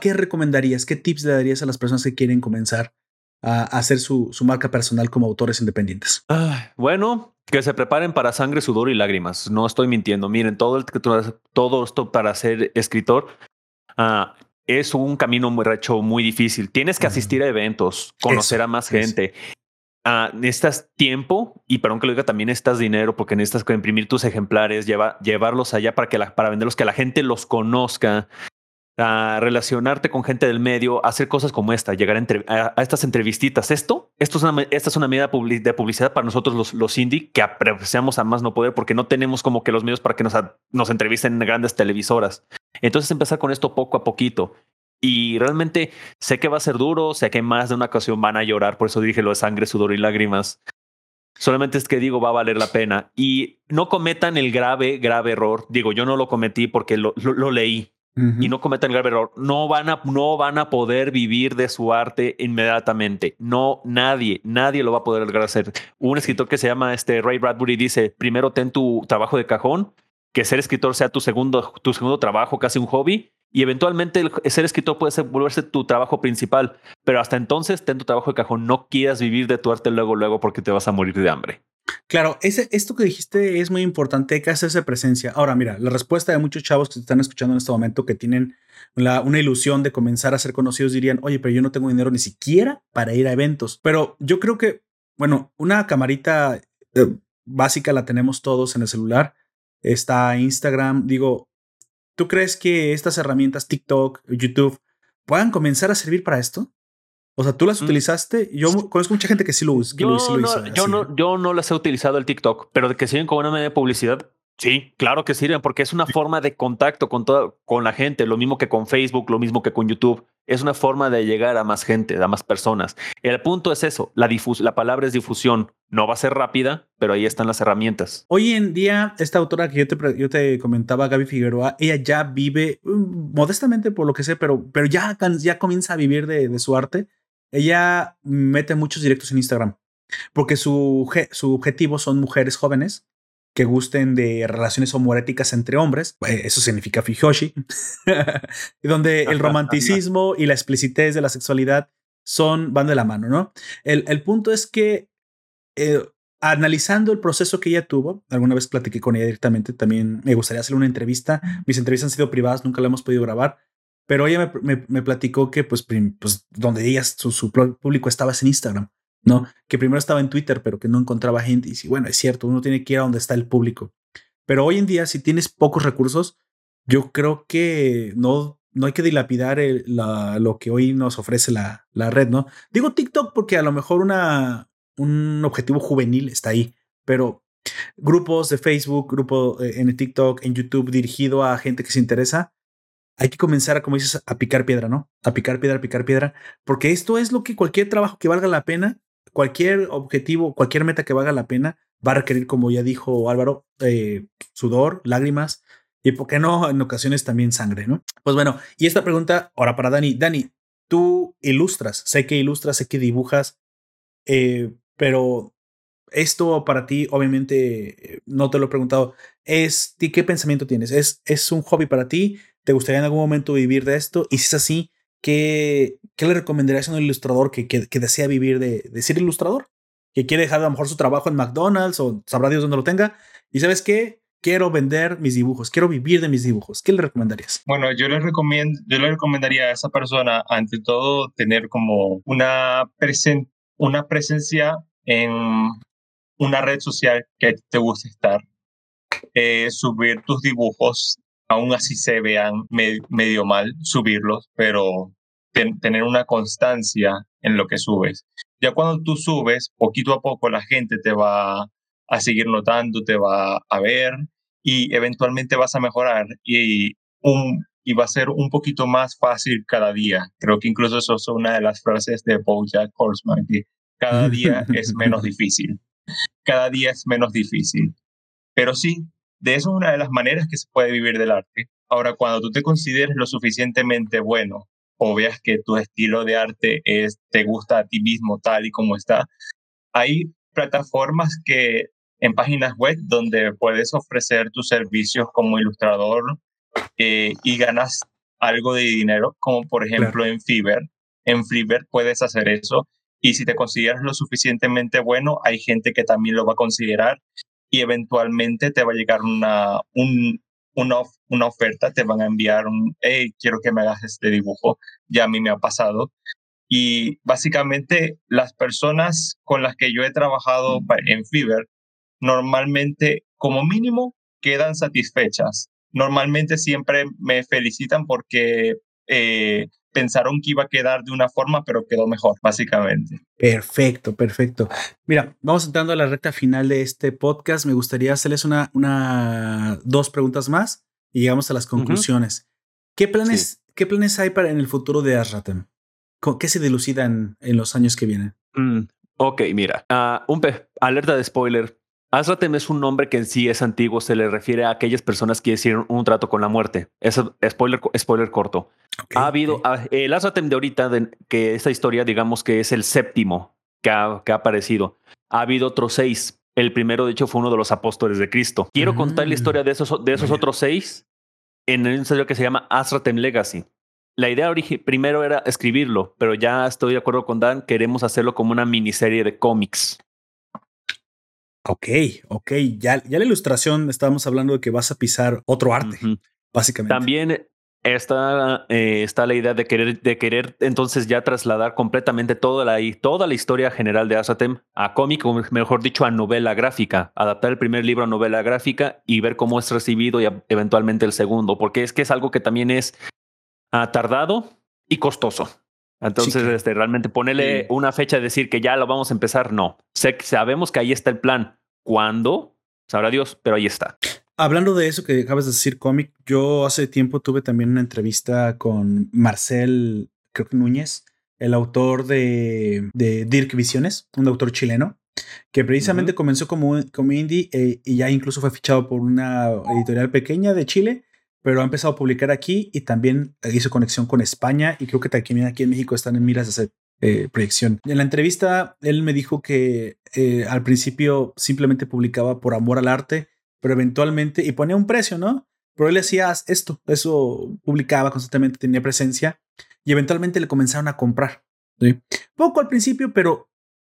[0.00, 0.84] ¿Qué recomendarías?
[0.84, 2.92] ¿Qué tips le darías a las personas que quieren comenzar
[3.42, 6.24] a, hacer su, su, marca personal como autores independientes?
[6.76, 9.50] bueno, que se preparen para sangre, sudor y lágrimas.
[9.50, 10.28] No estoy mintiendo.
[10.28, 10.84] Miren, todo, el,
[11.52, 13.28] todo esto para ser escritor
[13.98, 14.26] uh,
[14.66, 16.70] es un camino muy recho, muy difícil.
[16.70, 19.34] Tienes que asistir a eventos, conocer a más gente.
[20.06, 24.24] Uh, necesitas tiempo y perdón que lo diga también necesitas dinero porque necesitas imprimir tus
[24.24, 28.28] ejemplares, lleva, llevarlos allá para que la, para venderlos, que la gente los conozca,
[28.96, 33.70] relacionarte con gente del medio, hacer cosas como esta, llegar a, a, estas entrevistitas.
[33.70, 37.30] Esto, esto es una, esta es una medida de publicidad para nosotros los, los indie
[37.30, 40.24] que apreciamos a más no poder porque no tenemos como que los medios para que
[40.24, 40.34] nos,
[40.70, 42.46] nos entrevisten en grandes televisoras.
[42.82, 44.54] Entonces empezar con esto poco a poquito.
[45.00, 48.36] Y realmente sé que va a ser duro, sé que más de una ocasión van
[48.36, 50.62] a llorar, por eso dije lo de sangre, sudor y lágrimas.
[51.38, 53.12] Solamente es que digo, va a valer la pena.
[53.16, 55.64] Y no cometan el grave, grave error.
[55.70, 57.94] Digo, yo no lo cometí porque lo, lo, leí.
[58.16, 59.32] Y no cometan el grave error.
[59.36, 63.34] No van, a, no van a poder vivir de su arte inmediatamente.
[63.38, 65.72] No, nadie, nadie lo va a poder lograr hacer.
[65.98, 69.94] Un escritor que se llama este Ray Bradbury dice, primero ten tu trabajo de cajón
[70.32, 74.30] que ser escritor sea tu segundo, tu segundo trabajo, casi un hobby, y eventualmente el
[74.50, 78.36] ser escritor puede ser, volverse tu trabajo principal, pero hasta entonces ten tu trabajo de
[78.36, 81.28] cajón, no quieras vivir de tu arte luego, luego porque te vas a morir de
[81.28, 81.62] hambre.
[82.06, 85.32] Claro, ese, esto que dijiste es muy importante, hay que hacerse presencia.
[85.34, 88.14] Ahora, mira, la respuesta de muchos chavos que te están escuchando en este momento que
[88.14, 88.56] tienen
[88.94, 92.18] una ilusión de comenzar a ser conocidos dirían, oye, pero yo no tengo dinero ni
[92.18, 93.78] siquiera para ir a eventos.
[93.82, 94.82] Pero yo creo que,
[95.16, 96.60] bueno, una camarita
[96.94, 99.34] eh, básica la tenemos todos en el celular
[99.82, 101.06] está Instagram.
[101.06, 101.48] Digo,
[102.14, 104.78] ¿tú crees que estas herramientas TikTok, YouTube
[105.26, 106.72] puedan comenzar a servir para esto?
[107.36, 108.50] O sea, ¿tú las utilizaste?
[108.52, 109.96] Yo conozco mucha gente que sí lo, usa.
[109.96, 113.26] yo, no, yo, no, yo no las he utilizado el TikTok, pero de que siguen
[113.26, 114.30] como una media de publicidad,
[114.60, 118.26] Sí, claro que sirven porque es una forma de contacto con toda, con la gente,
[118.26, 120.26] lo mismo que con Facebook, lo mismo que con YouTube.
[120.46, 122.94] Es una forma de llegar a más gente, a más personas.
[123.22, 124.28] El punto es eso, la,
[124.58, 125.72] la palabra es difusión.
[125.88, 128.26] No va a ser rápida, pero ahí están las herramientas.
[128.28, 132.24] Hoy en día, esta autora que yo te, yo te comentaba, Gaby Figueroa, ella ya
[132.24, 136.48] vive mm, modestamente por lo que sé, pero, pero ya, ya comienza a vivir de,
[136.48, 137.06] de su arte.
[137.52, 139.76] Ella mete muchos directos en Instagram
[140.32, 143.06] porque su, su objetivo son mujeres jóvenes
[143.54, 147.52] que gusten de relaciones homoeróticas entre hombres, eh, eso significa Fijoshi,
[148.82, 151.90] donde el romanticismo y la explicitez de la sexualidad
[152.24, 153.52] son, van de la mano, ¿no?
[153.82, 155.08] El, el punto es que
[155.76, 156.00] eh,
[156.40, 160.60] analizando el proceso que ella tuvo, alguna vez platiqué con ella directamente, también me gustaría
[160.60, 163.58] hacer una entrevista, mis entrevistas han sido privadas, nunca la hemos podido grabar,
[164.10, 165.86] pero ella me, me, platicó que pues,
[166.18, 168.90] pues donde ella, su, su público estaba en Instagram.
[169.22, 169.46] ¿no?
[169.68, 171.68] Que primero estaba en Twitter, pero que no encontraba gente.
[171.68, 173.92] Y sí, bueno, es cierto, uno tiene que ir a donde está el público.
[174.46, 176.36] Pero hoy en día, si tienes pocos recursos,
[176.86, 182.10] yo creo que no, no hay que dilapidar lo que hoy nos ofrece la, la,
[182.10, 182.46] red, ¿no?
[182.72, 186.74] Digo TikTok porque a lo mejor una, un objetivo juvenil está ahí,
[187.04, 187.44] pero
[187.96, 192.52] grupos de Facebook, grupo eh, en TikTok, en YouTube dirigido a gente que se interesa,
[193.20, 195.08] hay que comenzar a, como dices, a picar piedra, ¿no?
[195.22, 196.34] A picar piedra, a picar piedra,
[196.64, 198.98] porque esto es lo que cualquier trabajo que valga la pena
[199.32, 203.66] cualquier objetivo, cualquier meta que valga la pena, va a requerir, como ya dijo Álvaro,
[203.80, 205.62] eh, sudor, lágrimas
[206.02, 206.68] y, ¿por qué no?
[206.70, 208.02] En ocasiones también sangre, ¿no?
[208.22, 210.14] Pues bueno, y esta pregunta ahora para Dani.
[210.14, 210.50] Dani,
[210.88, 213.58] tú ilustras, sé que ilustras, sé que dibujas,
[214.26, 215.54] eh, pero
[216.10, 219.14] esto para ti, obviamente, no te lo he preguntado.
[219.44, 220.90] Es, ¿Qué pensamiento tienes?
[220.90, 222.38] ¿Es, ¿Es un hobby para ti?
[222.64, 224.26] ¿Te gustaría en algún momento vivir de esto?
[224.30, 224.90] Y si es así,
[225.22, 229.70] ¿qué, qué le recomendarías a un ilustrador que, que, desea vivir de, de, ser ilustrador?
[230.14, 232.84] Que quiere dejar a lo mejor su trabajo en McDonald's o sabrá Dios dónde lo
[232.84, 233.16] tenga.
[233.50, 234.20] Y sabes qué?
[234.42, 236.82] Quiero vender mis dibujos, quiero vivir de mis dibujos.
[236.82, 237.62] ¿Qué le recomendarías?
[237.66, 242.90] Bueno, yo le, recomiendo, yo le recomendaría a esa persona, ante todo, tener como una,
[242.96, 245.30] presen una presencia en
[246.38, 248.40] una red social que te guste estar.
[249.34, 251.18] Eh, subir tus dibujos
[251.50, 255.12] aún así se vean medio mal subirlos, pero
[255.52, 257.12] tener una constancia
[257.42, 258.24] en lo que subes.
[258.62, 261.62] Ya cuando tú subes, poquito a poco la gente te va
[262.08, 264.12] a seguir notando, te va a ver
[264.62, 269.64] y eventualmente vas a mejorar y, un, y va a ser un poquito más fácil
[269.66, 270.28] cada día.
[270.38, 273.62] Creo que incluso eso es una de las frases de Bojack Horseman, que
[273.98, 275.80] cada día es menos difícil.
[276.44, 277.92] Cada día es menos difícil.
[278.54, 279.04] Pero sí,
[279.40, 281.68] de eso es una de las maneras que se puede vivir del arte.
[281.88, 284.68] Ahora, cuando tú te consideres lo suficientemente bueno
[284.98, 288.70] o veas que tu estilo de arte es, te gusta a ti mismo tal y
[288.70, 289.26] como está,
[289.92, 291.86] hay plataformas que
[292.20, 296.22] en páginas web donde puedes ofrecer tus servicios como ilustrador
[296.98, 298.00] eh, y ganas
[298.38, 300.82] algo de dinero, como por ejemplo en Fiverr.
[301.24, 302.86] En Fiverr puedes hacer eso
[303.22, 307.20] y si te consideras lo suficientemente bueno, hay gente que también lo va a considerar
[307.70, 310.42] y eventualmente te va a llegar una, un,
[310.74, 310.96] una,
[311.28, 314.78] una oferta, te van a enviar un, hey, quiero que me hagas este dibujo,
[315.08, 316.12] ya a mí me ha pasado.
[316.68, 321.68] Y básicamente las personas con las que yo he trabajado en Fiverr,
[322.20, 325.68] normalmente como mínimo quedan satisfechas.
[325.92, 328.74] Normalmente siempre me felicitan porque
[329.08, 333.20] eh, pensaron que iba a quedar de una forma, pero quedó mejor, básicamente.
[333.36, 334.68] Perfecto, perfecto.
[335.06, 337.66] Mira, vamos entrando a la recta final de este podcast.
[337.66, 342.48] Me gustaría hacerles una, una dos preguntas más y llegamos a las conclusiones.
[342.96, 345.66] ¿Qué planes, ¿Qué planes hay para en el futuro de Asratem?
[346.38, 348.34] ¿Qué se dilucida en, los años que vienen?
[348.54, 348.80] Mm,
[349.16, 350.42] ok, mira, uh, un
[350.80, 351.79] alerta de spoiler.
[352.10, 355.40] Asratem es un nombre que en sí es antiguo, se le refiere a aquellas personas
[355.40, 356.88] que hicieron un trato con la muerte.
[357.00, 358.70] Es spoiler, spoiler corto.
[359.14, 360.90] ha habido ah, el Asratem de ahorita,
[361.28, 364.98] que esta historia, digamos que es el séptimo que ha, que ha aparecido.
[365.30, 366.40] Ha habido otros seis.
[366.56, 368.68] El primero, de hecho, fue uno de los apóstoles de Cristo.
[368.72, 371.06] Quiero contar la historia de esos, de esos otros seis
[371.66, 373.64] en un ensayo que se llama Asratem Legacy.
[374.16, 374.52] La idea
[374.84, 379.22] primero era escribirlo, pero ya estoy de acuerdo con Dan, queremos hacerlo como una miniserie
[379.22, 379.98] de cómics.
[381.66, 381.88] Ok,
[382.28, 382.52] ok.
[382.78, 385.98] Ya, ya la ilustración estábamos hablando de que vas a pisar otro arte,
[386.52, 386.94] básicamente.
[386.94, 387.46] También
[387.82, 392.78] está, eh, está la idea de querer, de querer entonces ya trasladar completamente toda la,
[393.00, 397.12] toda la historia general de Asatem a cómic, o mejor dicho, a novela gráfica.
[397.14, 401.12] Adaptar el primer libro a novela gráfica y ver cómo es recibido y eventualmente el
[401.12, 402.94] segundo, porque es que es algo que también es
[403.72, 404.50] ah, tardado
[404.88, 405.59] y costoso.
[406.00, 409.76] Entonces, este, realmente ponerle una fecha y decir que ya lo vamos a empezar, no.
[409.94, 411.58] Sé, sabemos que ahí está el plan.
[411.82, 412.56] ¿Cuándo?
[412.88, 413.98] Sabrá Dios, pero ahí está.
[414.36, 418.56] Hablando de eso que acabas de decir, cómic, yo hace tiempo tuve también una entrevista
[418.56, 421.04] con Marcel creo que Núñez,
[421.38, 424.98] el autor de, de Dirk Visiones, un autor chileno,
[425.52, 430.10] que precisamente comenzó como, como indie eh, y ya incluso fue fichado por una editorial
[430.10, 431.04] pequeña de Chile
[431.42, 435.08] pero ha empezado a publicar aquí y también hizo conexión con España y creo que
[435.08, 437.80] también aquí en México están en miras de hacer eh, proyección.
[437.84, 442.88] En la entrevista, él me dijo que eh, al principio simplemente publicaba por amor al
[442.88, 443.28] arte,
[443.60, 445.48] pero eventualmente, y ponía un precio, ¿no?
[445.74, 449.40] Pero él hacía esto, eso publicaba constantemente, tenía presencia
[449.82, 451.42] y eventualmente le comenzaron a comprar.
[452.34, 453.48] Poco al principio, pero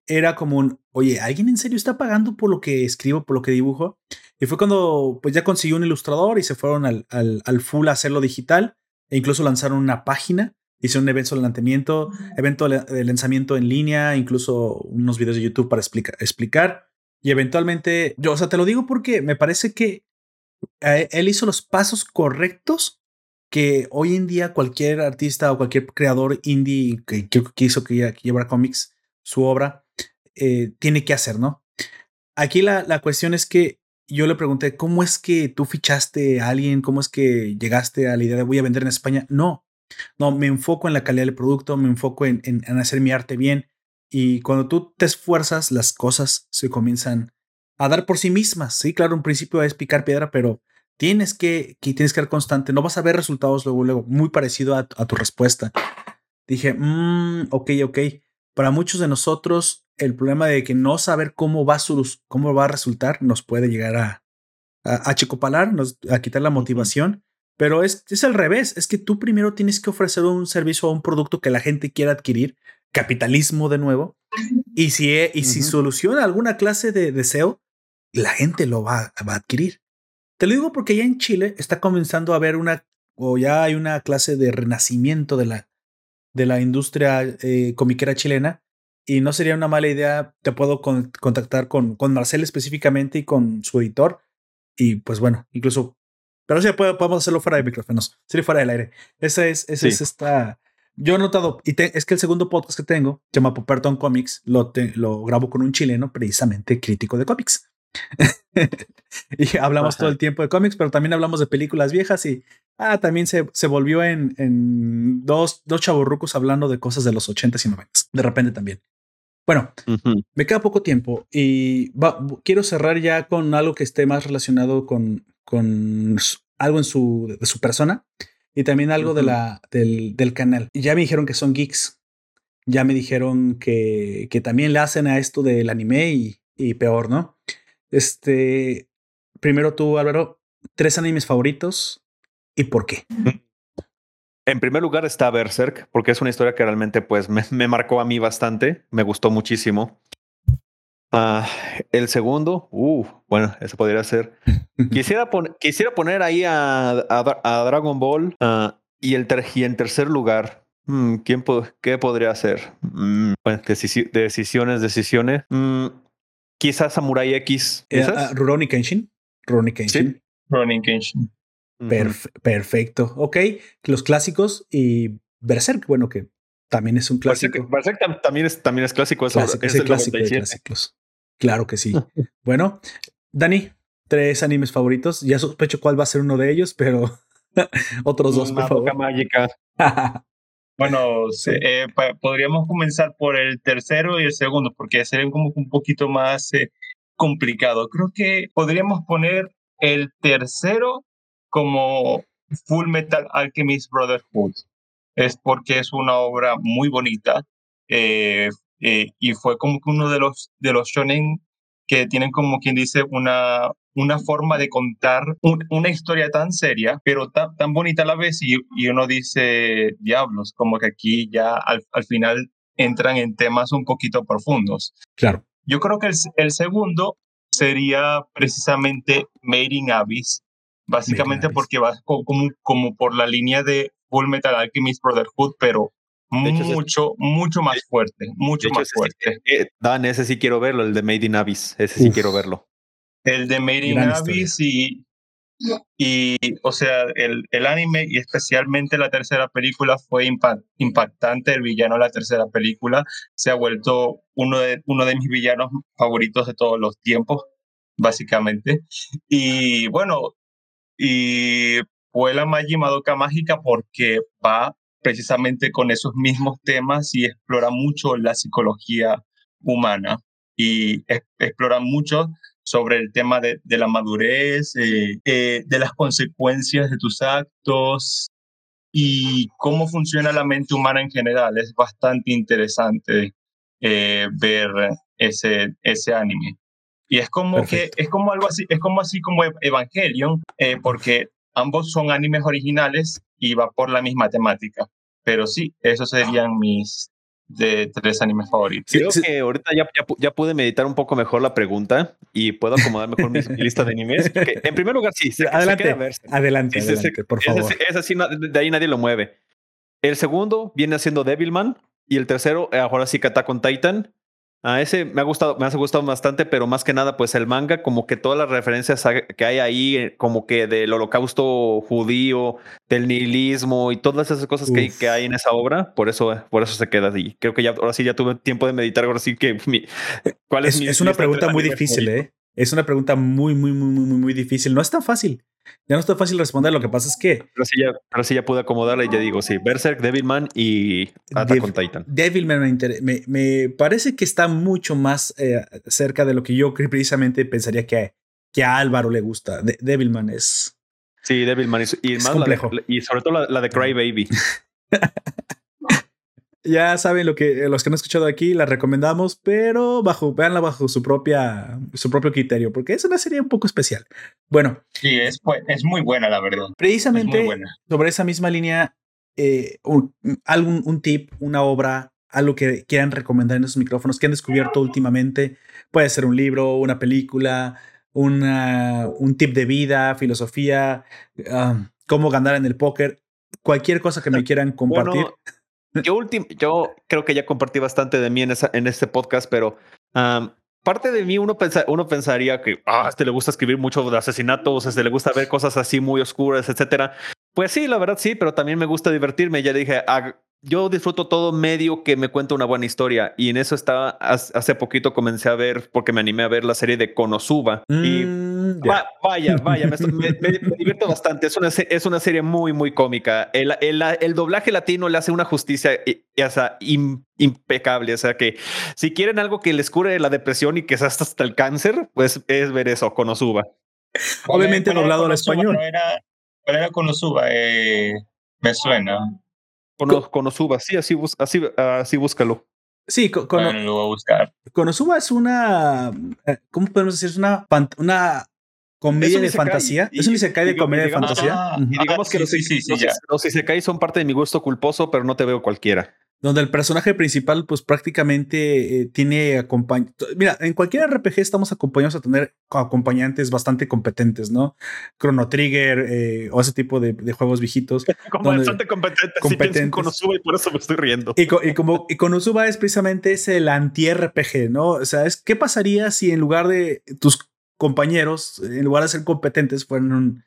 [0.07, 3.43] era como un, oye, ¿alguien en serio está pagando por lo que escribo, por lo
[3.43, 3.99] que dibujo?
[4.41, 7.93] Y fue cuando pues ya consiguió un ilustrador y se fueron al, al, full a
[7.93, 8.77] hacerlo digital
[9.11, 14.17] e incluso lanzaron una página, hicieron un evento de lanzamiento, evento de lanzamiento en línea,
[14.17, 16.89] incluso unos videos de YouTube para explicar, explicar.
[17.21, 20.05] Y eventualmente, yo, o sea, te lo digo porque me parece que
[20.81, 23.03] eh, él hizo los pasos correctos
[23.51, 28.21] que hoy en día cualquier artista o cualquier creador indie que, que quiso que, que
[28.23, 29.85] llevara cómics su obra
[30.35, 31.65] eh, tiene que hacer, ¿no?
[32.37, 36.49] Aquí la, la cuestión es que yo le pregunté, ¿cómo es que tú fichaste a
[36.49, 36.83] alguien?
[36.83, 39.27] ¿Cómo es que llegaste a la idea de voy a vender en España?
[39.29, 39.67] No,
[40.19, 43.37] no, me enfoco en la calidad del producto, me enfoco en, en, hacer mi arte
[43.37, 43.69] bien.
[44.11, 47.33] Y cuando tú te esfuerzas, las cosas se comienzan
[47.77, 48.75] a dar por sí mismas.
[48.75, 50.63] Sí, claro, un principio es picar piedra, pero
[50.97, 52.73] tienes que, que tienes que ser constante.
[52.73, 55.73] No vas a ver resultados luego, luego, muy parecido a, tu respuesta.
[56.47, 57.99] Dije, mmm, ok, ok.
[58.59, 61.77] Para muchos de nosotros, el problema de que no saber cómo va,
[62.27, 64.25] cómo va a resultar nos puede llegar a,
[64.83, 67.23] a, chicopalar, nos, a quitar la motivación.
[67.57, 70.93] Pero es, es al revés, es que tú primero tienes que ofrecer un servicio o
[70.93, 72.57] un producto que la gente quiera adquirir,
[72.93, 74.17] capitalismo de nuevo,
[74.75, 77.63] y si, e, y si soluciona alguna clase de deseo,
[78.13, 79.83] la gente lo va, va, a adquirir.
[80.37, 82.85] Te lo digo porque ya en Chile está comenzando a haber una,
[83.17, 85.69] o ya hay una clase de renacimiento de la,
[86.33, 88.63] de la industria eh, comiquera chilena,
[89.09, 93.65] y no sería una mala idea, te puedo contactar con, con Marcel específicamente y con
[93.65, 94.21] su editor.
[94.77, 95.97] Y pues bueno, incluso,
[96.47, 98.91] pero sí podemos hacerlo fuera de micrófonos, sería fuera del aire.
[99.19, 100.61] Esa es, esa es esta.
[100.95, 104.43] Yo he notado, y es que el segundo podcast que tengo, se llama Poperton Comics,
[104.45, 107.71] lo, lo grabo con un chileno, precisamente crítico de cómics.
[109.39, 112.45] y hablamos todo el tiempo de cómics, pero también hablamos de películas viejas y
[112.79, 117.29] ah, también se, se volvió en, en dos, dos chavorrucos hablando de cosas de los
[117.29, 118.81] 80s y 90 De repente también.
[119.47, 119.73] Bueno,
[120.35, 121.91] me queda poco tiempo y
[122.45, 126.19] quiero cerrar ya con algo que esté más relacionado con, con
[126.59, 128.05] algo en su, de su persona
[128.55, 130.69] y también algo de la, del, del, canal.
[130.75, 131.99] Ya me dijeron que son geeks.
[132.67, 137.09] Ya me dijeron que, que también le hacen a esto del anime y, y peor,
[137.09, 137.39] ¿no?
[137.91, 138.91] Este,
[139.41, 140.43] primero tú, Álvaro,
[140.75, 142.05] tres animes favoritos
[142.59, 143.05] y por qué.
[144.45, 148.05] En primer lugar está Berserk, porque es una historia que realmente pues me, marcó a
[148.05, 150.01] mí bastante, me gustó muchísimo.
[151.13, 151.47] Ah,
[151.93, 154.39] el segundo, uh, bueno, eso podría ser.
[154.91, 155.29] Quisiera,
[155.59, 161.17] quisiera poner ahí a, a, Dragon Ball ah, y, el y en tercer lugar, hmm,
[161.17, 161.45] ¿quién
[161.81, 162.75] ¿qué podría ser?
[162.83, 163.33] Mm,
[163.67, 165.43] decisiones, decisiones.
[165.49, 165.87] Mm,
[166.59, 167.87] quizás Samurai X.
[167.91, 169.11] Eh, uh, Rurouni Kenshin.
[169.47, 170.23] Rurouni Kenshin.
[170.51, 170.81] ¿Sí?
[170.83, 171.31] Kenshin
[172.43, 173.13] perfecto.
[173.17, 173.37] Ok,
[173.85, 176.29] los clásicos y Berserk, bueno, que
[176.69, 177.67] también es un clásico.
[177.69, 179.27] Berserk, también, es, también es clásico.
[179.27, 180.97] es el clásico de clásicos.
[181.39, 181.95] Claro que sí.
[182.45, 182.81] bueno,
[183.33, 183.71] Dani,
[184.09, 185.21] tres animes favoritos.
[185.21, 187.19] Ya sospecho cuál va a ser uno de ellos, pero
[188.05, 188.95] otros dos, por favor.
[188.95, 189.49] mágica.
[190.79, 191.87] bueno, eh,
[192.21, 196.73] podríamos comenzar por el tercero y el segundo, porque serían como un poquito más eh,
[197.17, 197.89] complicado.
[197.89, 201.05] Creo que podríamos poner el tercero
[201.51, 202.25] como
[202.67, 204.55] Full Metal Alchemist Brotherhood.
[205.15, 207.45] Es porque es una obra muy bonita
[207.89, 208.51] eh,
[208.81, 211.41] eh, y fue como que uno de los, de los shonen
[211.87, 215.25] que tienen como quien dice una, una forma de contar
[215.71, 219.97] una historia tan seria, pero tan, tan bonita a la vez y, y, uno dice,
[219.99, 224.93] diablos, como que aquí ya al, al, final entran en temas un poquito profundos.
[225.17, 225.45] Claro.
[225.65, 227.17] Yo creo que el, el segundo
[227.51, 230.43] sería precisamente Made in Abyss,
[230.89, 235.93] Básicamente porque va como, como por la línea de Full Metal Alchemist Brotherhood, pero
[236.31, 239.39] mucho, mucho más fuerte, mucho más fuerte.
[239.45, 242.67] Eh, Dan, ese sí quiero verlo, el de Made in Abyss, ese sí quiero verlo.
[243.25, 245.05] El de Made in Abyss y,
[245.97, 250.29] Y, o sea, el, el anime y especialmente la tercera película fue
[250.79, 251.53] impactante.
[251.53, 253.05] El villano de la tercera película
[253.35, 257.43] se ha vuelto uno de, uno de mis villanos favoritos de todos los tiempos,
[257.97, 258.81] básicamente.
[259.29, 260.35] Y bueno,
[260.99, 261.79] y
[262.13, 268.17] fue la Magi Madoka Mágica porque va precisamente con esos mismos temas y explora mucho
[268.17, 269.23] la psicología
[269.63, 270.19] humana
[270.57, 271.05] y
[271.39, 272.29] explora mucho
[272.63, 278.29] sobre el tema de, la madurez, eh, eh, de las consecuencias de tus actos
[278.93, 281.57] y cómo funciona la mente humana en general.
[281.59, 283.35] Es bastante interesante
[283.81, 284.69] eh, ver
[285.17, 286.59] ese, ese anime.
[287.09, 290.43] Y es como que es como algo así, es como así como Evangelion,
[290.83, 294.87] porque ambos son animes originales y va por la misma temática.
[295.25, 297.11] Pero sí, esos serían mis,
[297.49, 298.93] de tres animes favoritos.
[298.93, 303.09] Creo que ahorita ya, ya, pude meditar un poco mejor la pregunta y puedo acomodar
[303.09, 304.31] mejor mi, lista de animes.
[304.35, 305.31] en primer lugar, sí.
[305.51, 305.97] adelante,
[306.31, 306.81] adelante,
[307.27, 307.73] por favor.
[307.89, 309.39] Es, así, de ahí nadie lo mueve.
[310.03, 314.13] El segundo viene siendo Devilman y el tercero, eh, ahora sí, Attack on Titan.
[314.63, 317.47] A ese me ha gustado, me ha gustado bastante, pero más que nada, pues el
[317.47, 319.05] manga, como que todas las referencias
[319.37, 322.57] que hay ahí, eh, como que del holocausto judío,
[322.89, 326.65] del nihilismo y todas esas cosas que, que, hay en esa obra, por eso, por
[326.65, 327.37] eso se queda así.
[327.39, 329.59] Creo que ya, ahora sí ya tuve tiempo de meditar, ahora sí que
[330.49, 332.33] ¿cuál es, es, es una pregunta muy difícil, ¿eh?
[332.59, 334.75] Es una pregunta muy, muy, muy, muy, muy difícil.
[334.75, 335.45] No es tan fácil.
[335.87, 336.73] Ya no es tan fácil responder.
[336.73, 337.45] Lo que pasa es que.
[337.55, 339.59] Pero sí ya, pero sí ya pude acomodarla y ya digo, sí.
[339.59, 342.05] Berserk, Devilman y Attack on Titan.
[342.09, 347.45] Devilman me, me, parece que está mucho más eh, cerca de lo que yo precisamente
[347.45, 348.15] pensaría que,
[348.53, 349.63] que a Álvaro le gusta.
[349.63, 350.77] Devilman es.
[351.23, 351.83] Sí, Devilman.
[352.03, 352.73] Y, y complejo.
[352.89, 354.29] y sobre todo la, la de Cry Baby.
[356.65, 360.89] ya saben lo que los que han escuchado aquí la recomendamos, pero bajo, véanla bajo
[360.89, 364.07] su propia, su propio criterio, porque es una serie un poco especial.
[364.49, 364.83] Bueno.
[364.93, 366.69] Sí, es, es muy buena, la verdad.
[366.77, 367.49] Precisamente
[367.89, 368.97] sobre esa misma línea,
[369.37, 370.15] eh, un,
[370.45, 374.81] algún, un tip, una obra, algo que quieran recomendar en esos micrófonos que han descubierto
[374.81, 375.57] últimamente.
[375.91, 377.81] Puede ser un libro, una película,
[378.13, 381.05] una, un tip de vida, filosofía,
[381.51, 383.21] ah, cómo ganar en el póker,
[383.63, 385.27] cualquier cosa que me quieran compartir.
[386.03, 386.21] Yo,
[386.59, 389.77] yo creo que ya compartí bastante de mí en, esa, en este podcast, pero
[390.83, 391.57] parte de mí uno,
[391.87, 395.11] uno pensaría que ah, a este le gusta escribir mucho de asesinatos, a este le
[395.11, 397.15] gusta ver cosas así muy oscuras, etcétera.
[397.55, 399.63] Pues sí, la verdad sí, pero también me gusta divertirme.
[399.63, 403.57] Ya dije, ah, yo disfruto todo medio que me cuenta una buena historia y en
[403.57, 407.15] eso estaba hace poquito comencé a ver porque me animé a ver la serie de
[407.15, 408.25] Konosuba y
[409.23, 410.33] vaya vaya me,
[410.77, 411.47] divierto bastante.
[411.47, 413.51] Es una es una serie muy muy cómica.
[413.53, 415.93] El, el, el doblaje latino le hace una justicia
[417.37, 418.15] impecable.
[418.15, 418.57] O sea que
[418.97, 422.43] si quieren algo que les cure la depresión y que sea hasta el cáncer pues
[422.49, 423.65] es ver eso Konosuba.
[424.47, 425.75] Obviamente doblado al español.
[425.75, 426.23] no era,
[426.65, 428.15] era Konosuba eh,
[428.61, 429.19] me suena.
[430.31, 432.65] Konosuba, sí, así, así, así búscalo.
[433.07, 433.47] Sí, con,
[433.85, 434.55] lo voy a buscar.
[434.73, 436.13] Konosuba es una,
[436.47, 437.31] eh, ¿cómo podemos decir?
[437.31, 437.67] Es una,
[437.97, 438.47] una
[438.99, 440.09] comedia de fantasía.
[440.13, 441.77] es un isekai de comedia de fantasía.
[441.89, 442.95] digamos que los, sí, sí, sí,
[443.45, 447.15] isekai son parte de mi gusto culposo, pero no te veo cualquiera donde el personaje
[447.15, 450.29] principal pues prácticamente eh, tiene acompañantes.
[450.37, 454.77] Mira, en cualquier RPG estamos acompañados a tener acompañantes bastante competentes, ¿no?
[455.21, 458.05] Chrono Trigger eh, o ese tipo de, juegos viejitos.
[458.31, 459.41] Como bastante competentes.
[459.41, 459.85] competentes.
[459.85, 461.35] Si Konosuba y por eso me estoy riendo.
[461.37, 464.91] Y, y como y Konosuba es precisamente es el anti-RPG, ¿no?
[464.91, 469.25] O sea, es, ¿qué pasaría si en lugar de tus compañeros, en lugar de ser
[469.25, 470.45] competentes, fueron un,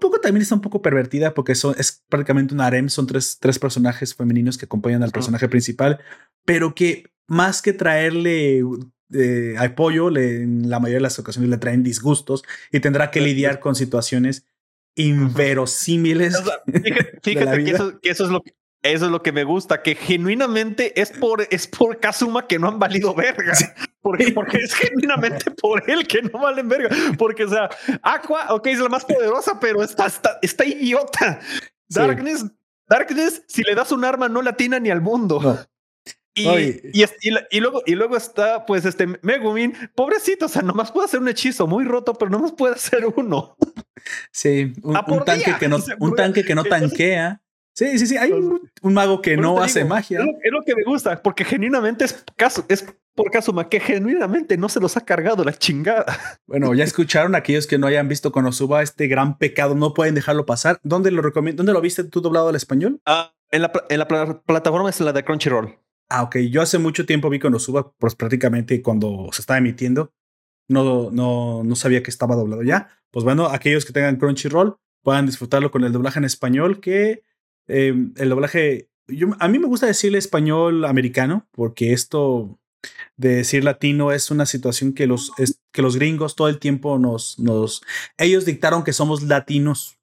[0.00, 3.58] poco también está un poco pervertida porque son, es prácticamente un harem, son tres, tres
[3.58, 6.00] personajes femeninos que acompañan al personaje principal,
[6.44, 8.64] pero que más que traerle
[9.12, 12.42] eh, apoyo, le, en la mayoría de las ocasiones le traen disgustos
[12.72, 14.46] y tendrá que lidiar con situaciones
[14.94, 16.42] inverosímiles.
[17.22, 18.54] fíjate, que, eso, que, eso, es lo que,
[18.88, 22.68] eso es lo que me gusta, que genuinamente es por, es por Kazuma que no
[22.68, 23.52] han valido verga.
[24.00, 26.94] Porque, porque es genuinamente por él que no valen verga.
[27.18, 27.68] Porque, o sea,
[28.02, 31.40] Aqua, ok, es la más poderosa, pero está, está, está idiota.
[31.88, 32.46] Darkness,
[32.88, 35.66] Darkness, si le das un arma, no la atina ni al mundo.
[36.34, 36.46] Y,
[36.92, 37.04] y,
[37.50, 41.28] y, luego, y luego está, pues, este Megumin, pobrecito, o sea, nomás puede hacer un
[41.28, 43.56] hechizo muy roto, pero nomás puede hacer uno.
[44.30, 44.94] Sí, un,
[45.24, 47.40] tanque, que no, un tanque que no tanquea.
[47.76, 48.16] Sí, sí, sí.
[48.16, 50.20] Hay un, mago que no hace magia.
[50.20, 54.68] Es lo, que me gusta, porque genuinamente es, caso, es por Kazuma que genuinamente no
[54.68, 56.06] se los ha cargado la chingada.
[56.46, 60.14] Bueno, ya escucharon aquellos que no hayan visto cuando suba este gran pecado, no pueden
[60.14, 60.80] dejarlo pasar.
[60.84, 61.58] ¿Dónde lo recomiendo?
[61.58, 63.00] ¿Dónde lo viste tú doblado al español?
[63.04, 65.78] Ah, en la, en la plataforma es la de Crunchyroll.
[66.08, 66.36] Ah, ok.
[66.50, 70.12] Yo hace mucho tiempo vi cuando suba, pues prácticamente cuando se estaba emitiendo.
[70.68, 75.24] No, no, no sabía que estaba doblado ya pues bueno, aquellos que tengan Crunchyroll puedan
[75.24, 77.22] disfrutarlo con el doblaje en español, que
[77.68, 82.58] eh, el doblaje, yo, a mí me gusta decirle español americano, porque esto
[83.16, 85.32] de decir latino es una situación que los,
[85.72, 87.82] que los gringos todo el tiempo nos, nos,
[88.18, 89.98] ellos dictaron que somos latinos,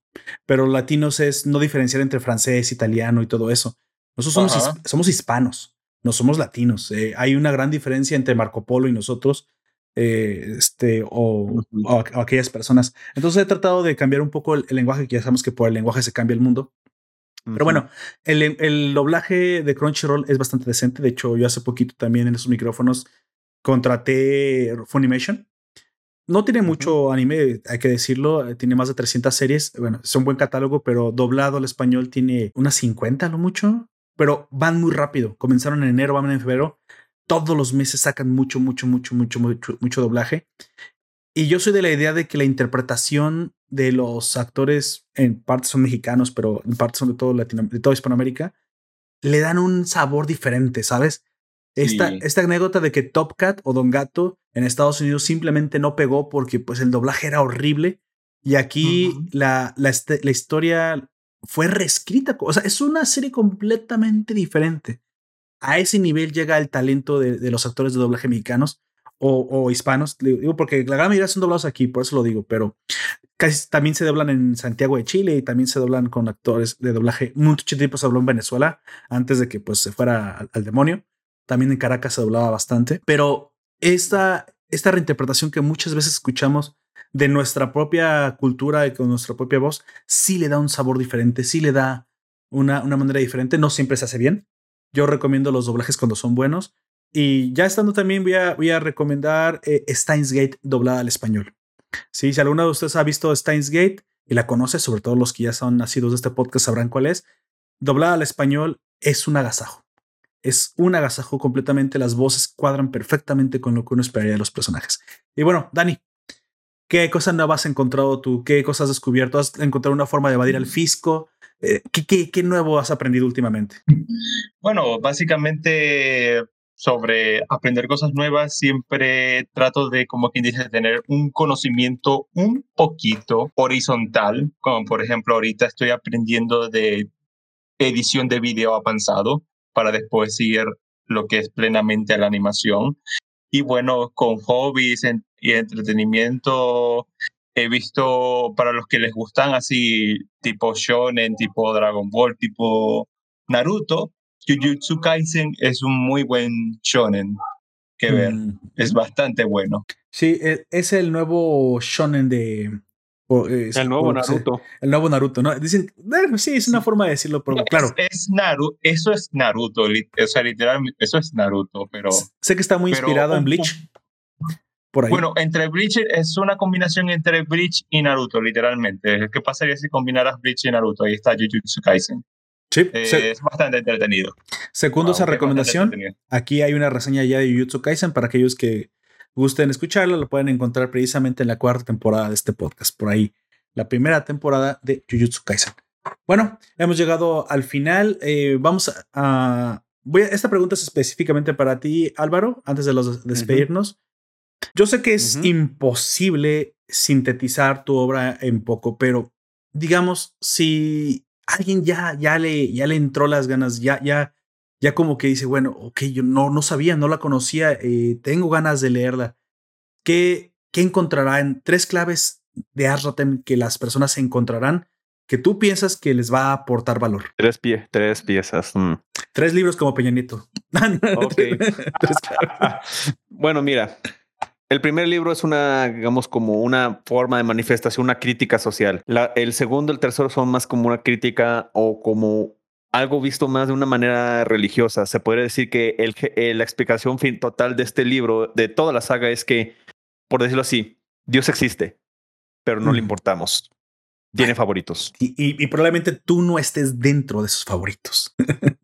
[0.45, 3.77] pero latinos es no diferenciar entre francés, italiano y todo eso.
[4.15, 6.91] Nosotros somos, somos hispanos, no somos latinos.
[6.91, 9.47] Eh, hay una gran diferencia entre Marco Polo y nosotros,
[9.95, 11.63] eh, este, o,
[12.15, 12.93] aquellas personas.
[13.15, 15.73] Entonces he tratado de cambiar un poco el, lenguaje, que ya sabemos que por el
[15.73, 16.71] lenguaje se cambia el mundo.
[17.45, 17.89] Pero bueno,
[18.23, 21.01] el, el, doblaje de Crunchyroll es bastante decente.
[21.01, 23.05] De hecho, yo hace poquito también en esos micrófonos
[23.61, 25.47] contraté Funimation.
[26.25, 28.47] No tiene mucho anime, hay que decirlo.
[28.47, 29.73] Eh, tiene más de 300 series.
[29.77, 33.89] Bueno, es un buen catálogo, pero doblado al español tiene unas 50 lo mucho.
[34.15, 35.35] Pero van muy rápido.
[35.37, 36.79] Comenzaron en enero, van en febrero.
[37.27, 40.47] Todos los meses sacan mucho, mucho, mucho, mucho, mucho, mucho doblaje.
[41.35, 45.67] Y yo soy de la idea de que la interpretación de los actores en parte
[45.67, 48.53] son mexicanos, pero en parte son de todo Latino, de toda Hispanoamérica,
[49.23, 51.23] le dan un sabor diferente, ¿sabes?
[51.75, 55.95] Esta, esta anécdota de que Top Cat o Don Gato en Estados Unidos simplemente no
[55.95, 57.99] pegó porque pues el doblaje era horrible
[58.43, 61.09] y aquí la, la, este, la, historia
[61.41, 65.01] fue reescrita, o sea, es una serie completamente diferente.
[65.59, 68.83] A ese nivel llega el talento de, de los actores de doblaje mexicanos
[69.25, 72.75] o, hispanos, digo porque la gran mayoría son doblados aquí, por eso lo digo, pero
[73.37, 76.91] casi también se doblan en Santiago de Chile y también se doblan con actores de
[76.91, 77.31] doblaje.
[77.35, 81.03] Mucho tiempo se habló en Venezuela antes de que pues se fuera al, demonio.
[81.45, 86.77] También en Caracas se doblaba bastante, pero esta, esta reinterpretación que muchas veces escuchamos
[87.13, 91.43] de nuestra propia cultura y con nuestra propia voz, sí le da un sabor diferente,
[91.43, 92.07] sí le da
[92.49, 93.57] una, una manera diferente.
[93.57, 94.47] No siempre se hace bien.
[94.93, 96.75] Yo recomiendo los doblajes cuando son buenos,
[97.13, 101.53] y ya estando también voy a, voy a recomendar eh, Steins Gate doblada al español.
[102.11, 105.31] Sí, si alguno de ustedes ha visto Steins Gate y la conoce, sobre todo los
[105.31, 107.23] que ya son nacidos de este podcast sabrán cuál es.
[107.79, 109.85] Doblada al español es un agasajo.
[110.41, 111.99] Es un agasajo completamente.
[111.99, 114.99] Las voces cuadran perfectamente con lo que uno esperaría de los personajes.
[115.35, 115.99] Y bueno, Dani,
[116.87, 118.43] ¿qué cosas nuevas has encontrado tú?
[118.43, 119.37] ¿Qué cosas has descubierto?
[119.37, 121.29] ¿Has encontrado una forma de evadir al fisco?
[121.61, 123.77] Eh, ¿qué, qué, qué nuevo has aprendido últimamente?
[124.59, 126.43] Bueno, básicamente
[126.83, 133.53] sobre aprender cosas nuevas, siempre trato de, como quien dice, tener un conocimiento un poquito
[133.55, 137.09] horizontal, como por ejemplo ahorita estoy aprendiendo de
[137.79, 140.65] edición de video avanzado para después ir
[141.05, 142.97] lo que es plenamente la animación.
[143.49, 145.03] Y bueno, con hobbies
[145.39, 147.07] y entretenimiento,
[147.55, 153.07] he visto para los que les gustan así, tipo shonen, tipo Dragon Ball, tipo
[153.47, 154.11] Naruto,
[154.47, 157.35] Jujutsu Kaisen es un muy buen shonen
[157.97, 158.33] que ver.
[158.33, 158.59] Mm.
[158.75, 159.85] Es bastante bueno.
[160.11, 162.79] Sí, e, es el nuevo shonen de...
[163.29, 164.61] el nuevo Naruto.
[164.81, 165.57] El nuevo Naruto, ¿no?
[165.59, 165.91] Dicen,
[166.37, 167.93] sí, es una forma de decirlo, pero claro.
[167.97, 172.09] Es, Naruto, eso es Naruto, o sea, literalmente, eso es Naruto, pero...
[172.41, 173.89] Sé que está muy inspirado en Bleach.
[174.91, 175.09] Por ahí.
[175.09, 179.27] Bueno, entre Bleach es una combinación entre Bleach y Naruto, literalmente.
[179.31, 181.05] ¿Qué pasaría si combinaras Bleach y Naruto?
[181.05, 182.23] Ahí está Jujutsu Kaisen.
[182.73, 184.35] Sí, eh, es bastante entretenido.
[184.71, 185.93] Segundo esa recomendación,
[186.29, 188.89] aquí hay una reseña ya de Jujutsu Kaisen para aquellos que
[189.35, 193.31] gusten escucharla, lo pueden encontrar precisamente en la cuarta temporada de este podcast, por ahí,
[193.75, 195.73] la primera temporada de Jujutsu Kaisen.
[196.25, 198.17] Bueno, hemos llegado al final.
[198.21, 203.23] Eh, vamos a, voy a, esta pregunta es específicamente para ti, Álvaro, antes de los
[203.23, 203.99] despedirnos.
[204.73, 209.31] Yo sé que es imposible sintetizar tu obra en poco, pero
[209.73, 214.33] digamos, si alguien ya, ya, le, ya le entró las ganas, ya, ya,
[214.81, 218.49] ya como que dice, bueno, ok, yo no, no sabía, no la conocía, eh, tengo
[218.49, 219.37] ganas de leerla.
[220.03, 222.43] ¿Qué, ¿Qué encontrará en tres claves
[222.73, 224.87] de Asratem que las personas encontrarán
[225.27, 227.25] que tú piensas que les va a aportar valor?
[227.37, 228.75] Tres, pie, tres piezas.
[228.75, 228.95] Mm.
[229.31, 230.47] Tres libros como Peña Nieto.
[233.29, 233.97] bueno, mira,
[234.73, 239.03] el primer libro es una, digamos, como una forma de manifestación, una crítica social.
[239.35, 242.55] el segundo, el tercero son más como una crítica o como
[242.91, 245.05] algo visto más de una manera religiosa.
[245.05, 249.01] Se podría decir que el, la explicación fin total de este libro, de toda la
[249.01, 249.75] saga, es que,
[250.27, 251.99] por decirlo así, Dios existe,
[252.63, 253.69] pero no le importamos.
[254.35, 255.13] Tiene favoritos.
[255.19, 258.35] Y, probablemente tú no estés dentro de sus favoritos.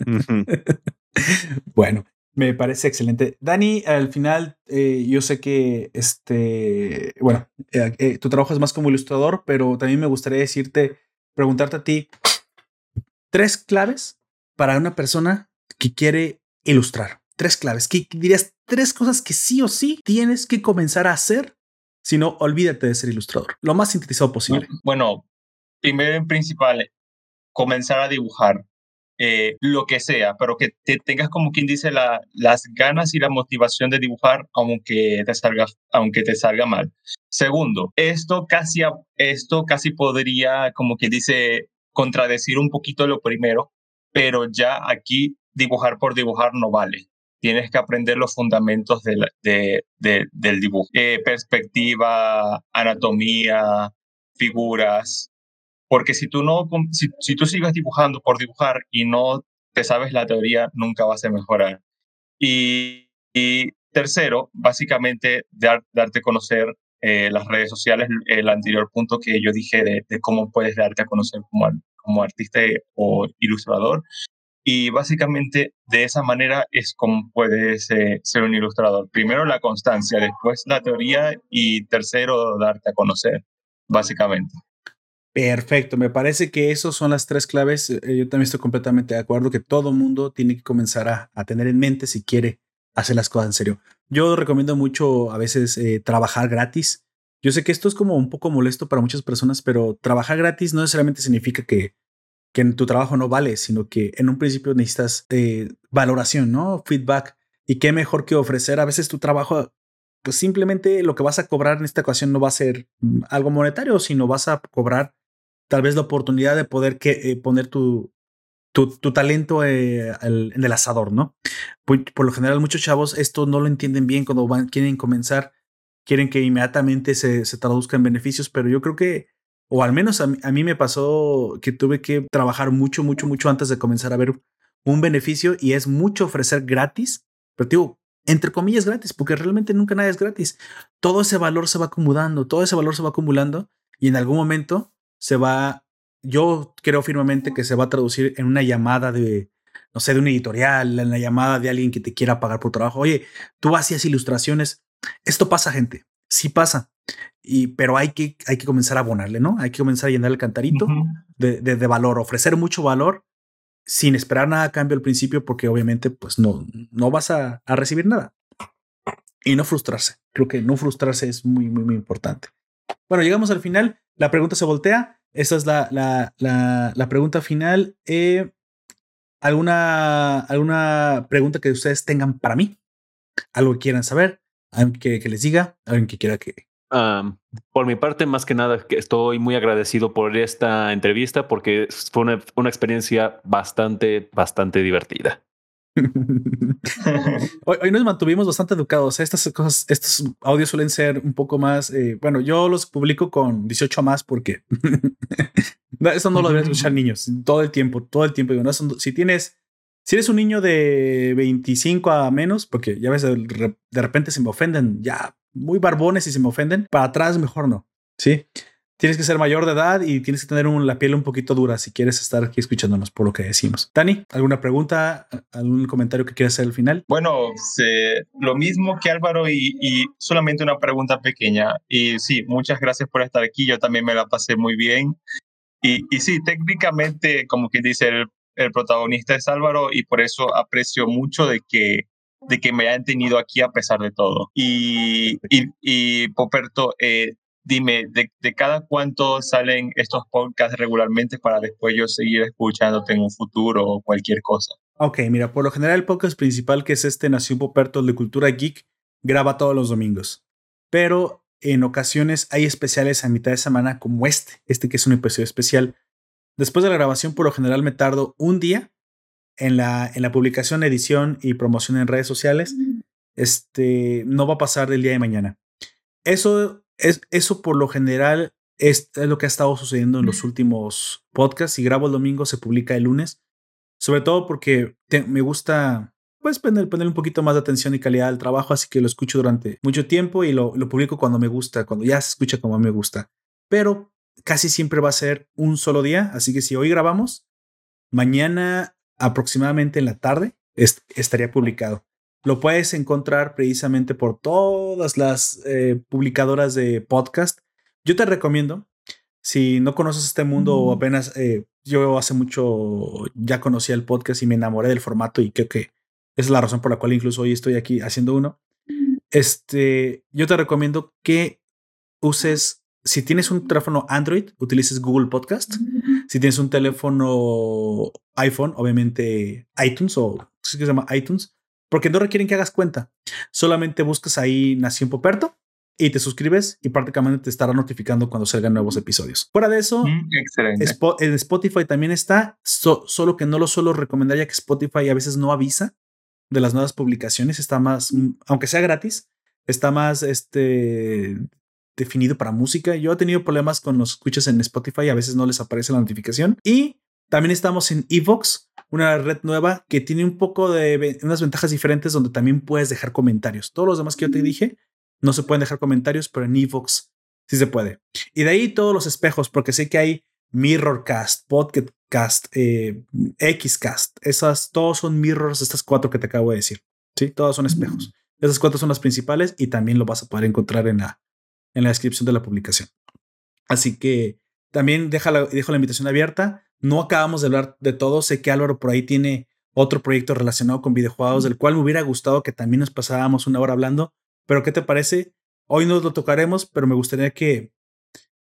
[1.73, 2.05] bueno,
[2.39, 3.37] me parece excelente.
[3.41, 8.71] Dani, al final, eh, yo sé que este, bueno, eh, eh, tu trabajo es más
[8.71, 10.97] como ilustrador, pero también me gustaría decirte,
[11.33, 12.09] preguntarte a ti,
[13.29, 14.19] tres claves
[14.55, 17.21] para una persona que quiere ilustrar.
[17.35, 17.87] Tres claves.
[17.87, 18.53] ¿Qué dirías?
[18.65, 21.57] Tres cosas que sí o sí tienes que comenzar a hacer
[22.01, 24.67] sino olvídate de ser ilustrador, lo más sintetizado posible.
[24.83, 25.25] Bueno,
[25.81, 26.89] primero en principal,
[27.51, 28.65] comenzar a dibujar.
[29.21, 33.19] Eh, lo que sea, pero que te tengas como quien dice la, las ganas y
[33.19, 36.93] la motivación de dibujar aunque te salga, aunque te salga mal.
[37.27, 38.81] Segundo, esto casi,
[39.17, 43.73] esto casi podría como quien dice contradecir un poquito lo primero,
[44.13, 47.09] pero ya aquí dibujar por dibujar no vale.
[47.41, 50.87] Tienes que aprender los fundamentos de, del dibujo.
[50.93, 53.91] Eh, perspectiva, anatomía,
[54.35, 55.29] figuras,
[55.89, 59.43] porque si tú no, si, si tú sigues dibujando por dibujar y no
[59.73, 61.81] te sabes la teoría, nunca vas a mejorar.
[62.39, 66.67] Y, y tercero, básicamente dar, darte a conocer
[67.01, 71.01] eh, las redes sociales, el anterior punto que yo dije de, de, cómo puedes darte
[71.01, 72.59] a conocer como, como artista
[72.95, 74.03] o ilustrador.
[74.63, 79.09] Y básicamente de esa manera es como puedes eh, ser un ilustrador.
[79.11, 83.43] Primero la constancia, después la teoría y tercero darte a conocer,
[83.87, 84.53] básicamente.
[85.33, 87.89] Perfecto, me parece que esas son las tres claves.
[87.89, 91.67] Eh, yo también estoy completamente de acuerdo que todo mundo tiene que comenzar a, tener
[91.67, 92.59] en mente si quiere
[92.95, 93.79] hacer las cosas en serio.
[94.09, 97.05] Yo recomiendo mucho a veces eh, trabajar gratis.
[97.43, 100.73] Yo sé que esto es como un poco molesto para muchas personas, pero trabajar gratis
[100.73, 101.95] no necesariamente significa que,
[102.51, 106.83] que tu trabajo no vale, sino que en un principio necesitas eh, valoración, ¿no?
[106.85, 107.37] Feedback.
[107.67, 109.71] Y qué mejor que ofrecer a veces tu trabajo
[110.21, 113.21] pues simplemente lo que vas a cobrar en esta ocasión no va a ser mm,
[113.29, 115.13] algo monetario, sino vas a cobrar
[115.69, 118.11] tal vez la oportunidad de poder eh, poner tu,
[118.73, 121.35] tu, talento eh, en el asador, ¿no?
[121.85, 125.53] Por, lo general, muchos chavos esto no lo entienden bien cuando van, quieren comenzar,
[126.05, 129.27] quieren que inmediatamente se, se traduzca en beneficios, pero yo creo que,
[129.69, 133.49] o al menos a a mí me pasó que tuve que trabajar mucho, mucho, mucho
[133.49, 134.41] antes de comenzar a ver
[134.85, 137.25] un beneficio y es mucho ofrecer gratis,
[137.55, 140.57] pero digo, entre comillas gratis, porque realmente nunca nada es gratis.
[140.99, 143.69] Todo ese valor se va acumulando, todo ese valor se va acumulando
[143.99, 145.85] y en algún momento se va,
[146.23, 149.51] yo creo firmemente que se va a traducir en una llamada de,
[149.93, 152.71] no sé, de un editorial, en la llamada de alguien que te quiera pagar por
[152.71, 152.99] trabajo.
[152.99, 153.25] Oye,
[153.59, 154.83] tú hacías ilustraciones.
[155.25, 156.05] Esto pasa, gente.
[156.29, 156.89] Sí pasa.
[157.41, 159.57] Y, pero hay que, hay que comenzar a abonarle, ¿no?
[159.59, 161.25] Hay que comenzar a llenar el cantarito uh -huh.
[161.37, 163.25] de, de, de, valor, ofrecer mucho valor
[163.85, 167.75] sin esperar nada a cambio al principio, porque obviamente, pues no, no vas a, a
[167.75, 168.35] recibir nada.
[169.43, 170.17] Y no frustrarse.
[170.33, 172.49] Creo que no frustrarse es muy, muy, muy importante.
[173.07, 173.99] Bueno, llegamos al final.
[174.19, 175.19] La pregunta se voltea.
[175.33, 176.33] Esa es la, la,
[176.95, 177.95] la, pregunta final.
[178.05, 178.51] Eh,
[179.41, 182.77] ¿alguna, ¿Alguna pregunta que ustedes tengan para mí?
[183.53, 184.41] ¿Algo que quieran saber?
[184.71, 185.77] ¿Alguien que, que les diga?
[185.85, 186.67] ¿Alguien que quiera que,
[187.71, 192.39] por mi parte, más que nada, estoy muy agradecido por esta entrevista porque fue una,
[192.55, 195.41] una experiencia bastante, bastante divertida.
[197.65, 199.19] hoy, hoy, nos mantuvimos bastante educados.
[199.19, 201.89] Estas cosas, estos audios suelen ser un poco más.
[201.91, 204.63] Eh, bueno, yo los publico con 18 más porque
[206.13, 208.53] eso no lo deberían escuchar niños todo el tiempo, todo el tiempo.
[208.53, 209.57] No, si tienes,
[210.03, 214.49] si eres un niño de 25 a menos, porque ya ves, de repente se me
[214.49, 217.87] ofenden, ya muy barbones y se me ofenden, para atrás mejor no.
[218.17, 218.45] Sí.
[218.99, 221.55] Tienes que ser mayor de edad y tienes que tener un, la piel un poquito
[221.55, 223.89] dura si quieres estar aquí escuchándonos por lo que decimos.
[223.95, 227.05] Dani, ¿alguna pregunta, algún comentario que quieras hacer al final?
[227.07, 227.53] Bueno,
[228.41, 231.75] lo mismo que Álvaro y, solamente una pregunta pequeña.
[231.87, 233.65] Y sí, muchas gracias por estar aquí.
[233.65, 235.15] Yo también me la pasé muy bien.
[235.81, 241.47] Y, sí, técnicamente, como que dice el, protagonista es Álvaro y por eso aprecio mucho
[241.47, 242.01] de que
[242.49, 244.51] de que me hayan tenido aquí a pesar de todo.
[244.53, 251.59] Y, y, y Poperto, eh, dime, de, de, cada cuánto salen estos podcasts regularmente para
[251.59, 254.73] después yo seguir escuchándote en un futuro o cualquier cosa?
[254.97, 258.49] Ok, mira, por lo general el podcast principal que es este Nación Poperto de Cultura
[258.49, 258.85] Geek
[259.23, 260.45] graba todos los domingos.
[260.89, 265.13] Pero en ocasiones hay especiales a mitad de semana como este, este que es un
[265.13, 265.95] episodio especial.
[266.57, 268.91] Después de la grabación, por lo general me tardo un día
[269.57, 272.75] en la, en la publicación, edición y promoción en redes sociales,
[273.35, 275.57] este, no va a pasar del día de mañana.
[276.23, 280.43] Eso, es, eso por lo general es, es lo que ha estado sucediendo en los
[280.43, 281.75] últimos podcasts.
[281.75, 283.41] Si grabo el domingo, se publica el lunes.
[283.99, 287.99] Sobre todo porque te, me gusta pues poner, poner un poquito más de atención y
[287.99, 291.37] calidad al trabajo, así que lo escucho durante mucho tiempo y lo, lo publico cuando
[291.37, 293.29] me gusta, cuando ya se escucha como me gusta.
[293.67, 294.13] Pero
[294.45, 297.45] casi siempre va a ser un solo día, así que si hoy grabamos,
[298.09, 302.05] mañana aproximadamente en la tarde est estaría publicado.
[302.43, 307.59] Lo puedes encontrar precisamente por todas las eh, publicadoras de podcast.
[308.05, 308.87] Yo te recomiendo,
[309.41, 310.87] si no conoces este mundo mm.
[310.87, 315.41] o apenas, eh, yo hace mucho ya conocía el podcast y me enamoré del formato
[315.41, 315.91] y creo que
[316.35, 318.59] es la razón por la cual incluso hoy estoy aquí haciendo uno.
[319.31, 321.61] Este, yo te recomiendo que
[322.21, 325.75] uses, si tienes un teléfono Android, utilices Google Podcast.
[326.29, 331.55] Si tienes un teléfono iPhone, obviamente iTunes o ¿qué se llama iTunes,
[331.89, 333.11] porque no requieren que hagas cuenta.
[333.51, 335.57] Solamente buscas ahí Nación Poperto
[335.97, 339.49] y te suscribes y prácticamente te estará notificando cuando salgan nuevos episodios.
[339.51, 340.85] Fuera de eso, Mm, excelente.
[341.19, 345.13] en Spotify también está, so- solo que no lo suelo recomendar ya que Spotify a
[345.13, 345.95] veces no avisa
[346.49, 349.27] de las nuevas publicaciones, está más, mm, aunque sea gratis,
[349.67, 351.37] está más este
[351.97, 352.95] definido para música.
[352.95, 355.99] Yo he tenido problemas con los escuchas en Spotify, a veces no les aparece la
[355.99, 356.57] notificación.
[356.63, 356.95] Y
[357.29, 362.13] también estamos en Evox, una red nueva que tiene un poco de unas ventajas diferentes
[362.13, 363.71] donde también puedes dejar comentarios.
[363.71, 364.77] Todos los demás que yo te dije
[365.21, 367.11] no se pueden dejar comentarios, pero en Evox
[367.47, 367.99] sí se puede.
[368.33, 373.03] Y de ahí todos los espejos, porque sé que hay Mirrorcast, Podcastcast, eh,
[373.39, 374.17] Xcast.
[374.21, 376.83] Esas, todos son mirrors, estas cuatro que te acabo de decir.
[377.15, 378.13] Sí, todas son espejos.
[378.39, 381.19] Esas cuatro son las principales y también lo vas a poder encontrar en la,
[381.73, 382.89] en la descripción de la publicación.
[383.67, 384.39] Así que
[384.71, 386.63] también deja la, dejo la invitación abierta.
[386.81, 388.21] No acabamos de hablar de todo.
[388.21, 392.01] Sé que Álvaro por ahí tiene otro proyecto relacionado con videojuegos, del cual me hubiera
[392.01, 394.13] gustado que también nos pasáramos una hora hablando.
[394.45, 395.33] Pero ¿qué te parece?
[395.67, 397.71] Hoy nos lo tocaremos, pero me gustaría que,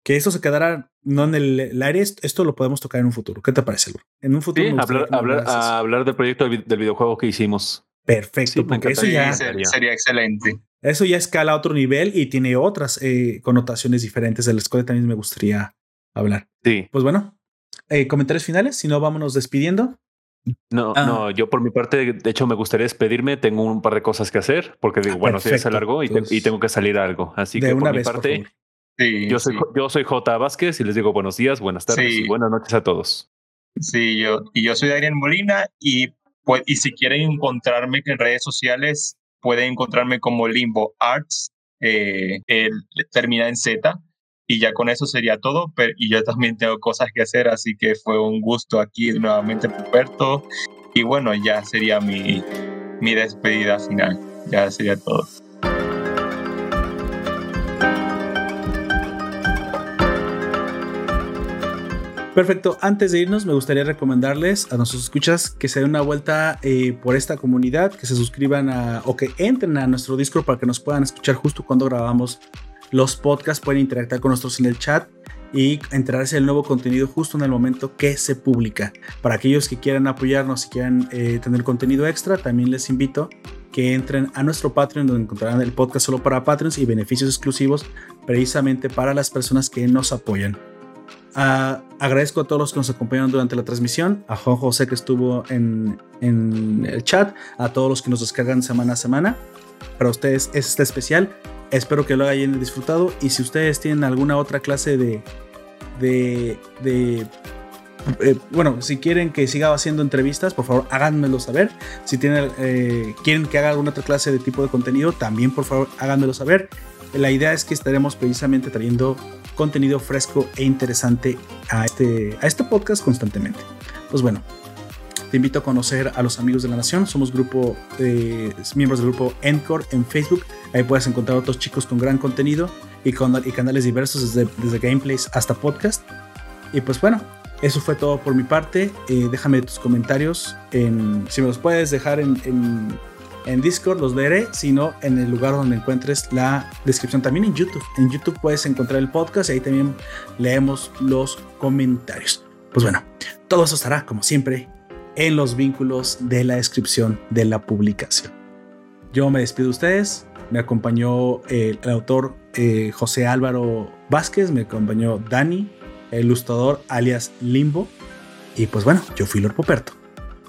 [0.03, 2.01] que esto se quedara no en el, el aire.
[2.01, 3.41] Esto, esto lo podemos tocar en un futuro.
[3.43, 4.07] ¿Qué te parece, Álvaro?
[4.21, 4.67] En un futuro.
[4.69, 7.87] Sí, hablar, hablar, a del proyecto del vi- del videojuego que hicimos.
[8.05, 9.65] Perfecto, Sí, porque eso ya, encantaría.
[9.65, 10.61] se- sería excelente.
[10.83, 14.85] eso ya escala a otro nivel y tiene otras eh, connotaciones diferentes de las cuales
[14.85, 15.75] también me gustaría
[16.13, 16.49] hablar.
[16.63, 16.87] Sí.
[16.93, 17.34] Pues bueno,
[17.89, 19.97] eh, comentarios finales, si no, vámonos despidiendo.
[20.71, 21.07] No, Ah.
[21.07, 23.37] no, yo por mi parte, de hecho, me gustaría despedirme.
[23.39, 26.09] Tengo un par de cosas que hacer porque digo, Ah, bueno, si se alargó y,
[26.11, 27.33] te- y tengo que salir a algo.
[27.37, 28.45] Así que una por mi vez, parte.
[28.99, 30.37] Sí, yo soy, sí, yo soy J.
[30.39, 32.23] Vázquez y les digo buenos días, buenas tardes Sí.
[32.25, 33.31] y buenas noches a todos.
[33.81, 36.09] sí, yo, y yo soy Daniel Molina y,
[36.45, 42.85] pues, y si quieren encontrarme en redes sociales, pueden encontrarme como Limbo Arts, eh, el-
[43.11, 43.99] termina en Z.
[44.47, 47.77] Y ya con eso sería todo, pero y yo también tengo cosas que hacer, así
[47.77, 50.47] que fue un gusto aquí nuevamente, Puerto.
[50.95, 52.43] Y bueno, ya sería mi,
[53.01, 55.27] mi despedida final, ya sería todo.
[62.35, 62.77] Perfecto.
[62.81, 66.93] Antes de irnos, me gustaría recomendarles a nuestros escuchas que se den una vuelta eh,
[66.93, 70.67] por esta comunidad, que se suscriban a o que entren a nuestro Discord para que
[70.67, 72.41] nos puedan escuchar justo cuando grabamos
[72.95, 73.63] los podcasts.
[73.63, 75.09] Pueden interactuar con nosotros en el chat
[75.53, 78.93] y enterarse del nuevo contenido justo en el momento que se publica.
[79.21, 83.29] Para aquellos que quieran apoyarnos y quieran eh, tener contenido extra, también les invito
[83.73, 87.85] que entren a nuestro Patreon donde encontrarán el podcast solo para Patreons y beneficios exclusivos
[88.27, 90.57] precisamente para las personas que nos apoyan.
[91.35, 94.95] Ah, agradezco a todos los que nos acompañaron durante la transmisión, a Juan José que
[94.95, 99.37] estuvo en, en el chat, a todos los que nos descargan semana a semana.
[99.99, 101.35] Para ustedes es este especial.
[101.75, 105.23] Espero que lo hayan disfrutado y si ustedes tienen alguna otra clase de...
[106.01, 106.57] de,
[108.21, 111.73] eh, bueno, si quieren que siga haciendo entrevistas, por favor háganmelo saber.
[112.05, 115.65] Si tienen, eh, quieren que haga alguna otra clase de tipo de contenido, también por
[115.65, 116.69] favor háganmelo saber.
[117.13, 119.17] La idea es que estaremos precisamente trayendo
[119.57, 121.37] contenido fresco e interesante
[121.71, 123.59] a este, a este podcast constantemente.
[124.13, 124.43] Pues bueno,
[125.33, 127.09] te invito a conocer a los amigos de la nación.
[127.09, 130.45] Somos grupo, eh, miembros del grupo Encore en Facebook.
[130.75, 132.69] Ahí puedes encontrar otros chicos con gran contenido
[133.05, 136.03] y, con, y canales diversos, desde, desde gameplays hasta podcast.
[136.73, 137.21] Y pues bueno,
[137.63, 138.91] eso fue todo por mi parte.
[139.09, 140.57] Eh, déjame tus comentarios.
[140.73, 142.99] En, si me los puedes dejar en, en,
[143.47, 144.49] en, Discord, los leeré.
[144.53, 147.23] Si no, en el lugar donde encuentres la descripción.
[147.23, 147.83] También en YouTube.
[147.97, 149.95] En YouTube puedes encontrar el podcast y ahí también
[150.39, 152.45] leemos los comentarios.
[152.73, 153.05] Pues bueno,
[153.47, 154.69] todo eso estará, como siempre,
[155.15, 158.33] en los vínculos de la descripción de la publicación.
[159.13, 160.27] Yo me despido de ustedes.
[160.51, 165.71] Me acompañó el, el autor eh, José Álvaro Vázquez, me acompañó Dani,
[166.11, 167.89] el ilustrador alias Limbo.
[168.57, 169.93] Y pues bueno, yo fui Lord Poperto.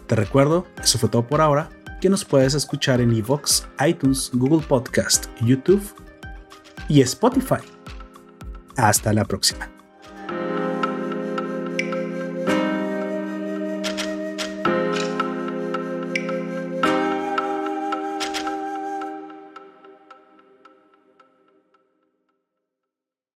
[0.07, 1.69] Te recuerdo, eso fue todo por ahora,
[1.99, 5.83] que nos puedes escuchar en Evox, iTunes, Google Podcast, YouTube
[6.87, 7.61] y Spotify.
[8.77, 9.74] Hasta la próxima.